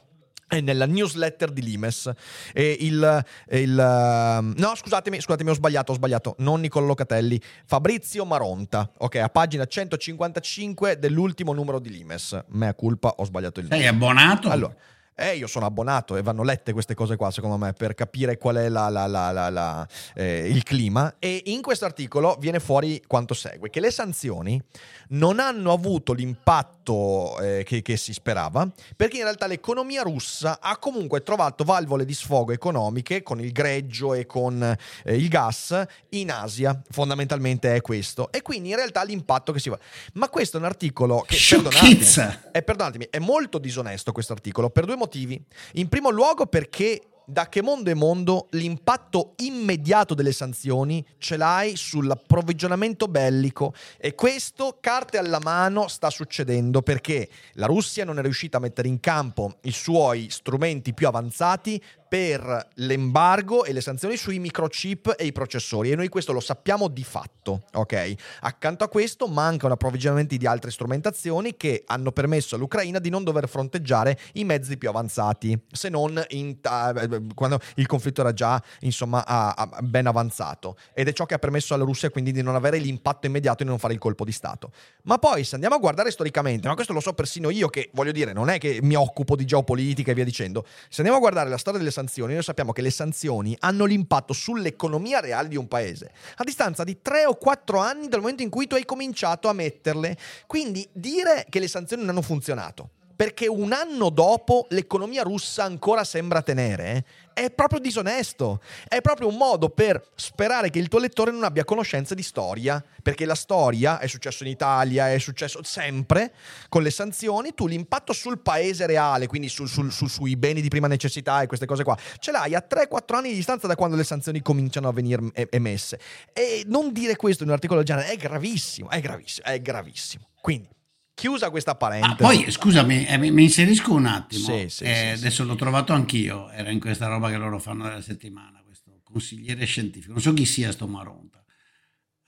è 0.50 0.60
nella 0.62 0.86
newsletter 0.86 1.52
di 1.52 1.62
Limes. 1.62 2.12
E 2.54 2.78
il, 2.82 3.26
il, 3.52 3.80
ehm, 3.80 4.54
no, 4.58 4.76
scusatemi, 4.76 5.22
scusatemi, 5.22 5.52
ho 5.52 5.54
sbagliato, 5.54 5.92
ho 5.92 5.96
sbagliato. 5.96 6.36
Non 6.40 6.60
Niccolò 6.60 6.88
Locatelli, 6.88 7.40
Fabrizio 7.66 8.26
Maronta. 8.26 8.92
Ok, 8.98 9.16
a 9.16 9.30
pagina 9.30 9.66
155 9.66 10.98
dell'ultimo 10.98 11.54
numero 11.54 11.80
di 11.80 11.90
Limes. 11.90 12.38
Mea 12.48 12.74
culpa, 12.74 13.14
ho 13.18 13.24
sbagliato 13.24 13.60
il 13.60 13.68
nome. 13.68 13.80
Sei 13.80 13.88
abbonato? 13.88 14.50
Allora, 14.50 14.76
eh, 15.20 15.36
io 15.36 15.48
sono 15.48 15.66
abbonato 15.66 16.16
e 16.16 16.22
vanno 16.22 16.44
lette 16.44 16.72
queste 16.72 16.96
cose 16.96 17.18
qua, 17.18 17.30
secondo 17.30 17.58
me, 17.58 17.74
per 17.74 17.94
capire 17.94 18.38
qual 18.38 18.56
è 18.56 18.70
la, 18.70 18.88
la, 18.88 19.06
la, 19.06 19.88
eh, 20.16 20.48
il 20.48 20.64
clima. 20.64 21.16
E 21.20 21.44
in 21.48 21.62
questo 21.62 21.84
articolo 21.84 22.38
viene 22.40 22.62
fuori 22.62 23.04
quanto 23.06 23.34
segue: 23.34 23.70
che 23.70 23.82
le 23.82 23.92
sanzioni 23.92 24.62
non 25.10 25.40
hanno 25.40 25.74
avuto 25.74 26.14
l'impatto 26.14 27.38
eh, 27.40 27.64
che, 27.66 27.82
che, 27.82 27.98
si 27.98 28.14
sperava, 28.14 28.68
perché 28.96 29.18
in 29.18 29.24
realtà 29.24 29.46
l'economia 29.46 30.04
russa 30.04 30.60
ha 30.62 30.78
comunque 30.78 31.22
trovato 31.22 31.66
valvole 31.66 32.06
di 32.06 32.14
sfogo 32.14 32.54
economiche 32.54 33.22
con 33.22 33.42
il 33.42 33.52
greggio 33.52 34.14
e 34.14 34.26
con 34.26 34.64
eh, 35.04 35.16
il 35.16 35.28
gas 35.28 35.84
in 36.10 36.32
Asia. 36.32 36.82
Fondamentalmente 36.90 37.76
è 37.76 37.82
questo. 37.82 38.32
E 38.32 38.42
quindi 38.42 38.70
in 38.70 38.76
realtà 38.76 39.04
l'impatto 39.04 39.52
che 39.52 39.60
si 39.60 39.70
va. 39.70 39.78
Ma 40.14 40.30
questo 40.30 40.56
è 40.56 40.60
un 40.62 40.66
articolo 40.66 41.26
che, 41.28 41.38
perdonatemi, 41.50 42.48
è, 42.52 42.62
perdonatemi, 42.64 43.08
è 43.10 43.20
molto 43.20 43.58
disonesto 43.58 44.14
questo 44.14 44.32
articolo 44.32 44.70
per 44.70 44.86
due 44.86 44.96
motivi 44.96 45.08
motivi. 45.10 45.44
In 45.74 45.90
primo 45.90 46.12
luogo 46.12 46.46
perché 46.46 47.02
da 47.30 47.48
che 47.48 47.62
mondo 47.62 47.92
è 47.92 47.94
mondo 47.94 48.48
l'impatto 48.52 49.34
immediato 49.38 50.16
delle 50.16 50.32
sanzioni 50.32 51.06
ce 51.20 51.38
l'hai 51.38 51.76
sull'approvvigionamento 51.76 53.08
bellico 53.08 53.74
e 53.98 54.16
questo 54.16 54.78
carte 54.82 55.20
alla 55.20 55.40
mano 55.40 55.88
sta 55.88 56.10
succedendo 56.10 56.82
perché 56.82 57.30
la 57.54 57.68
Russia 57.68 58.04
non 58.04 58.18
è 58.18 58.22
riuscita 58.24 58.58
a 58.58 58.62
mettere 58.62 58.88
in 58.88 59.00
campo 59.00 59.58
i 59.62 59.72
suoi 59.72 60.30
strumenti 60.32 60.94
più 60.94 61.08
avanzati 61.08 61.80
per 62.10 62.70
l'embargo 62.76 63.64
e 63.64 63.72
le 63.72 63.82
sanzioni 63.82 64.18
sui 64.18 64.40
microchip 64.40 65.14
e 65.16 65.28
i 65.28 65.32
processori 65.32 65.92
e 65.92 65.96
noi 65.96 66.10
questo 66.10 66.34
lo 66.34 66.40
sappiamo 66.40 66.88
di 66.88 67.04
fatto, 67.04 67.62
ok? 67.74 68.14
Accanto 68.42 68.84
a 68.84 68.90
questo 68.90 69.28
mancano 69.28 69.74
approvvigionamenti 69.74 70.38
di 70.38 70.48
altre 70.48 70.72
strumentazioni 70.72 71.56
che 71.56 71.84
hanno 71.86 72.12
permesso 72.12 72.56
all'Ucraina 72.56 72.98
di 72.98 73.10
non 73.10 73.24
dover 73.24 73.48
fronteggiare 73.48 74.18
i 74.34 74.44
mezzi 74.44 74.78
più 74.78 74.90
avanzati, 74.90 75.58
se 75.72 75.90
non 75.90 76.20
in, 76.30 76.58
uh, 76.64 77.19
quando 77.34 77.60
il 77.76 77.86
conflitto 77.86 78.22
era 78.22 78.34
già 78.34 78.62
insomma 78.82 79.24
uh, 79.28 79.62
uh, 79.62 79.86
ben 79.86 80.08
avanzato 80.08 80.78
ed 80.94 81.08
è 81.08 81.14
ciò 81.14 81.26
che 81.26 81.34
ha 81.34 81.40
permesso 81.40 81.74
alla 81.74 81.84
Russia 81.84 82.10
quindi 82.10 82.32
di 82.32 82.42
non 82.42 82.56
avere 82.56 82.78
l'impatto 82.78 83.28
immediato 83.28 83.62
e 83.62 83.64
di 83.64 83.70
non 83.70 83.80
fare 83.80 83.94
il 83.94 84.00
colpo 84.00 84.26
di 84.26 84.32
Stato. 84.32 84.72
Ma 85.04 85.18
poi 85.18 85.44
se 85.44 85.56
andiamo 85.56 85.76
a 85.76 85.80
guardare 85.80 86.12
storicamente, 86.12 86.68
ma 86.68 86.76
questo 86.76 86.94
lo 86.94 87.00
so 87.00 87.14
persino 87.14 87.50
io 87.50 87.68
che 87.68 87.90
voglio 87.94 88.12
dire, 88.12 88.34
non 88.34 88.50
è 88.50 88.58
che 88.58 88.80
mi 88.82 88.96
occupo 88.96 89.36
di 89.36 89.46
geopolitica 89.46 90.12
e 90.12 90.14
via 90.14 90.24
dicendo, 90.24 90.66
se 90.90 90.98
andiamo 90.98 91.18
a 91.18 91.20
guardare 91.20 91.50
la 91.50 91.58
storia 91.58 91.80
delle 91.80 91.92
sanzioni, 91.92 92.34
noi 92.34 92.44
sappiamo 92.44 92.72
che 92.72 92.82
le 92.82 92.92
sanzioni 92.92 93.56
hanno 93.60 93.86
l'impatto 93.86 94.34
sull'economia 94.34 95.20
reale 95.20 95.48
di 95.48 95.56
un 95.56 95.68
paese 95.68 96.12
a 96.36 96.44
distanza 96.44 96.84
di 96.84 97.02
3 97.02 97.26
o 97.26 97.36
4 97.36 97.80
anni 97.80 98.08
dal 98.08 98.20
momento 98.20 98.44
in 98.44 98.50
cui 98.50 98.68
tu 98.68 98.76
hai 98.76 98.86
cominciato 98.86 99.48
a 99.48 99.54
metterle. 99.54 100.18
Quindi 100.48 100.88
dire 100.92 101.46
che 101.50 101.60
le 101.60 101.68
sanzioni 101.68 102.02
non 102.04 102.12
hanno 102.12 102.22
funzionato 102.22 102.92
perché 103.20 103.50
un 103.50 103.74
anno 103.74 104.10
dopo 104.10 104.66
l'economia 104.70 105.24
russa 105.24 105.66
ancora 105.66 106.06
sembra 106.06 106.42
tenere, 106.42 107.04
è 107.34 107.52
proprio 107.52 107.82
disonesto. 107.82 108.62
È 108.88 109.02
proprio 109.02 109.28
un 109.28 109.36
modo 109.36 109.68
per 109.68 110.02
sperare 110.16 110.70
che 110.70 110.80
il 110.80 110.88
tuo 110.88 111.00
lettore 111.00 111.30
non 111.32 111.44
abbia 111.44 111.66
conoscenza 111.66 112.16
di 112.16 112.24
storia, 112.24 112.82
perché 113.04 113.26
la 113.26 113.36
storia 113.36 114.00
è 114.00 114.08
successo 114.08 114.46
in 114.46 114.52
Italia, 114.52 115.12
è 115.12 115.20
successo 115.20 115.62
sempre 115.64 116.32
con 116.70 116.82
le 116.82 116.92
sanzioni, 116.92 117.54
tu 117.54 117.68
l'impatto 117.68 118.14
sul 118.14 118.40
paese 118.40 118.86
reale, 118.86 119.28
quindi 119.28 119.50
sul, 119.50 119.68
sul, 119.68 119.92
sul, 119.92 120.10
sui 120.10 120.38
beni 120.38 120.62
di 120.62 120.70
prima 120.70 120.88
necessità 120.88 121.42
e 121.42 121.48
queste 121.48 121.66
cose 121.66 121.84
qua, 121.84 121.98
ce 122.20 122.32
l'hai 122.32 122.56
a 122.56 122.66
3-4 122.66 123.16
anni 123.16 123.32
di 123.32 123.36
distanza 123.36 123.68
da 123.68 123.76
quando 123.76 123.98
le 123.98 124.06
sanzioni 124.06 124.42
cominciano 124.42 124.88
a 124.88 124.94
venire 124.94 125.30
emesse. 125.50 126.00
E 126.32 126.64
non 126.68 126.94
dire 126.94 127.18
questo 127.18 127.44
in 127.44 127.50
un 127.50 127.56
articolo 127.56 127.84
del 127.84 127.88
genere 127.98 128.14
è 128.14 128.16
gravissimo, 128.16 128.90
è 128.90 129.02
gravissimo, 129.02 129.46
è 129.46 129.62
gravissimo. 129.62 130.26
Quindi 130.40 130.78
Chiusa 131.20 131.50
questa 131.50 131.76
parentesi. 131.76 132.14
Ah, 132.14 132.16
poi 132.16 132.50
scusami, 132.50 133.06
eh, 133.06 133.18
mi 133.18 133.44
inserisco 133.44 133.94
un 133.94 134.06
attimo. 134.06 134.46
Sì, 134.46 134.70
sì, 134.70 134.86
eh, 134.86 135.14
sì, 135.16 135.20
adesso 135.20 135.44
l'ho 135.44 135.56
trovato 135.56 135.92
anch'io. 135.92 136.50
Era 136.50 136.70
in 136.70 136.80
questa 136.80 137.08
roba 137.08 137.30
che 137.30 137.36
loro 137.36 137.60
fanno 137.60 137.84
nella 137.84 138.02
settimana. 138.02 138.62
Questo 138.64 139.02
consigliere 139.04 139.66
scientifico. 139.66 140.14
Non 140.14 140.22
so 140.22 140.32
chi 140.34 140.46
sia 140.46 140.72
sto 140.72 140.88
Maronta. 140.88 141.44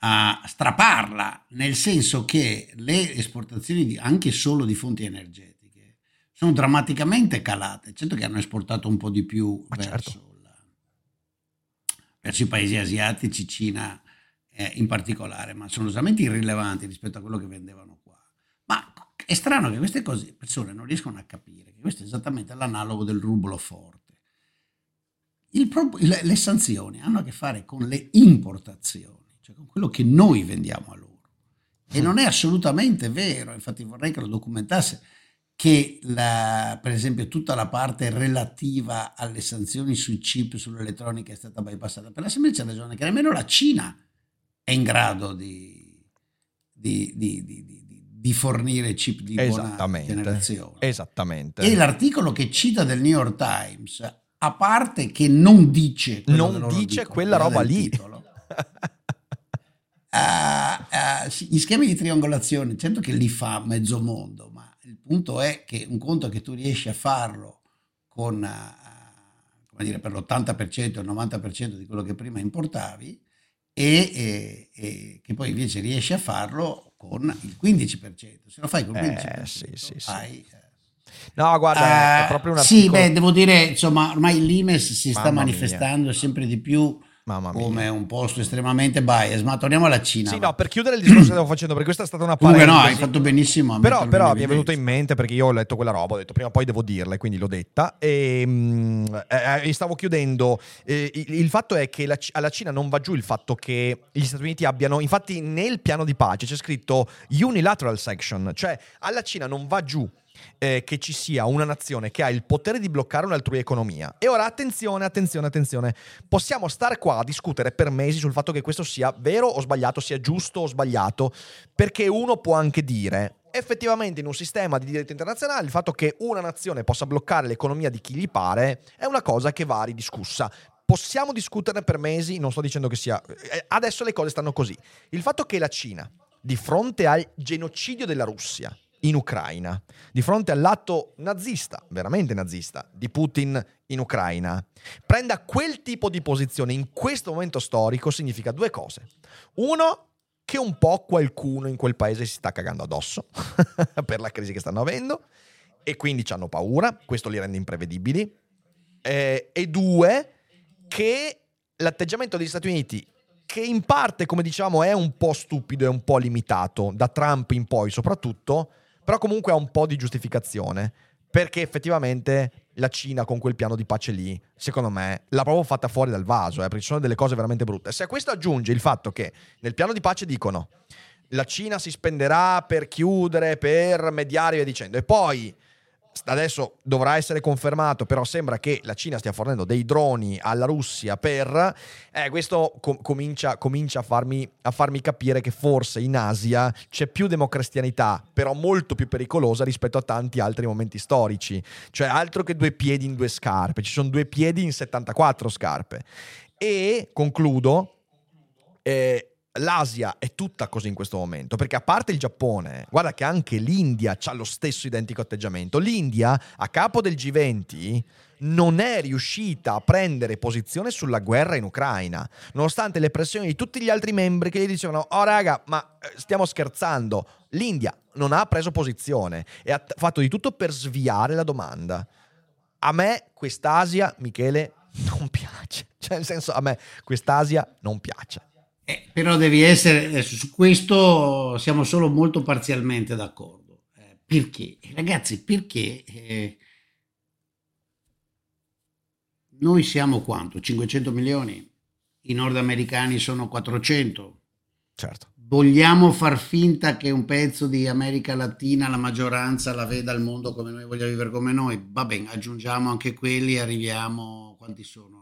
a 0.00 0.42
straparla, 0.44 1.46
nel 1.50 1.74
senso 1.74 2.26
che 2.26 2.70
le 2.74 3.14
esportazioni 3.14 3.86
di, 3.86 3.96
anche 3.96 4.30
solo 4.30 4.66
di 4.66 4.74
fonti 4.74 5.06
energetiche 5.06 5.96
sono 6.30 6.52
drammaticamente 6.52 7.40
calate. 7.40 7.94
Certo 7.94 8.14
che 8.14 8.24
hanno 8.24 8.38
esportato 8.38 8.88
un 8.88 8.98
po' 8.98 9.08
di 9.08 9.24
più 9.24 9.64
verso, 9.68 9.88
certo. 9.88 10.38
la, 10.42 10.54
verso, 12.20 12.42
i 12.42 12.46
paesi 12.46 12.76
asiatici, 12.76 13.48
Cina 13.48 14.02
eh, 14.50 14.70
in 14.74 14.86
particolare, 14.86 15.54
ma 15.54 15.66
sono 15.68 15.86
assolutamente 15.86 16.20
irrilevanti 16.20 16.84
rispetto 16.84 17.16
a 17.16 17.20
quello 17.22 17.38
che 17.38 17.46
vendevano 17.46 17.98
qua. 18.02 18.21
È 19.32 19.34
strano 19.34 19.70
che 19.70 19.78
queste 19.78 20.02
cose 20.02 20.34
persone 20.34 20.74
non 20.74 20.84
riescono 20.84 21.18
a 21.18 21.22
capire, 21.22 21.72
che 21.72 21.80
questo 21.80 22.02
è 22.02 22.04
esattamente 22.04 22.54
l'analogo 22.54 23.02
del 23.02 23.18
rublo 23.18 23.56
forte. 23.56 24.18
Il, 25.52 25.70
le 26.22 26.36
sanzioni 26.36 27.00
hanno 27.00 27.20
a 27.20 27.22
che 27.22 27.32
fare 27.32 27.64
con 27.64 27.88
le 27.88 28.10
importazioni 28.12 29.38
cioè 29.40 29.54
con 29.56 29.64
quello 29.64 29.88
che 29.88 30.04
noi 30.04 30.42
vendiamo 30.42 30.92
a 30.92 30.96
loro. 30.96 31.20
E 31.90 32.02
non 32.02 32.18
è 32.18 32.24
assolutamente 32.24 33.08
vero, 33.08 33.54
infatti 33.54 33.84
vorrei 33.84 34.12
che 34.12 34.20
lo 34.20 34.26
documentasse, 34.26 35.00
che 35.56 35.98
la, 36.02 36.78
per 36.82 36.92
esempio 36.92 37.26
tutta 37.28 37.54
la 37.54 37.68
parte 37.68 38.10
relativa 38.10 39.16
alle 39.16 39.40
sanzioni 39.40 39.94
sui 39.94 40.18
chip, 40.18 40.56
sull'elettronica 40.56 41.32
è 41.32 41.36
stata 41.36 41.62
bypassata, 41.62 42.10
per 42.10 42.22
la 42.22 42.28
semplice 42.28 42.64
ragione 42.64 42.96
che 42.96 43.04
nemmeno 43.04 43.32
la 43.32 43.46
Cina 43.46 43.96
è 44.62 44.72
in 44.72 44.82
grado 44.82 45.32
di, 45.32 46.06
di, 46.70 47.14
di, 47.16 47.42
di 47.44 47.82
fornire 48.30 48.94
chip 48.94 49.22
di 49.22 49.34
buona 49.34 49.74
generazione. 50.04 50.76
Esattamente. 50.78 51.62
E 51.62 51.74
l'articolo 51.74 52.30
che 52.30 52.48
cita 52.52 52.84
del 52.84 53.00
New 53.00 53.10
York 53.10 53.34
Times, 53.34 54.00
a 54.38 54.52
parte 54.52 55.10
che 55.10 55.26
non 55.26 55.72
dice, 55.72 56.22
non 56.26 56.68
dice 56.68 57.06
quella 57.06 57.36
roba 57.36 57.62
lì. 57.62 57.90
Uh, 60.12 60.18
uh, 60.18 61.28
gli 61.48 61.58
schemi 61.58 61.86
di 61.86 61.94
triangolazione, 61.94 62.76
certo 62.76 63.00
che 63.00 63.12
li 63.12 63.28
fa 63.28 63.60
mezzo 63.64 64.00
mondo, 64.00 64.50
ma 64.52 64.70
il 64.82 64.98
punto 64.98 65.40
è 65.40 65.64
che 65.64 65.86
un 65.88 65.98
conto 65.98 66.28
che 66.28 66.42
tu 66.42 66.52
riesci 66.52 66.88
a 66.90 66.92
farlo 66.92 67.62
con, 68.08 68.42
uh, 68.42 69.66
come 69.70 69.84
dire, 69.84 69.98
per 69.98 70.12
l'80% 70.12 70.98
o 70.98 71.00
il 71.00 71.08
90% 71.10 71.78
di 71.78 71.86
quello 71.86 72.02
che 72.02 72.14
prima 72.14 72.38
importavi 72.38 73.20
e, 73.72 74.10
e, 74.14 74.70
e, 74.74 75.20
che 75.22 75.34
poi 75.34 75.50
invece 75.50 75.80
riesci 75.80 76.12
a 76.12 76.18
farlo 76.18 76.91
con 77.08 77.36
il 77.42 77.56
15%. 77.62 78.16
Se 78.46 78.60
lo 78.60 78.68
fai 78.68 78.86
con 78.86 78.96
il 78.96 79.02
15%, 79.02 79.42
eh, 79.42 79.46
sì, 79.46 79.66
sì, 79.74 79.94
sì. 79.96 80.10
hai... 80.10 80.46
Eh, 80.50 81.30
no, 81.34 81.58
guarda, 81.58 82.24
è 82.24 82.28
proprio 82.28 82.52
un 82.52 82.58
articolo... 82.58 82.82
Sì, 82.82 82.90
beh, 82.90 83.12
devo 83.12 83.30
dire, 83.32 83.64
insomma, 83.64 84.10
ormai 84.10 84.44
l'Imes 84.44 84.92
si 84.92 85.10
sta 85.10 85.30
manifestando 85.30 86.10
mia. 86.10 86.12
sempre 86.12 86.46
di 86.46 86.58
più 86.58 86.98
come 87.24 87.86
un 87.86 88.06
posto 88.06 88.40
estremamente 88.40 89.00
bias. 89.00 89.42
Ma 89.42 89.56
torniamo 89.56 89.86
alla 89.86 90.02
Cina. 90.02 90.30
Sì, 90.30 90.38
no, 90.38 90.52
per 90.54 90.66
chiudere 90.66 90.96
il 90.96 91.02
discorso 91.02 91.26
che 91.26 91.32
stavo 91.32 91.46
facendo, 91.46 91.74
perché 91.74 91.84
questa 91.84 92.02
è 92.02 92.06
stata 92.06 92.24
una 92.24 92.36
parentesi. 92.36 92.66
Comunque 92.66 92.88
no, 92.88 92.94
hai 92.94 93.00
fatto 93.00 93.20
benissimo. 93.20 93.78
Però, 93.78 94.08
però 94.08 94.34
mi 94.34 94.42
è 94.42 94.46
venuto 94.46 94.72
in 94.72 94.82
mente, 94.82 95.14
perché 95.14 95.34
io 95.34 95.46
ho 95.46 95.52
letto 95.52 95.76
quella 95.76 95.92
roba, 95.92 96.14
ho 96.14 96.18
detto 96.18 96.32
prima 96.32 96.48
o 96.48 96.50
poi 96.50 96.64
devo 96.64 96.82
dirla, 96.82 97.14
e 97.14 97.18
quindi 97.18 97.38
l'ho 97.38 97.46
detta. 97.46 97.96
E, 97.98 98.44
mh, 98.44 99.24
eh, 99.28 99.68
eh 99.68 99.72
stavo 99.72 99.94
chiudendo. 99.94 100.60
Eh, 100.84 101.10
il, 101.14 101.34
il, 101.34 101.48
fatto 101.48 101.76
è 101.76 101.88
che 101.88 102.06
la, 102.06 102.18
alla 102.32 102.48
Cina 102.48 102.72
non 102.72 102.88
va 102.88 102.98
giù 102.98 103.14
il 103.14 103.22
fatto 103.22 103.54
che 103.54 104.04
gli 104.10 104.24
Stati 104.24 104.42
Uniti 104.42 104.64
abbiano, 104.64 104.98
infatti 104.98 105.40
nel 105.40 105.80
piano 105.80 106.04
di 106.04 106.16
pace 106.16 106.46
c'è 106.46 106.56
scritto 106.56 107.08
unilateral 107.28 107.98
section, 107.98 108.50
cioè 108.54 108.76
alla 109.00 109.22
Cina 109.22 109.46
non 109.46 109.66
va 109.68 109.82
giù 109.82 110.08
eh, 110.58 110.82
che 110.84 110.98
ci 110.98 111.12
sia 111.12 111.46
una 111.46 111.64
nazione 111.64 112.10
che 112.10 112.22
ha 112.22 112.30
il 112.30 112.44
potere 112.44 112.78
di 112.78 112.88
bloccare 112.88 113.26
un'altrui 113.26 113.58
economia. 113.58 114.14
E 114.18 114.28
ora 114.28 114.44
attenzione, 114.44 115.04
attenzione, 115.04 115.46
attenzione. 115.46 115.94
Possiamo 116.28 116.68
stare 116.68 116.98
qua 116.98 117.18
a 117.18 117.24
discutere 117.24 117.72
per 117.72 117.90
mesi 117.90 118.18
sul 118.18 118.32
fatto 118.32 118.52
che 118.52 118.60
questo 118.60 118.82
sia 118.82 119.14
vero 119.18 119.46
o 119.46 119.60
sbagliato, 119.60 120.00
sia 120.00 120.20
giusto 120.20 120.60
o 120.60 120.66
sbagliato, 120.66 121.32
perché 121.74 122.08
uno 122.08 122.36
può 122.36 122.54
anche 122.54 122.82
dire 122.84 123.36
effettivamente 123.52 124.20
in 124.20 124.26
un 124.26 124.34
sistema 124.34 124.78
di 124.78 124.86
diritto 124.86 125.12
internazionale 125.12 125.64
il 125.64 125.70
fatto 125.70 125.92
che 125.92 126.16
una 126.20 126.40
nazione 126.40 126.84
possa 126.84 127.06
bloccare 127.06 127.46
l'economia 127.46 127.90
di 127.90 128.00
chi 128.00 128.14
gli 128.14 128.28
pare 128.28 128.82
è 128.96 129.04
una 129.04 129.22
cosa 129.22 129.52
che 129.52 129.64
va 129.64 129.84
ridiscussa. 129.84 130.50
Possiamo 130.84 131.32
discuterne 131.32 131.82
per 131.82 131.98
mesi, 131.98 132.38
non 132.38 132.50
sto 132.50 132.60
dicendo 132.60 132.88
che 132.88 132.96
sia... 132.96 133.20
Eh, 133.22 133.64
adesso 133.68 134.04
le 134.04 134.12
cose 134.12 134.30
stanno 134.30 134.52
così. 134.52 134.76
Il 135.10 135.22
fatto 135.22 135.44
che 135.44 135.58
la 135.58 135.68
Cina, 135.68 136.10
di 136.40 136.56
fronte 136.56 137.06
al 137.06 137.26
genocidio 137.34 138.04
della 138.04 138.24
Russia, 138.24 138.76
in 139.04 139.14
Ucraina, 139.14 139.80
di 140.12 140.22
fronte 140.22 140.52
all'atto 140.52 141.14
nazista, 141.16 141.84
veramente 141.88 142.34
nazista, 142.34 142.88
di 142.92 143.08
Putin 143.10 143.64
in 143.86 143.98
Ucraina, 143.98 144.64
prenda 145.04 145.40
quel 145.40 145.82
tipo 145.82 146.08
di 146.08 146.22
posizione 146.22 146.72
in 146.72 146.90
questo 146.92 147.32
momento 147.32 147.58
storico 147.58 148.10
significa 148.10 148.52
due 148.52 148.70
cose. 148.70 149.06
Uno, 149.54 150.08
che 150.44 150.58
un 150.58 150.76
po' 150.78 151.04
qualcuno 151.06 151.68
in 151.68 151.76
quel 151.76 151.96
paese 151.96 152.26
si 152.26 152.34
sta 152.34 152.52
cagando 152.52 152.82
addosso 152.82 153.28
per 154.04 154.20
la 154.20 154.30
crisi 154.30 154.52
che 154.52 154.60
stanno 154.60 154.80
avendo 154.80 155.24
e 155.82 155.96
quindi 155.96 156.24
hanno 156.28 156.48
paura, 156.48 156.96
questo 157.04 157.28
li 157.28 157.38
rende 157.38 157.56
imprevedibili. 157.56 158.38
Eh, 159.00 159.50
e 159.52 159.66
due, 159.66 160.32
che 160.86 161.40
l'atteggiamento 161.76 162.36
degli 162.36 162.46
Stati 162.46 162.68
Uniti 162.68 163.04
che 163.44 163.60
in 163.60 163.82
parte, 163.82 164.24
come 164.24 164.42
diciamo, 164.42 164.82
è 164.82 164.92
un 164.92 165.16
po' 165.18 165.34
stupido 165.34 165.84
e 165.84 165.88
un 165.88 166.02
po' 166.04 166.16
limitato, 166.16 166.90
da 166.94 167.08
Trump 167.08 167.50
in 167.50 167.66
poi 167.66 167.90
soprattutto, 167.90 168.70
però 169.12 169.18
comunque 169.18 169.52
ha 169.52 169.56
un 169.56 169.70
po' 169.70 169.84
di 169.84 169.96
giustificazione, 169.96 170.90
perché 171.28 171.60
effettivamente 171.60 172.50
la 172.76 172.88
Cina 172.88 173.26
con 173.26 173.38
quel 173.38 173.54
piano 173.54 173.76
di 173.76 173.84
pace 173.84 174.10
lì, 174.10 174.40
secondo 174.56 174.88
me, 174.88 175.24
l'ha 175.28 175.42
proprio 175.42 175.64
fatta 175.64 175.86
fuori 175.86 176.10
dal 176.10 176.24
vaso, 176.24 176.60
eh, 176.60 176.68
perché 176.68 176.80
ci 176.80 176.86
sono 176.86 176.98
delle 176.98 177.14
cose 177.14 177.34
veramente 177.34 177.64
brutte. 177.64 177.92
Se 177.92 178.04
a 178.04 178.06
questo 178.06 178.30
aggiunge 178.30 178.72
il 178.72 178.80
fatto 178.80 179.12
che 179.12 179.34
nel 179.60 179.74
piano 179.74 179.92
di 179.92 180.00
pace 180.00 180.24
dicono 180.24 180.68
la 181.28 181.44
Cina 181.44 181.78
si 181.78 181.90
spenderà 181.90 182.62
per 182.62 182.88
chiudere, 182.88 183.58
per 183.58 184.10
mediare 184.12 184.54
e 184.54 184.56
via 184.56 184.64
dicendo, 184.64 184.96
e 184.96 185.02
poi 185.02 185.54
adesso 186.26 186.78
dovrà 186.82 187.16
essere 187.16 187.40
confermato, 187.40 188.06
però 188.06 188.24
sembra 188.24 188.58
che 188.58 188.80
la 188.84 188.94
Cina 188.94 189.18
stia 189.18 189.32
fornendo 189.32 189.64
dei 189.64 189.84
droni 189.84 190.38
alla 190.40 190.66
Russia 190.66 191.16
per... 191.16 191.74
Eh, 192.12 192.30
questo 192.30 192.74
com- 192.80 193.00
comincia, 193.00 193.56
comincia 193.56 194.00
a, 194.00 194.02
farmi, 194.02 194.48
a, 194.62 194.70
farmi, 194.70 195.00
capire 195.00 195.40
che 195.40 195.50
forse 195.50 196.00
in 196.00 196.16
Asia 196.16 196.72
c'è 196.88 197.06
più 197.06 197.26
democristianità, 197.26 198.22
però 198.32 198.52
molto 198.52 198.94
più 198.94 199.08
pericolosa 199.08 199.64
rispetto 199.64 199.98
a 199.98 200.02
tanti 200.02 200.40
altri 200.40 200.66
momenti 200.66 200.98
storici. 200.98 201.62
Cioè 201.90 202.06
altro 202.06 202.42
che 202.42 202.54
due 202.54 202.72
piedi 202.72 203.06
in 203.06 203.14
due 203.14 203.28
scarpe, 203.28 203.82
ci 203.82 203.92
sono 203.92 204.08
due 204.08 204.26
piedi 204.26 204.62
in 204.62 204.72
74 204.72 205.48
scarpe. 205.48 206.02
E 206.56 207.10
concludo... 207.12 207.96
Eh, 208.84 209.31
l'Asia 209.54 210.16
è 210.18 210.34
tutta 210.34 210.68
così 210.68 210.88
in 210.88 210.94
questo 210.94 211.18
momento, 211.18 211.56
perché 211.56 211.76
a 211.76 211.80
parte 211.80 212.12
il 212.12 212.18
Giappone, 212.18 212.86
guarda 212.90 213.12
che 213.12 213.24
anche 213.24 213.56
l'India 213.58 214.16
ha 214.22 214.32
lo 214.32 214.44
stesso 214.44 214.86
identico 214.86 215.20
atteggiamento. 215.20 215.78
L'India, 215.78 216.40
a 216.56 216.68
capo 216.68 217.00
del 217.00 217.14
G20, 217.14 218.02
non 218.38 218.80
è 218.80 219.00
riuscita 219.02 219.74
a 219.74 219.80
prendere 219.80 220.36
posizione 220.36 220.90
sulla 220.90 221.20
guerra 221.20 221.56
in 221.56 221.64
Ucraina, 221.64 222.28
nonostante 222.54 222.98
le 222.98 223.10
pressioni 223.10 223.46
di 223.46 223.54
tutti 223.54 223.80
gli 223.80 223.90
altri 223.90 224.12
membri 224.12 224.50
che 224.50 224.60
gli 224.60 224.66
dicevano, 224.66 225.06
oh 225.10 225.24
raga, 225.24 225.62
ma 225.66 225.96
eh, 226.00 226.12
stiamo 226.16 226.46
scherzando. 226.46 227.26
L'India 227.50 227.96
non 228.14 228.32
ha 228.32 228.46
preso 228.46 228.70
posizione 228.70 229.44
e 229.62 229.72
ha 229.72 229.82
fatto 229.96 230.20
di 230.20 230.28
tutto 230.28 230.52
per 230.52 230.72
sviare 230.72 231.34
la 231.34 231.44
domanda. 231.44 232.06
A 232.78 232.92
me 232.92 233.26
quest'Asia, 233.34 234.14
Michele, 234.18 234.72
non 235.10 235.28
piace. 235.28 235.86
Cioè, 236.02 236.16
nel 236.16 236.26
senso, 236.26 236.52
a 236.52 236.60
me 236.60 236.76
quest'Asia 237.04 237.76
non 237.80 238.00
piace. 238.00 238.50
Eh, 238.84 239.08
però 239.12 239.36
devi 239.36 239.62
essere, 239.62 240.22
su 240.22 240.50
questo 240.50 241.56
siamo 241.58 241.84
solo 241.84 242.08
molto 242.08 242.42
parzialmente 242.42 243.14
d'accordo. 243.14 243.84
Eh, 243.96 244.18
perché? 244.24 244.78
Ragazzi, 244.94 245.44
perché 245.44 246.04
eh, 246.04 246.58
noi 249.60 249.82
siamo 249.82 250.20
quanto? 250.22 250.60
500 250.60 251.12
milioni? 251.12 251.70
I 252.22 252.34
nordamericani 252.34 253.18
sono 253.18 253.48
400. 253.48 254.40
Certo. 254.94 255.30
Vogliamo 255.34 256.12
far 256.12 256.38
finta 256.38 256.96
che 256.96 257.10
un 257.10 257.24
pezzo 257.24 257.66
di 257.66 257.86
America 257.86 258.34
Latina, 258.34 258.88
la 258.88 258.96
maggioranza, 258.96 259.74
la 259.74 259.84
veda 259.84 260.12
il 260.12 260.20
mondo 260.20 260.54
come 260.54 260.70
noi 260.70 260.84
vogliamo 260.84 261.10
vivere 261.10 261.30
come 261.30 261.52
noi? 261.52 261.84
Va 261.90 262.04
bene, 262.04 262.30
aggiungiamo 262.30 262.90
anche 262.90 263.12
quelli, 263.12 263.58
arriviamo, 263.58 264.56
quanti 264.58 264.82
sono? 264.82 265.21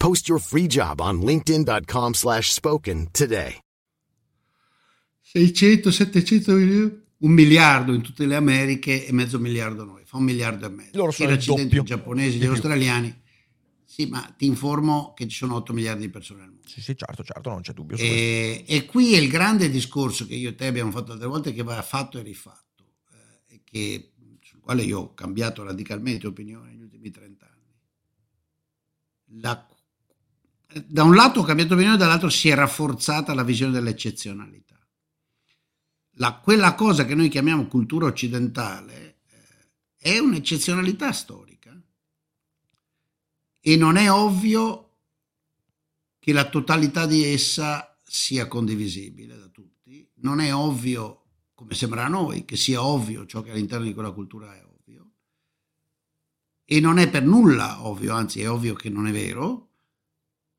Post 0.00 0.28
your 0.28 0.40
free 0.40 0.66
job 0.66 0.98
on 0.98 1.20
linkedin.com 1.20 2.14
slash 2.14 2.50
spoken 2.50 3.08
today. 3.12 3.60
600, 5.20 5.90
700 5.90 6.52
milioni. 6.54 7.08
un 7.20 7.32
miliardo 7.32 7.92
in 7.92 8.00
tutte 8.00 8.24
le 8.24 8.34
Americhe 8.34 9.06
e 9.06 9.12
mezzo 9.12 9.38
miliardo 9.38 9.84
noi, 9.84 10.04
fa 10.06 10.16
un 10.16 10.24
miliardo 10.24 10.64
e 10.64 10.70
mezzo. 10.70 10.96
Loro 10.96 11.10
sono 11.10 11.32
I 11.32 11.38
giapponesi, 11.84 12.38
gli 12.38 12.46
australiani. 12.46 13.14
Sì, 13.84 14.06
ma 14.06 14.34
ti 14.38 14.46
informo 14.46 15.12
che 15.14 15.28
ci 15.28 15.36
sono 15.36 15.56
8 15.56 15.74
miliardi 15.74 16.02
di 16.02 16.08
persone 16.08 16.44
al 16.44 16.48
mondo. 16.48 16.66
Sì, 16.66 16.80
sì, 16.80 16.96
certo, 16.96 17.22
certo, 17.22 17.50
non 17.50 17.60
c'è 17.60 17.72
dubbio. 17.72 17.96
E, 17.98 18.64
e 18.66 18.86
qui 18.86 19.14
è 19.14 19.18
il 19.18 19.28
grande 19.28 19.68
discorso 19.68 20.26
che 20.26 20.34
io 20.34 20.48
e 20.48 20.54
te 20.54 20.66
abbiamo 20.66 20.90
fatto 20.92 21.12
altre 21.12 21.26
volte 21.26 21.52
che 21.52 21.62
va 21.62 21.82
fatto 21.82 22.18
e 22.18 22.22
rifatto, 22.22 22.94
eh, 23.12 23.54
e 23.54 23.60
che, 23.64 24.12
sul 24.40 24.60
quale 24.60 24.82
io 24.82 25.00
ho 25.00 25.14
cambiato 25.14 25.62
radicalmente 25.62 26.26
opinione 26.26 26.70
negli 26.70 26.82
ultimi 26.82 27.10
30 27.10 27.44
anni. 27.44 29.40
La- 29.42 29.69
da 30.86 31.02
un 31.02 31.14
lato 31.14 31.40
ho 31.40 31.44
cambiato 31.44 31.74
opinione, 31.74 31.96
dall'altro 31.96 32.28
si 32.28 32.48
è 32.48 32.54
rafforzata 32.54 33.34
la 33.34 33.42
visione 33.42 33.72
dell'eccezionalità. 33.72 34.78
La- 36.14 36.34
quella 36.34 36.74
cosa 36.74 37.04
che 37.04 37.14
noi 37.14 37.28
chiamiamo 37.28 37.66
cultura 37.66 38.06
occidentale 38.06 39.20
eh, 39.26 40.14
è 40.14 40.18
un'eccezionalità 40.18 41.12
storica 41.12 41.80
e 43.60 43.76
non 43.76 43.96
è 43.96 44.10
ovvio 44.10 44.90
che 46.18 46.32
la 46.32 46.48
totalità 46.48 47.06
di 47.06 47.24
essa 47.24 47.98
sia 48.02 48.46
condivisibile 48.46 49.36
da 49.36 49.48
tutti. 49.48 50.08
Non 50.16 50.40
è 50.40 50.54
ovvio, 50.54 51.24
come 51.54 51.74
sembra 51.74 52.04
a 52.04 52.08
noi, 52.08 52.44
che 52.44 52.56
sia 52.56 52.84
ovvio 52.84 53.26
ciò 53.26 53.42
che 53.42 53.50
all'interno 53.50 53.86
di 53.86 53.94
quella 53.94 54.12
cultura 54.12 54.54
è 54.54 54.64
ovvio. 54.64 55.12
E 56.64 56.80
non 56.80 56.98
è 56.98 57.08
per 57.08 57.24
nulla 57.24 57.86
ovvio, 57.86 58.14
anzi 58.14 58.40
è 58.40 58.50
ovvio 58.50 58.74
che 58.74 58.90
non 58.90 59.06
è 59.06 59.12
vero, 59.12 59.69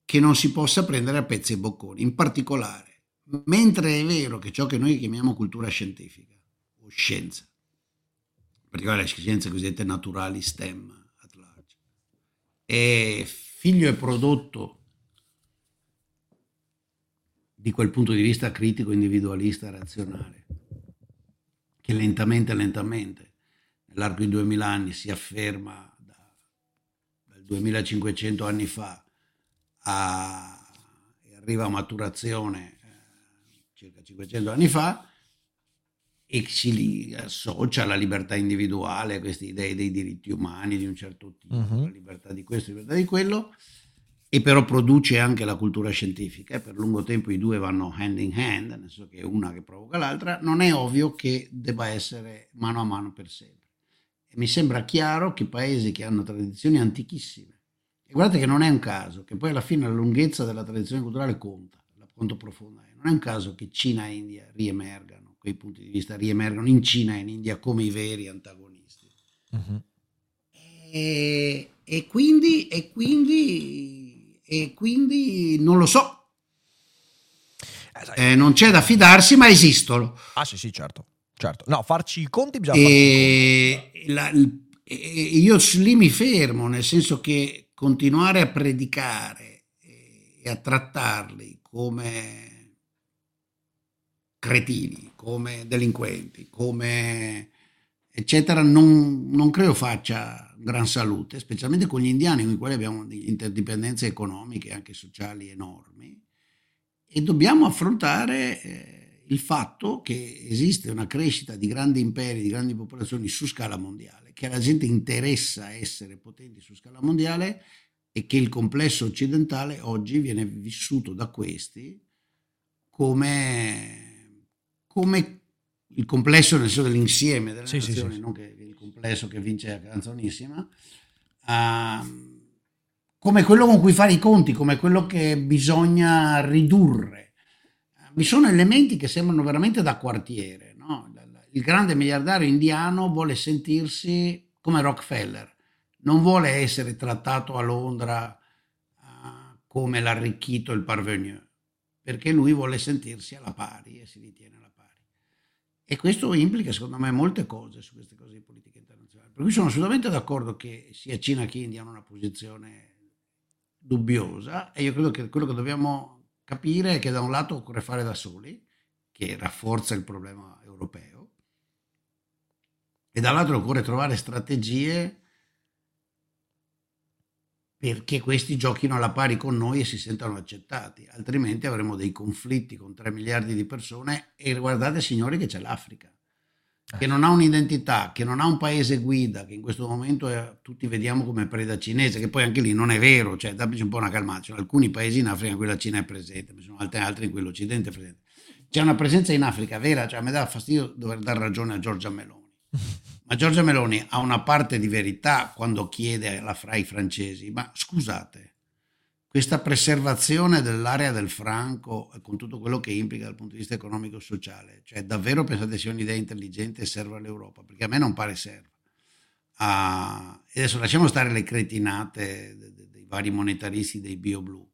che 0.05 0.19
non 0.19 0.35
si 0.35 0.51
possa 0.51 0.83
prendere 0.85 1.17
a 1.17 1.23
pezzi 1.23 1.53
e 1.53 1.57
bocconi. 1.57 2.01
In 2.01 2.15
particolare, 2.15 3.03
mentre 3.45 3.99
è 3.99 4.05
vero 4.05 4.39
che 4.39 4.51
ciò 4.51 4.65
che 4.65 4.77
noi 4.77 4.97
chiamiamo 4.97 5.33
cultura 5.33 5.69
scientifica 5.69 6.35
o 6.79 6.87
scienza, 6.89 7.47
in 8.63 8.69
particolare 8.69 9.01
le 9.01 9.07
scienze 9.07 9.49
cosiddette 9.49 9.83
naturali 9.83 10.41
STEM 10.41 11.11
at 11.21 11.35
large, 11.35 11.75
è 12.65 13.23
figlio 13.25 13.87
e 13.87 13.93
prodotto 13.93 14.79
di 17.53 17.71
quel 17.71 17.91
punto 17.91 18.11
di 18.11 18.21
vista 18.23 18.51
critico, 18.51 18.91
individualista, 18.91 19.69
razionale, 19.69 20.45
che 21.79 21.93
lentamente, 21.93 22.55
lentamente, 22.55 23.35
nell'arco 23.85 24.21
di 24.21 24.29
2000 24.29 24.65
anni 24.65 24.93
si 24.93 25.11
afferma 25.11 25.95
da, 25.99 26.35
dal 27.25 27.43
2500 27.43 28.45
anni 28.45 28.65
fa 28.65 29.03
a, 29.83 30.59
arriva 31.37 31.65
a 31.65 31.69
maturazione 31.69 32.77
eh, 32.81 33.65
circa 33.73 34.01
500 34.03 34.51
anni 34.51 34.67
fa 34.67 35.05
e 36.25 36.45
si 36.47 36.73
li 36.73 37.13
associa 37.15 37.83
alla 37.83 37.95
libertà 37.95 38.35
individuale, 38.35 39.15
a 39.15 39.19
queste 39.19 39.45
idee 39.45 39.75
dei 39.75 39.91
diritti 39.91 40.31
umani 40.31 40.77
di 40.77 40.85
un 40.85 40.95
certo 40.95 41.35
tipo, 41.37 41.55
Mhm. 41.55 41.83
la 41.83 41.89
libertà 41.89 42.31
di 42.33 42.43
questo, 42.43 42.71
la 42.71 42.77
libertà 42.77 42.95
di 42.97 43.05
quello, 43.05 43.53
e 44.29 44.41
però 44.41 44.63
produce 44.63 45.19
anche 45.19 45.43
la 45.43 45.55
cultura 45.55 45.89
scientifica 45.89 46.55
e 46.55 46.61
per 46.61 46.75
lungo 46.75 47.03
tempo 47.03 47.31
i 47.31 47.37
due 47.37 47.57
vanno 47.57 47.91
hand 47.93 48.17
in 48.19 48.31
hand, 48.33 48.69
nel 48.69 48.79
senso 48.89 49.09
che 49.09 49.23
una 49.23 49.51
che 49.51 49.61
provoca 49.61 49.97
l'altra, 49.97 50.39
non 50.41 50.61
è 50.61 50.73
ovvio 50.73 51.13
che 51.15 51.49
debba 51.51 51.87
essere 51.87 52.47
mano 52.53 52.79
a 52.79 52.85
mano 52.85 53.11
per 53.11 53.29
sempre. 53.29 53.59
E 54.29 54.35
mi 54.37 54.47
sembra 54.47 54.85
chiaro 54.85 55.33
che 55.33 55.43
paesi 55.47 55.91
che 55.91 56.05
hanno 56.05 56.23
tradizioni 56.23 56.79
antichissime, 56.79 57.50
e 58.11 58.13
guardate 58.13 58.39
che 58.39 58.45
non 58.45 58.61
è 58.61 58.67
un 58.67 58.79
caso, 58.79 59.23
che 59.23 59.37
poi 59.37 59.51
alla 59.51 59.61
fine 59.61 59.87
la 59.87 59.93
lunghezza 59.93 60.43
della 60.43 60.65
tradizione 60.65 61.01
culturale 61.01 61.37
conta, 61.37 61.81
la 61.97 62.05
quanto 62.13 62.35
profonda 62.35 62.81
è, 62.81 62.93
non 62.97 63.07
è 63.07 63.09
un 63.11 63.19
caso 63.19 63.55
che 63.55 63.69
Cina 63.71 64.05
e 64.05 64.15
India 64.15 64.51
riemergano, 64.53 65.35
quei 65.39 65.53
punti 65.53 65.81
di 65.81 65.89
vista 65.89 66.17
riemergano 66.17 66.67
in 66.67 66.83
Cina 66.83 67.15
e 67.15 67.19
in 67.19 67.29
India 67.29 67.57
come 67.57 67.83
i 67.83 67.89
veri 67.89 68.27
antagonisti. 68.27 69.07
Mhm. 69.51 69.81
E, 70.91 71.69
e 71.85 72.07
quindi, 72.07 72.67
e, 72.67 72.91
quindi, 72.91 74.41
e 74.43 74.73
quindi 74.73 75.57
non 75.61 75.77
lo 75.77 75.85
so, 75.85 76.17
Eh, 78.15 78.31
Eh, 78.31 78.35
non 78.35 78.51
c'è 78.53 78.71
da 78.71 78.81
fidarsi, 78.81 79.37
ma 79.37 79.47
esistono. 79.47 80.17
Ah 80.33 80.43
sì, 80.43 80.57
sì, 80.57 80.73
certo. 80.73 81.05
certo. 81.33 81.63
No, 81.67 81.81
farci 81.83 82.21
i 82.21 82.29
conti 82.29 82.59
bisogna 82.59 82.77
E 82.77 84.03
la- 84.07 84.29
il- 84.31 84.67
e- 84.83 84.95
io 84.95 85.57
lì 85.75 85.95
mi 85.95 86.09
fermo, 86.09 86.67
nel 86.67 86.83
senso 86.83 87.21
che 87.21 87.70
continuare 87.81 88.41
a 88.41 88.47
predicare 88.47 89.63
e 89.79 90.47
a 90.47 90.55
trattarli 90.55 91.61
come 91.63 92.75
cretini, 94.37 95.13
come 95.15 95.65
delinquenti, 95.65 96.47
come 96.47 97.49
eccetera, 98.11 98.61
non, 98.61 99.31
non 99.31 99.49
credo 99.49 99.73
faccia 99.73 100.53
gran 100.59 100.85
salute, 100.85 101.39
specialmente 101.39 101.87
con 101.87 102.01
gli 102.01 102.05
indiani 102.05 102.43
con 102.43 102.53
i 102.53 102.57
quali 102.57 102.75
abbiamo 102.75 103.03
interdipendenze 103.09 104.05
economiche 104.05 104.69
e 104.69 104.73
anche 104.73 104.93
sociali 104.93 105.49
enormi 105.49 106.23
e 107.07 107.23
dobbiamo 107.23 107.65
affrontare 107.65 108.61
eh, 108.61 109.23
il 109.25 109.39
fatto 109.39 110.01
che 110.01 110.45
esiste 110.47 110.91
una 110.91 111.07
crescita 111.07 111.55
di 111.55 111.65
grandi 111.65 111.99
imperi, 111.99 112.43
di 112.43 112.49
grandi 112.49 112.75
popolazioni 112.75 113.27
su 113.27 113.47
scala 113.47 113.75
mondiale, 113.75 114.30
che 114.33 114.45
alla 114.47 114.59
gente 114.59 114.85
interessa 114.85 115.71
essere 115.73 116.17
potenti 116.17 116.59
su 116.61 116.75
scala 116.75 117.01
mondiale 117.01 117.63
e 118.11 118.25
che 118.25 118.37
il 118.37 118.49
complesso 118.49 119.05
occidentale 119.05 119.79
oggi 119.79 120.19
viene 120.19 120.45
vissuto 120.45 121.13
da 121.13 121.27
questi 121.27 121.99
come, 122.89 124.45
come 124.85 125.39
il 125.95 126.05
complesso 126.05 126.57
nel 126.57 126.67
senso 126.67 126.83
dell'insieme 126.83 127.53
delle 127.53 127.67
Sì, 127.67 127.77
nazioni, 127.77 128.09
sì, 128.09 128.15
sì. 128.15 128.19
non 128.21 128.33
che 128.33 128.55
il 128.57 128.73
complesso 128.73 129.27
che 129.27 129.39
vince 129.39 129.67
la 129.67 129.79
canzonissima, 129.79 130.67
ehm, 131.47 132.39
come 133.17 133.43
quello 133.43 133.65
con 133.65 133.79
cui 133.79 133.93
fare 133.93 134.13
i 134.13 134.19
conti, 134.19 134.51
come 134.51 134.77
quello 134.77 135.05
che 135.05 135.37
bisogna 135.37 136.45
ridurre. 136.45 137.33
Vi 138.13 138.23
sono 138.23 138.47
elementi 138.49 138.97
che 138.97 139.07
sembrano 139.07 139.43
veramente 139.43 139.81
da 139.81 139.97
quartiere. 139.97 140.73
no? 140.75 141.11
Il 141.53 141.63
grande 141.63 141.95
miliardario 141.95 142.47
indiano 142.47 143.09
vuole 143.09 143.35
sentirsi 143.35 144.53
come 144.61 144.81
Rockefeller, 144.81 145.53
non 146.03 146.21
vuole 146.21 146.49
essere 146.49 146.95
trattato 146.95 147.57
a 147.57 147.61
Londra 147.61 148.33
eh, 148.33 149.59
come 149.67 149.99
l'arricchito, 149.99 150.71
il 150.71 150.83
parvenu, 150.83 151.37
perché 152.01 152.31
lui 152.31 152.53
vuole 152.53 152.77
sentirsi 152.77 153.35
alla 153.35 153.53
pari 153.53 153.99
e 153.99 154.05
si 154.05 154.19
ritiene 154.19 154.55
alla 154.55 154.71
pari. 154.73 155.03
E 155.83 155.97
questo 155.97 156.33
implica, 156.33 156.71
secondo 156.71 156.97
me, 156.97 157.11
molte 157.11 157.45
cose 157.45 157.81
su 157.81 157.95
queste 157.95 158.15
cose 158.15 158.31
di 158.31 158.41
politica 158.41 158.77
internazionale. 158.77 159.31
Per 159.33 159.43
cui 159.43 159.51
sono 159.51 159.67
assolutamente 159.67 160.09
d'accordo 160.09 160.55
che 160.55 160.91
sia 160.93 161.19
Cina 161.19 161.45
che 161.45 161.57
India 161.57 161.81
hanno 161.81 161.89
una 161.89 162.01
posizione 162.01 162.91
dubbiosa 163.77 164.71
e 164.71 164.83
io 164.83 164.93
credo 164.93 165.11
che 165.11 165.27
quello 165.27 165.47
che 165.47 165.53
dobbiamo 165.53 166.29
capire 166.45 166.95
è 166.95 166.99
che 166.99 167.11
da 167.11 167.19
un 167.19 167.31
lato 167.31 167.55
occorre 167.55 167.81
fare 167.81 168.03
da 168.03 168.13
soli, 168.13 168.65
che 169.11 169.35
rafforza 169.37 169.95
il 169.95 170.03
problema 170.03 170.61
europeo, 170.63 171.10
e 173.11 173.19
dall'altro 173.21 173.57
occorre 173.57 173.81
trovare 173.81 174.15
strategie 174.15 175.21
perché 177.81 178.19
questi 178.19 178.57
giochino 178.57 178.95
alla 178.95 179.09
pari 179.09 179.37
con 179.37 179.57
noi 179.57 179.79
e 179.79 179.85
si 179.85 179.97
sentano 179.97 180.37
accettati, 180.37 181.07
altrimenti 181.09 181.65
avremo 181.65 181.95
dei 181.95 182.11
conflitti 182.11 182.77
con 182.77 182.93
3 182.93 183.09
miliardi 183.09 183.55
di 183.55 183.65
persone 183.65 184.33
e 184.35 184.53
guardate 184.53 185.01
signori 185.01 185.39
che 185.39 185.47
c'è 185.47 185.59
l'Africa, 185.59 186.13
che 186.95 187.07
non 187.07 187.23
ha 187.23 187.31
un'identità, 187.31 188.11
che 188.13 188.23
non 188.23 188.39
ha 188.39 188.45
un 188.45 188.57
paese 188.57 188.99
guida, 188.99 189.47
che 189.47 189.55
in 189.55 189.63
questo 189.63 189.87
momento 189.87 190.27
è- 190.27 190.59
tutti 190.61 190.85
vediamo 190.85 191.23
come 191.25 191.47
preda 191.47 191.79
cinese, 191.79 192.19
che 192.19 192.29
poi 192.29 192.43
anche 192.43 192.61
lì 192.61 192.71
non 192.71 192.91
è 192.91 192.99
vero, 192.99 193.35
cioè 193.35 193.55
dateci 193.55 193.81
un 193.81 193.89
po' 193.89 193.97
una 193.97 194.11
calmata, 194.11 194.41
ci 194.41 194.51
sono 194.51 194.59
alcuni 194.59 194.91
paesi 194.91 195.17
in 195.17 195.25
Africa 195.25 195.49
in 195.53 195.57
cui 195.57 195.65
la 195.65 195.77
Cina 195.77 195.97
è 195.97 196.05
presente, 196.05 196.53
ci 196.55 196.61
sono 196.61 196.77
altri, 196.77 196.99
altri 196.99 197.25
in 197.25 197.31
cui 197.31 197.41
l'Occidente 197.41 197.89
è 197.89 197.91
presente. 197.91 198.19
C'è 198.69 198.81
una 198.81 198.93
presenza 198.93 199.33
in 199.33 199.41
Africa 199.41 199.79
vera, 199.79 200.07
cioè 200.07 200.21
me 200.21 200.29
dà 200.29 200.45
fastidio 200.45 200.93
dover 200.95 201.17
dare 201.17 201.39
ragione 201.39 201.73
a 201.73 201.79
Giorgia 201.79 202.11
Meloni. 202.11 202.40
Ma 203.23 203.35
Giorgia 203.35 203.61
Meloni 203.61 204.05
ha 204.09 204.19
una 204.19 204.41
parte 204.41 204.79
di 204.79 204.87
verità 204.87 205.51
quando 205.55 205.87
chiede 205.89 206.37
alla 206.37 206.53
fra 206.53 206.81
francesi, 206.83 207.51
ma 207.51 207.69
scusate, 207.73 208.55
questa 209.31 209.59
preservazione 209.59 210.61
dell'area 210.61 211.11
del 211.11 211.29
franco 211.29 212.11
con 212.21 212.35
tutto 212.35 212.59
quello 212.59 212.81
che 212.81 212.91
implica 212.91 213.23
dal 213.23 213.35
punto 213.35 213.53
di 213.53 213.59
vista 213.59 213.75
economico 213.75 214.17
e 214.17 214.19
sociale, 214.21 214.81
cioè 214.83 215.05
davvero 215.05 215.45
pensate 215.45 215.77
sia 215.77 215.91
un'idea 215.91 216.15
intelligente 216.15 216.81
e 216.81 216.85
serva 216.85 217.15
all'Europa? 217.15 217.63
Perché 217.63 217.85
a 217.85 217.87
me 217.87 217.97
non 217.97 218.13
pare 218.13 218.35
serva. 218.35 218.67
Ah, 219.55 220.43
adesso 220.53 220.79
lasciamo 220.79 221.07
stare 221.07 221.31
le 221.31 221.43
cretinate 221.43 222.57
de- 222.57 222.73
de- 222.73 222.89
dei 222.89 223.05
vari 223.05 223.29
monetaristi 223.29 224.01
dei 224.01 224.17
bio 224.17 224.41
blu. 224.41 224.69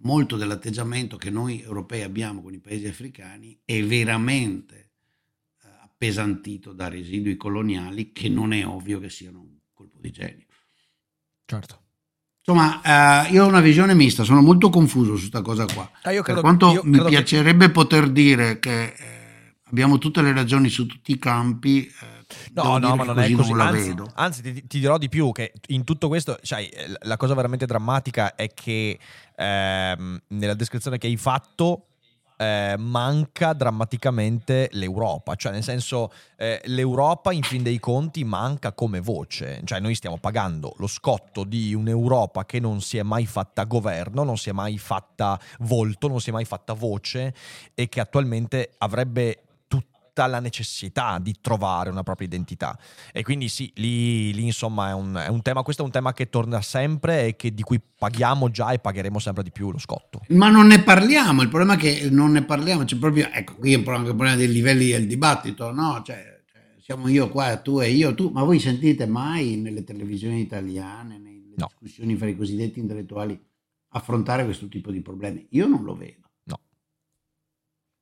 Molto 0.00 0.36
dell'atteggiamento 0.36 1.16
che 1.16 1.30
noi 1.30 1.62
europei 1.62 2.02
abbiamo 2.02 2.42
con 2.42 2.52
i 2.52 2.60
paesi 2.60 2.86
africani 2.86 3.58
è 3.64 3.82
veramente 3.82 4.93
appesantito 5.98 6.72
da 6.72 6.88
residui 6.88 7.36
coloniali 7.36 8.12
che 8.12 8.28
non 8.28 8.52
è 8.52 8.66
ovvio 8.66 8.98
che 8.98 9.08
siano 9.08 9.40
un 9.40 9.56
colpo 9.72 9.98
di 10.00 10.10
genio. 10.10 10.44
Certo. 11.46 11.80
Insomma, 12.46 13.26
eh, 13.26 13.30
io 13.32 13.44
ho 13.44 13.48
una 13.48 13.60
visione 13.60 13.94
mista, 13.94 14.22
sono 14.22 14.42
molto 14.42 14.68
confuso 14.68 15.14
su 15.16 15.30
questa 15.30 15.40
cosa 15.40 15.64
qua. 15.72 15.90
Ah, 16.02 16.10
io 16.10 16.22
credo- 16.22 16.40
per 16.42 16.50
quanto 16.56 16.82
mi 16.84 16.90
credo 16.92 17.04
che- 17.04 17.10
piacerebbe 17.10 17.70
poter 17.70 18.10
dire 18.10 18.58
che 18.58 18.84
eh, 18.84 19.56
abbiamo 19.64 19.96
tutte 19.98 20.20
le 20.20 20.32
ragioni 20.32 20.68
su 20.68 20.84
tutti 20.86 21.12
i 21.12 21.18
campi. 21.18 21.86
eh, 21.86 22.12
No, 22.54 22.78
no, 22.78 22.96
ma 22.96 23.04
non 23.04 23.18
è 23.20 23.30
così. 23.32 23.52
non 23.52 23.60
Anzi, 23.60 23.94
anzi, 24.14 24.42
ti, 24.42 24.66
ti 24.66 24.80
dirò 24.80 24.98
di 24.98 25.08
più 25.08 25.30
che 25.30 25.52
in 25.68 25.84
tutto 25.84 26.08
questo, 26.08 26.38
sai, 26.42 26.68
la 27.02 27.16
cosa 27.16 27.34
veramente 27.34 27.64
drammatica 27.66 28.34
è 28.34 28.48
che 28.52 28.98
ehm, 29.36 30.20
nella 30.28 30.54
descrizione 30.54 30.98
che 30.98 31.06
hai 31.06 31.16
fatto 31.16 31.86
eh, 32.36 32.74
manca 32.78 33.52
drammaticamente 33.52 34.68
l'Europa, 34.72 35.34
cioè 35.34 35.52
nel 35.52 35.62
senso 35.62 36.12
eh, 36.36 36.60
l'Europa 36.64 37.32
in 37.32 37.42
fin 37.42 37.62
dei 37.62 37.78
conti 37.78 38.24
manca 38.24 38.72
come 38.72 39.00
voce, 39.00 39.60
cioè 39.64 39.80
noi 39.80 39.94
stiamo 39.94 40.18
pagando 40.18 40.74
lo 40.78 40.86
scotto 40.86 41.44
di 41.44 41.74
un'Europa 41.74 42.44
che 42.44 42.60
non 42.60 42.80
si 42.80 42.98
è 42.98 43.02
mai 43.02 43.26
fatta 43.26 43.64
governo, 43.64 44.24
non 44.24 44.36
si 44.36 44.50
è 44.50 44.52
mai 44.52 44.78
fatta 44.78 45.38
volto, 45.60 46.08
non 46.08 46.20
si 46.20 46.30
è 46.30 46.32
mai 46.32 46.44
fatta 46.44 46.72
voce 46.72 47.34
e 47.74 47.88
che 47.88 48.00
attualmente 48.00 48.72
avrebbe 48.78 49.43
tutta 50.14 50.28
la 50.28 50.38
necessità 50.38 51.18
di 51.18 51.34
trovare 51.40 51.90
una 51.90 52.04
propria 52.04 52.28
identità. 52.28 52.78
E 53.12 53.24
quindi 53.24 53.48
sì, 53.48 53.70
lì, 53.74 54.32
lì, 54.32 54.44
insomma 54.44 54.90
è 54.90 54.92
un, 54.92 55.14
è 55.16 55.28
un 55.28 55.42
tema, 55.42 55.62
questo 55.62 55.82
è 55.82 55.84
un 55.84 55.90
tema 55.90 56.12
che 56.12 56.28
torna 56.28 56.62
sempre 56.62 57.26
e 57.26 57.36
che, 57.36 57.52
di 57.52 57.62
cui 57.62 57.80
paghiamo 57.80 58.48
già 58.50 58.70
e 58.70 58.78
pagheremo 58.78 59.18
sempre 59.18 59.42
di 59.42 59.50
più 59.50 59.72
lo 59.72 59.78
scotto. 59.78 60.20
Ma 60.28 60.48
non 60.48 60.68
ne 60.68 60.80
parliamo, 60.82 61.42
il 61.42 61.48
problema 61.48 61.74
è 61.74 61.76
che 61.76 62.08
non 62.10 62.30
ne 62.30 62.44
parliamo, 62.44 62.84
c'è 62.84 62.96
proprio, 62.96 63.28
ecco, 63.32 63.56
qui 63.56 63.72
è 63.72 63.76
un 63.76 63.82
po' 63.82 63.90
anche 63.90 64.10
il 64.10 64.14
problema 64.14 64.36
dei 64.36 64.48
livelli 64.48 64.90
del 64.90 65.08
dibattito, 65.08 65.72
no? 65.72 66.00
Cioè, 66.04 66.42
cioè, 66.50 66.62
siamo 66.80 67.08
io 67.08 67.28
qua, 67.28 67.56
tu 67.56 67.80
e 67.80 67.90
io, 67.90 68.14
tu, 68.14 68.30
ma 68.30 68.44
voi 68.44 68.60
sentite 68.60 69.06
mai 69.06 69.56
nelle 69.56 69.82
televisioni 69.82 70.40
italiane, 70.40 71.18
nelle 71.18 71.32
No. 71.56 71.68
discussioni 71.68 72.16
fra 72.16 72.26
i 72.26 72.36
cosiddetti 72.36 72.80
intellettuali, 72.80 73.40
affrontare 73.90 74.44
questo 74.44 74.66
tipo 74.66 74.90
di 74.90 75.00
problemi? 75.02 75.46
Io 75.50 75.68
non 75.68 75.84
lo 75.84 75.94
vedo. 75.94 76.23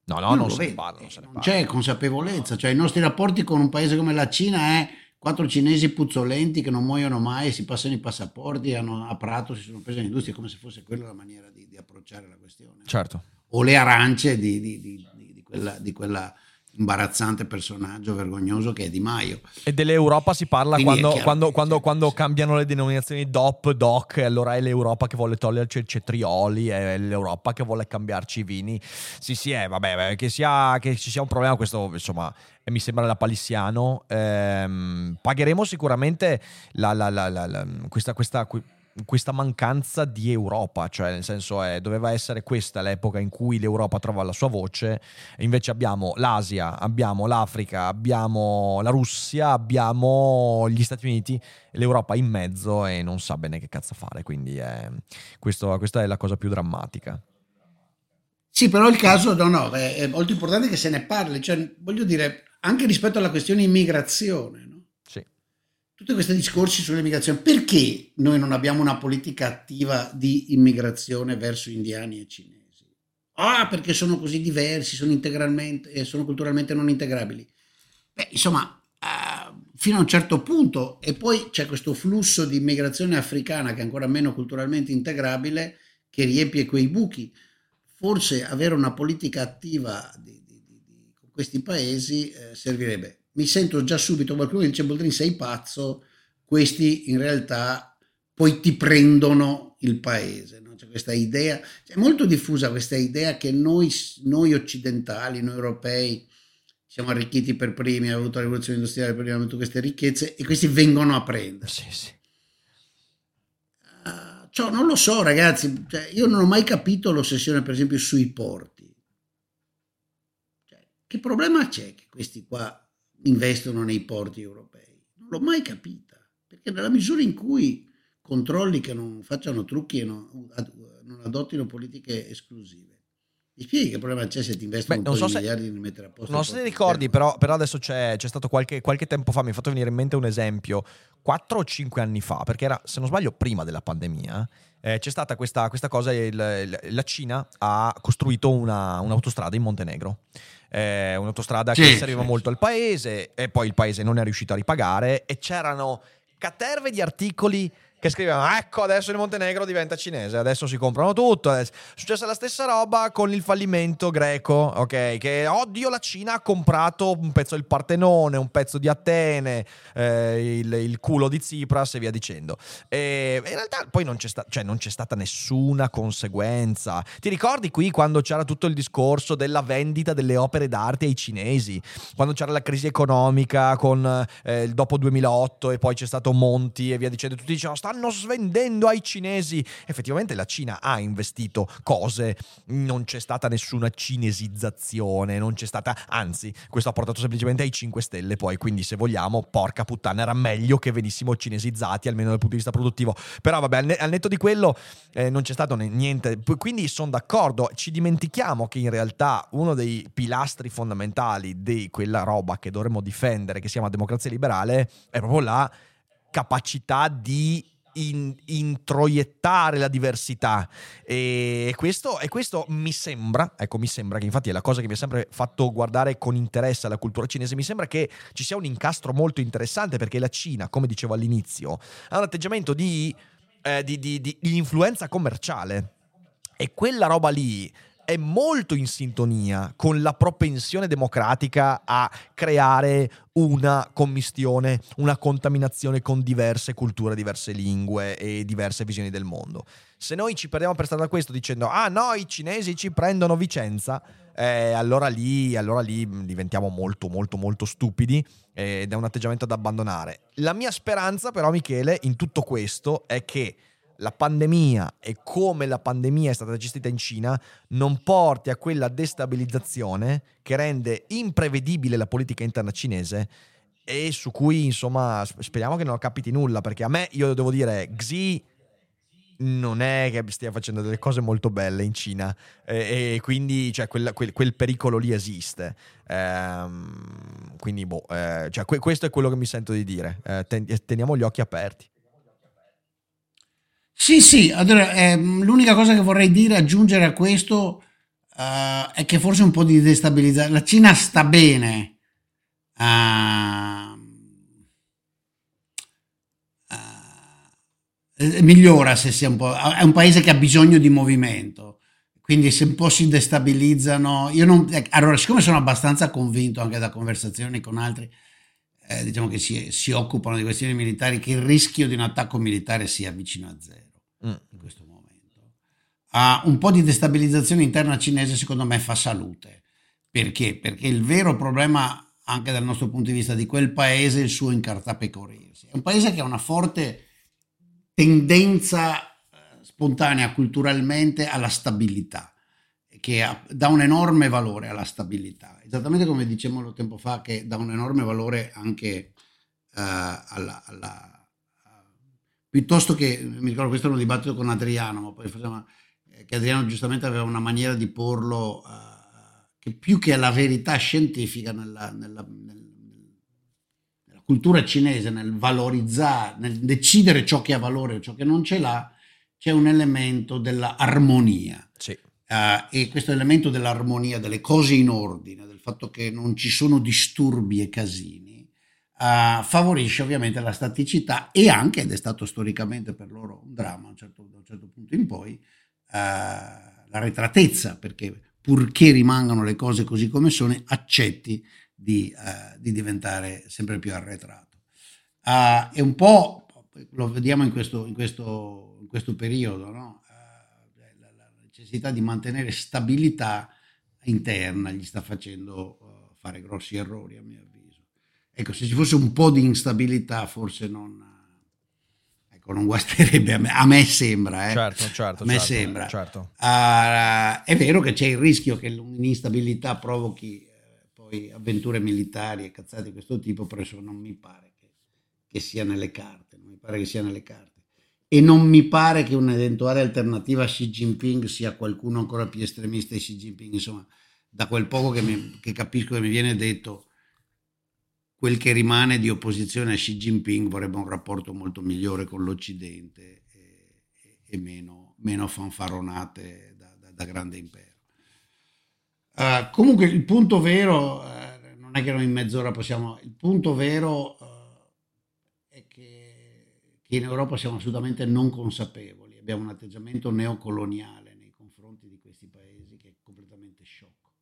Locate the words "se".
0.55-0.67, 1.11-1.21, 10.49-10.57, 60.77-60.91, 134.43-134.57, 135.33-135.39, 136.53-136.59, 142.85-142.99, 198.83-198.97, 249.97-250.15, 308.97-309.13, 312.51-312.65, 408.53-408.67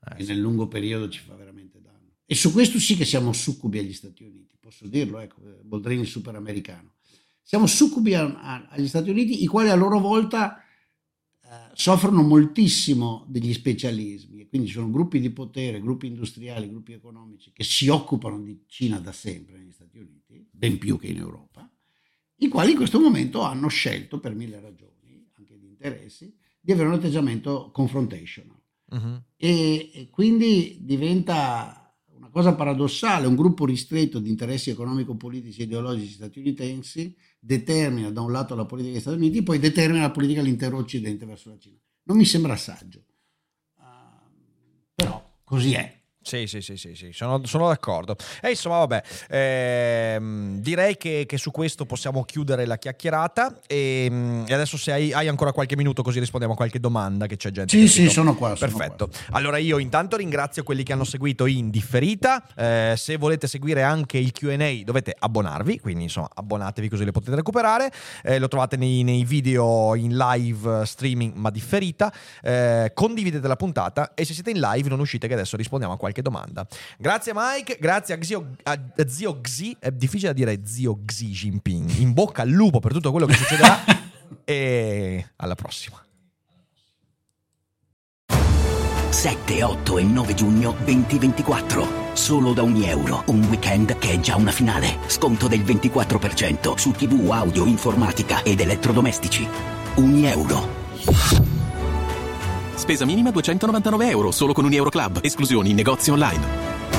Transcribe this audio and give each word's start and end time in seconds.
eh, 0.00 0.22
e 0.22 0.24
nel 0.24 0.38
lungo 0.38 0.66
periodo 0.66 1.10
ci 1.10 1.20
fa 1.20 1.34
veramente. 1.34 1.53
E 2.34 2.36
su 2.36 2.50
questo 2.50 2.80
sì 2.80 2.96
che 2.96 3.04
siamo 3.04 3.32
succubi 3.32 3.78
agli 3.78 3.92
Stati 3.92 4.24
Uniti, 4.24 4.56
posso 4.58 4.88
dirlo, 4.88 5.20
ecco, 5.20 5.40
Boldrini 5.62 6.04
superamericano. 6.04 6.94
Siamo 7.40 7.68
succubi 7.68 8.14
a, 8.14 8.24
a, 8.24 8.66
agli 8.70 8.88
Stati 8.88 9.08
Uniti, 9.08 9.44
i 9.44 9.46
quali 9.46 9.68
a 9.68 9.76
loro 9.76 10.00
volta 10.00 10.58
eh, 10.58 11.70
soffrono 11.74 12.22
moltissimo 12.22 13.24
degli 13.28 13.52
specialismi, 13.52 14.40
e 14.40 14.48
quindi 14.48 14.66
sono 14.66 14.90
gruppi 14.90 15.20
di 15.20 15.30
potere, 15.30 15.80
gruppi 15.80 16.08
industriali, 16.08 16.68
gruppi 16.68 16.94
economici 16.94 17.52
che 17.52 17.62
si 17.62 17.86
occupano 17.86 18.42
di 18.42 18.64
Cina 18.66 18.98
da 18.98 19.12
sempre 19.12 19.58
negli 19.58 19.70
Stati 19.70 19.98
Uniti, 19.98 20.44
ben 20.50 20.76
più 20.78 20.98
che 20.98 21.06
in 21.06 21.18
Europa, 21.18 21.70
i 22.38 22.48
quali 22.48 22.72
in 22.72 22.76
questo 22.78 22.98
momento 22.98 23.42
hanno 23.42 23.68
scelto, 23.68 24.18
per 24.18 24.34
mille 24.34 24.58
ragioni, 24.58 25.24
anche 25.38 25.56
di 25.56 25.68
interessi, 25.68 26.36
di 26.58 26.72
avere 26.72 26.88
un 26.88 26.94
atteggiamento 26.94 27.70
confrontational. 27.72 28.60
Uh-huh. 28.86 29.22
E, 29.36 29.90
e 29.94 30.08
quindi 30.10 30.78
diventa 30.80 31.78
cosa 32.34 32.56
paradossale, 32.56 33.28
un 33.28 33.36
gruppo 33.36 33.64
ristretto 33.64 34.18
di 34.18 34.28
interessi 34.28 34.68
economico-politici 34.68 35.60
e 35.60 35.64
ideologici 35.64 36.14
statunitensi 36.14 37.16
determina 37.38 38.10
da 38.10 38.22
un 38.22 38.32
lato 38.32 38.56
la 38.56 38.64
politica 38.64 38.92
degli 38.94 39.00
Stati 39.00 39.16
Uniti, 39.16 39.44
poi 39.44 39.60
determina 39.60 40.02
la 40.02 40.10
politica 40.10 40.42
dell'intero 40.42 40.76
Occidente 40.76 41.26
verso 41.26 41.50
la 41.50 41.58
Cina. 41.58 41.78
Non 42.02 42.16
mi 42.16 42.24
sembra 42.24 42.56
saggio, 42.56 43.04
uh, 43.76 43.82
però 44.96 45.38
così 45.44 45.74
è. 45.74 46.02
Sì, 46.24 46.46
sì, 46.46 46.62
sì, 46.62 46.78
sì, 46.78 46.94
sì. 46.94 47.10
Sono, 47.12 47.44
sono, 47.44 47.68
d'accordo. 47.68 48.16
E 48.40 48.48
insomma, 48.48 48.78
vabbè, 48.78 49.02
ehm, 49.28 50.58
direi 50.58 50.96
che, 50.96 51.24
che, 51.28 51.36
su 51.36 51.50
questo 51.50 51.84
possiamo 51.84 52.24
chiudere 52.24 52.64
la 52.64 52.78
chiacchierata. 52.78 53.60
E, 53.66 54.08
mm, 54.10 54.44
e 54.46 54.54
adesso, 54.54 54.78
se 54.78 54.92
hai, 54.92 55.12
hai, 55.12 55.28
ancora 55.28 55.52
qualche 55.52 55.76
minuto, 55.76 56.02
così 56.02 56.20
rispondiamo 56.20 56.54
a 56.54 56.56
qualche 56.56 56.80
domanda 56.80 57.26
che 57.26 57.36
c'è 57.36 57.50
gente. 57.50 57.76
Sì, 57.76 57.88
sì, 57.88 58.08
sono 58.08 58.34
qua. 58.36 58.54
Perfetto. 58.54 59.10
Sono 59.10 59.26
qua. 59.28 59.36
Allora, 59.36 59.58
io 59.58 59.76
intanto 59.76 60.16
ringrazio 60.16 60.62
quelli 60.62 60.82
che 60.82 60.94
hanno 60.94 61.04
seguito 61.04 61.44
in 61.44 61.68
differita. 61.68 62.42
Eh, 62.56 62.94
se 62.96 63.18
volete 63.18 63.46
seguire 63.46 63.82
anche 63.82 64.16
il 64.16 64.32
QA, 64.32 64.56
dovete 64.82 65.14
abbonarvi. 65.18 65.78
Quindi, 65.78 66.04
insomma, 66.04 66.30
abbonatevi 66.32 66.88
così 66.88 67.04
le 67.04 67.12
potete 67.12 67.36
recuperare. 67.36 67.92
Eh, 68.22 68.38
lo 68.38 68.48
trovate 68.48 68.78
nei, 68.78 69.02
nei, 69.02 69.24
video 69.26 69.94
in 69.94 70.16
live 70.16 70.86
streaming, 70.86 71.34
ma 71.34 71.50
differita. 71.50 72.10
Eh, 72.42 72.92
condividete 72.94 73.46
la 73.46 73.56
puntata 73.56 74.14
e 74.14 74.24
se 74.24 74.32
siete 74.32 74.50
in 74.50 74.60
live, 74.60 74.88
non 74.88 75.00
uscite, 75.00 75.28
che 75.28 75.34
adesso 75.34 75.58
rispondiamo 75.58 75.92
a 75.92 75.96
qualche 75.98 76.13
qualche 76.14 76.22
domanda. 76.22 76.66
Grazie 76.96 77.32
Mike, 77.34 77.78
grazie 77.80 78.14
a, 78.14 78.18
Xio, 78.18 78.56
a 78.62 78.78
Zio 79.06 79.40
Xi, 79.40 79.76
è 79.80 79.90
difficile 79.90 80.28
da 80.28 80.34
dire 80.34 80.60
Zio 80.64 81.00
Xi 81.04 81.26
Jinping. 81.26 81.90
In 81.96 82.12
bocca 82.12 82.42
al 82.42 82.48
lupo 82.48 82.78
per 82.78 82.92
tutto 82.92 83.10
quello 83.10 83.26
che 83.26 83.34
succederà 83.34 83.84
e 84.44 85.30
alla 85.36 85.54
prossima. 85.56 85.98
7, 89.10 89.62
8 89.62 89.98
e 89.98 90.02
9 90.02 90.34
giugno 90.34 90.76
2024. 90.84 92.02
Solo 92.14 92.52
da 92.52 92.62
ogni 92.62 92.88
euro. 92.88 93.22
Un 93.26 93.44
weekend 93.44 93.96
che 93.98 94.12
è 94.12 94.20
già 94.20 94.36
una 94.36 94.50
finale. 94.50 94.98
Sconto 95.06 95.48
del 95.48 95.60
24% 95.60 96.74
su 96.76 96.90
TV, 96.90 97.30
audio, 97.30 97.64
informatica 97.64 98.42
ed 98.42 98.60
elettrodomestici. 98.60 99.48
Ogni 99.94 100.26
euro. 100.26 101.63
Spesa 102.76 103.04
minima 103.04 103.30
299 103.30 104.10
euro 104.10 104.30
solo 104.30 104.52
con 104.52 104.64
un 104.64 104.72
Euro 104.72 104.90
Club. 104.90 105.20
Esclusioni 105.22 105.70
in 105.70 105.76
negozi 105.76 106.10
online. 106.10 106.93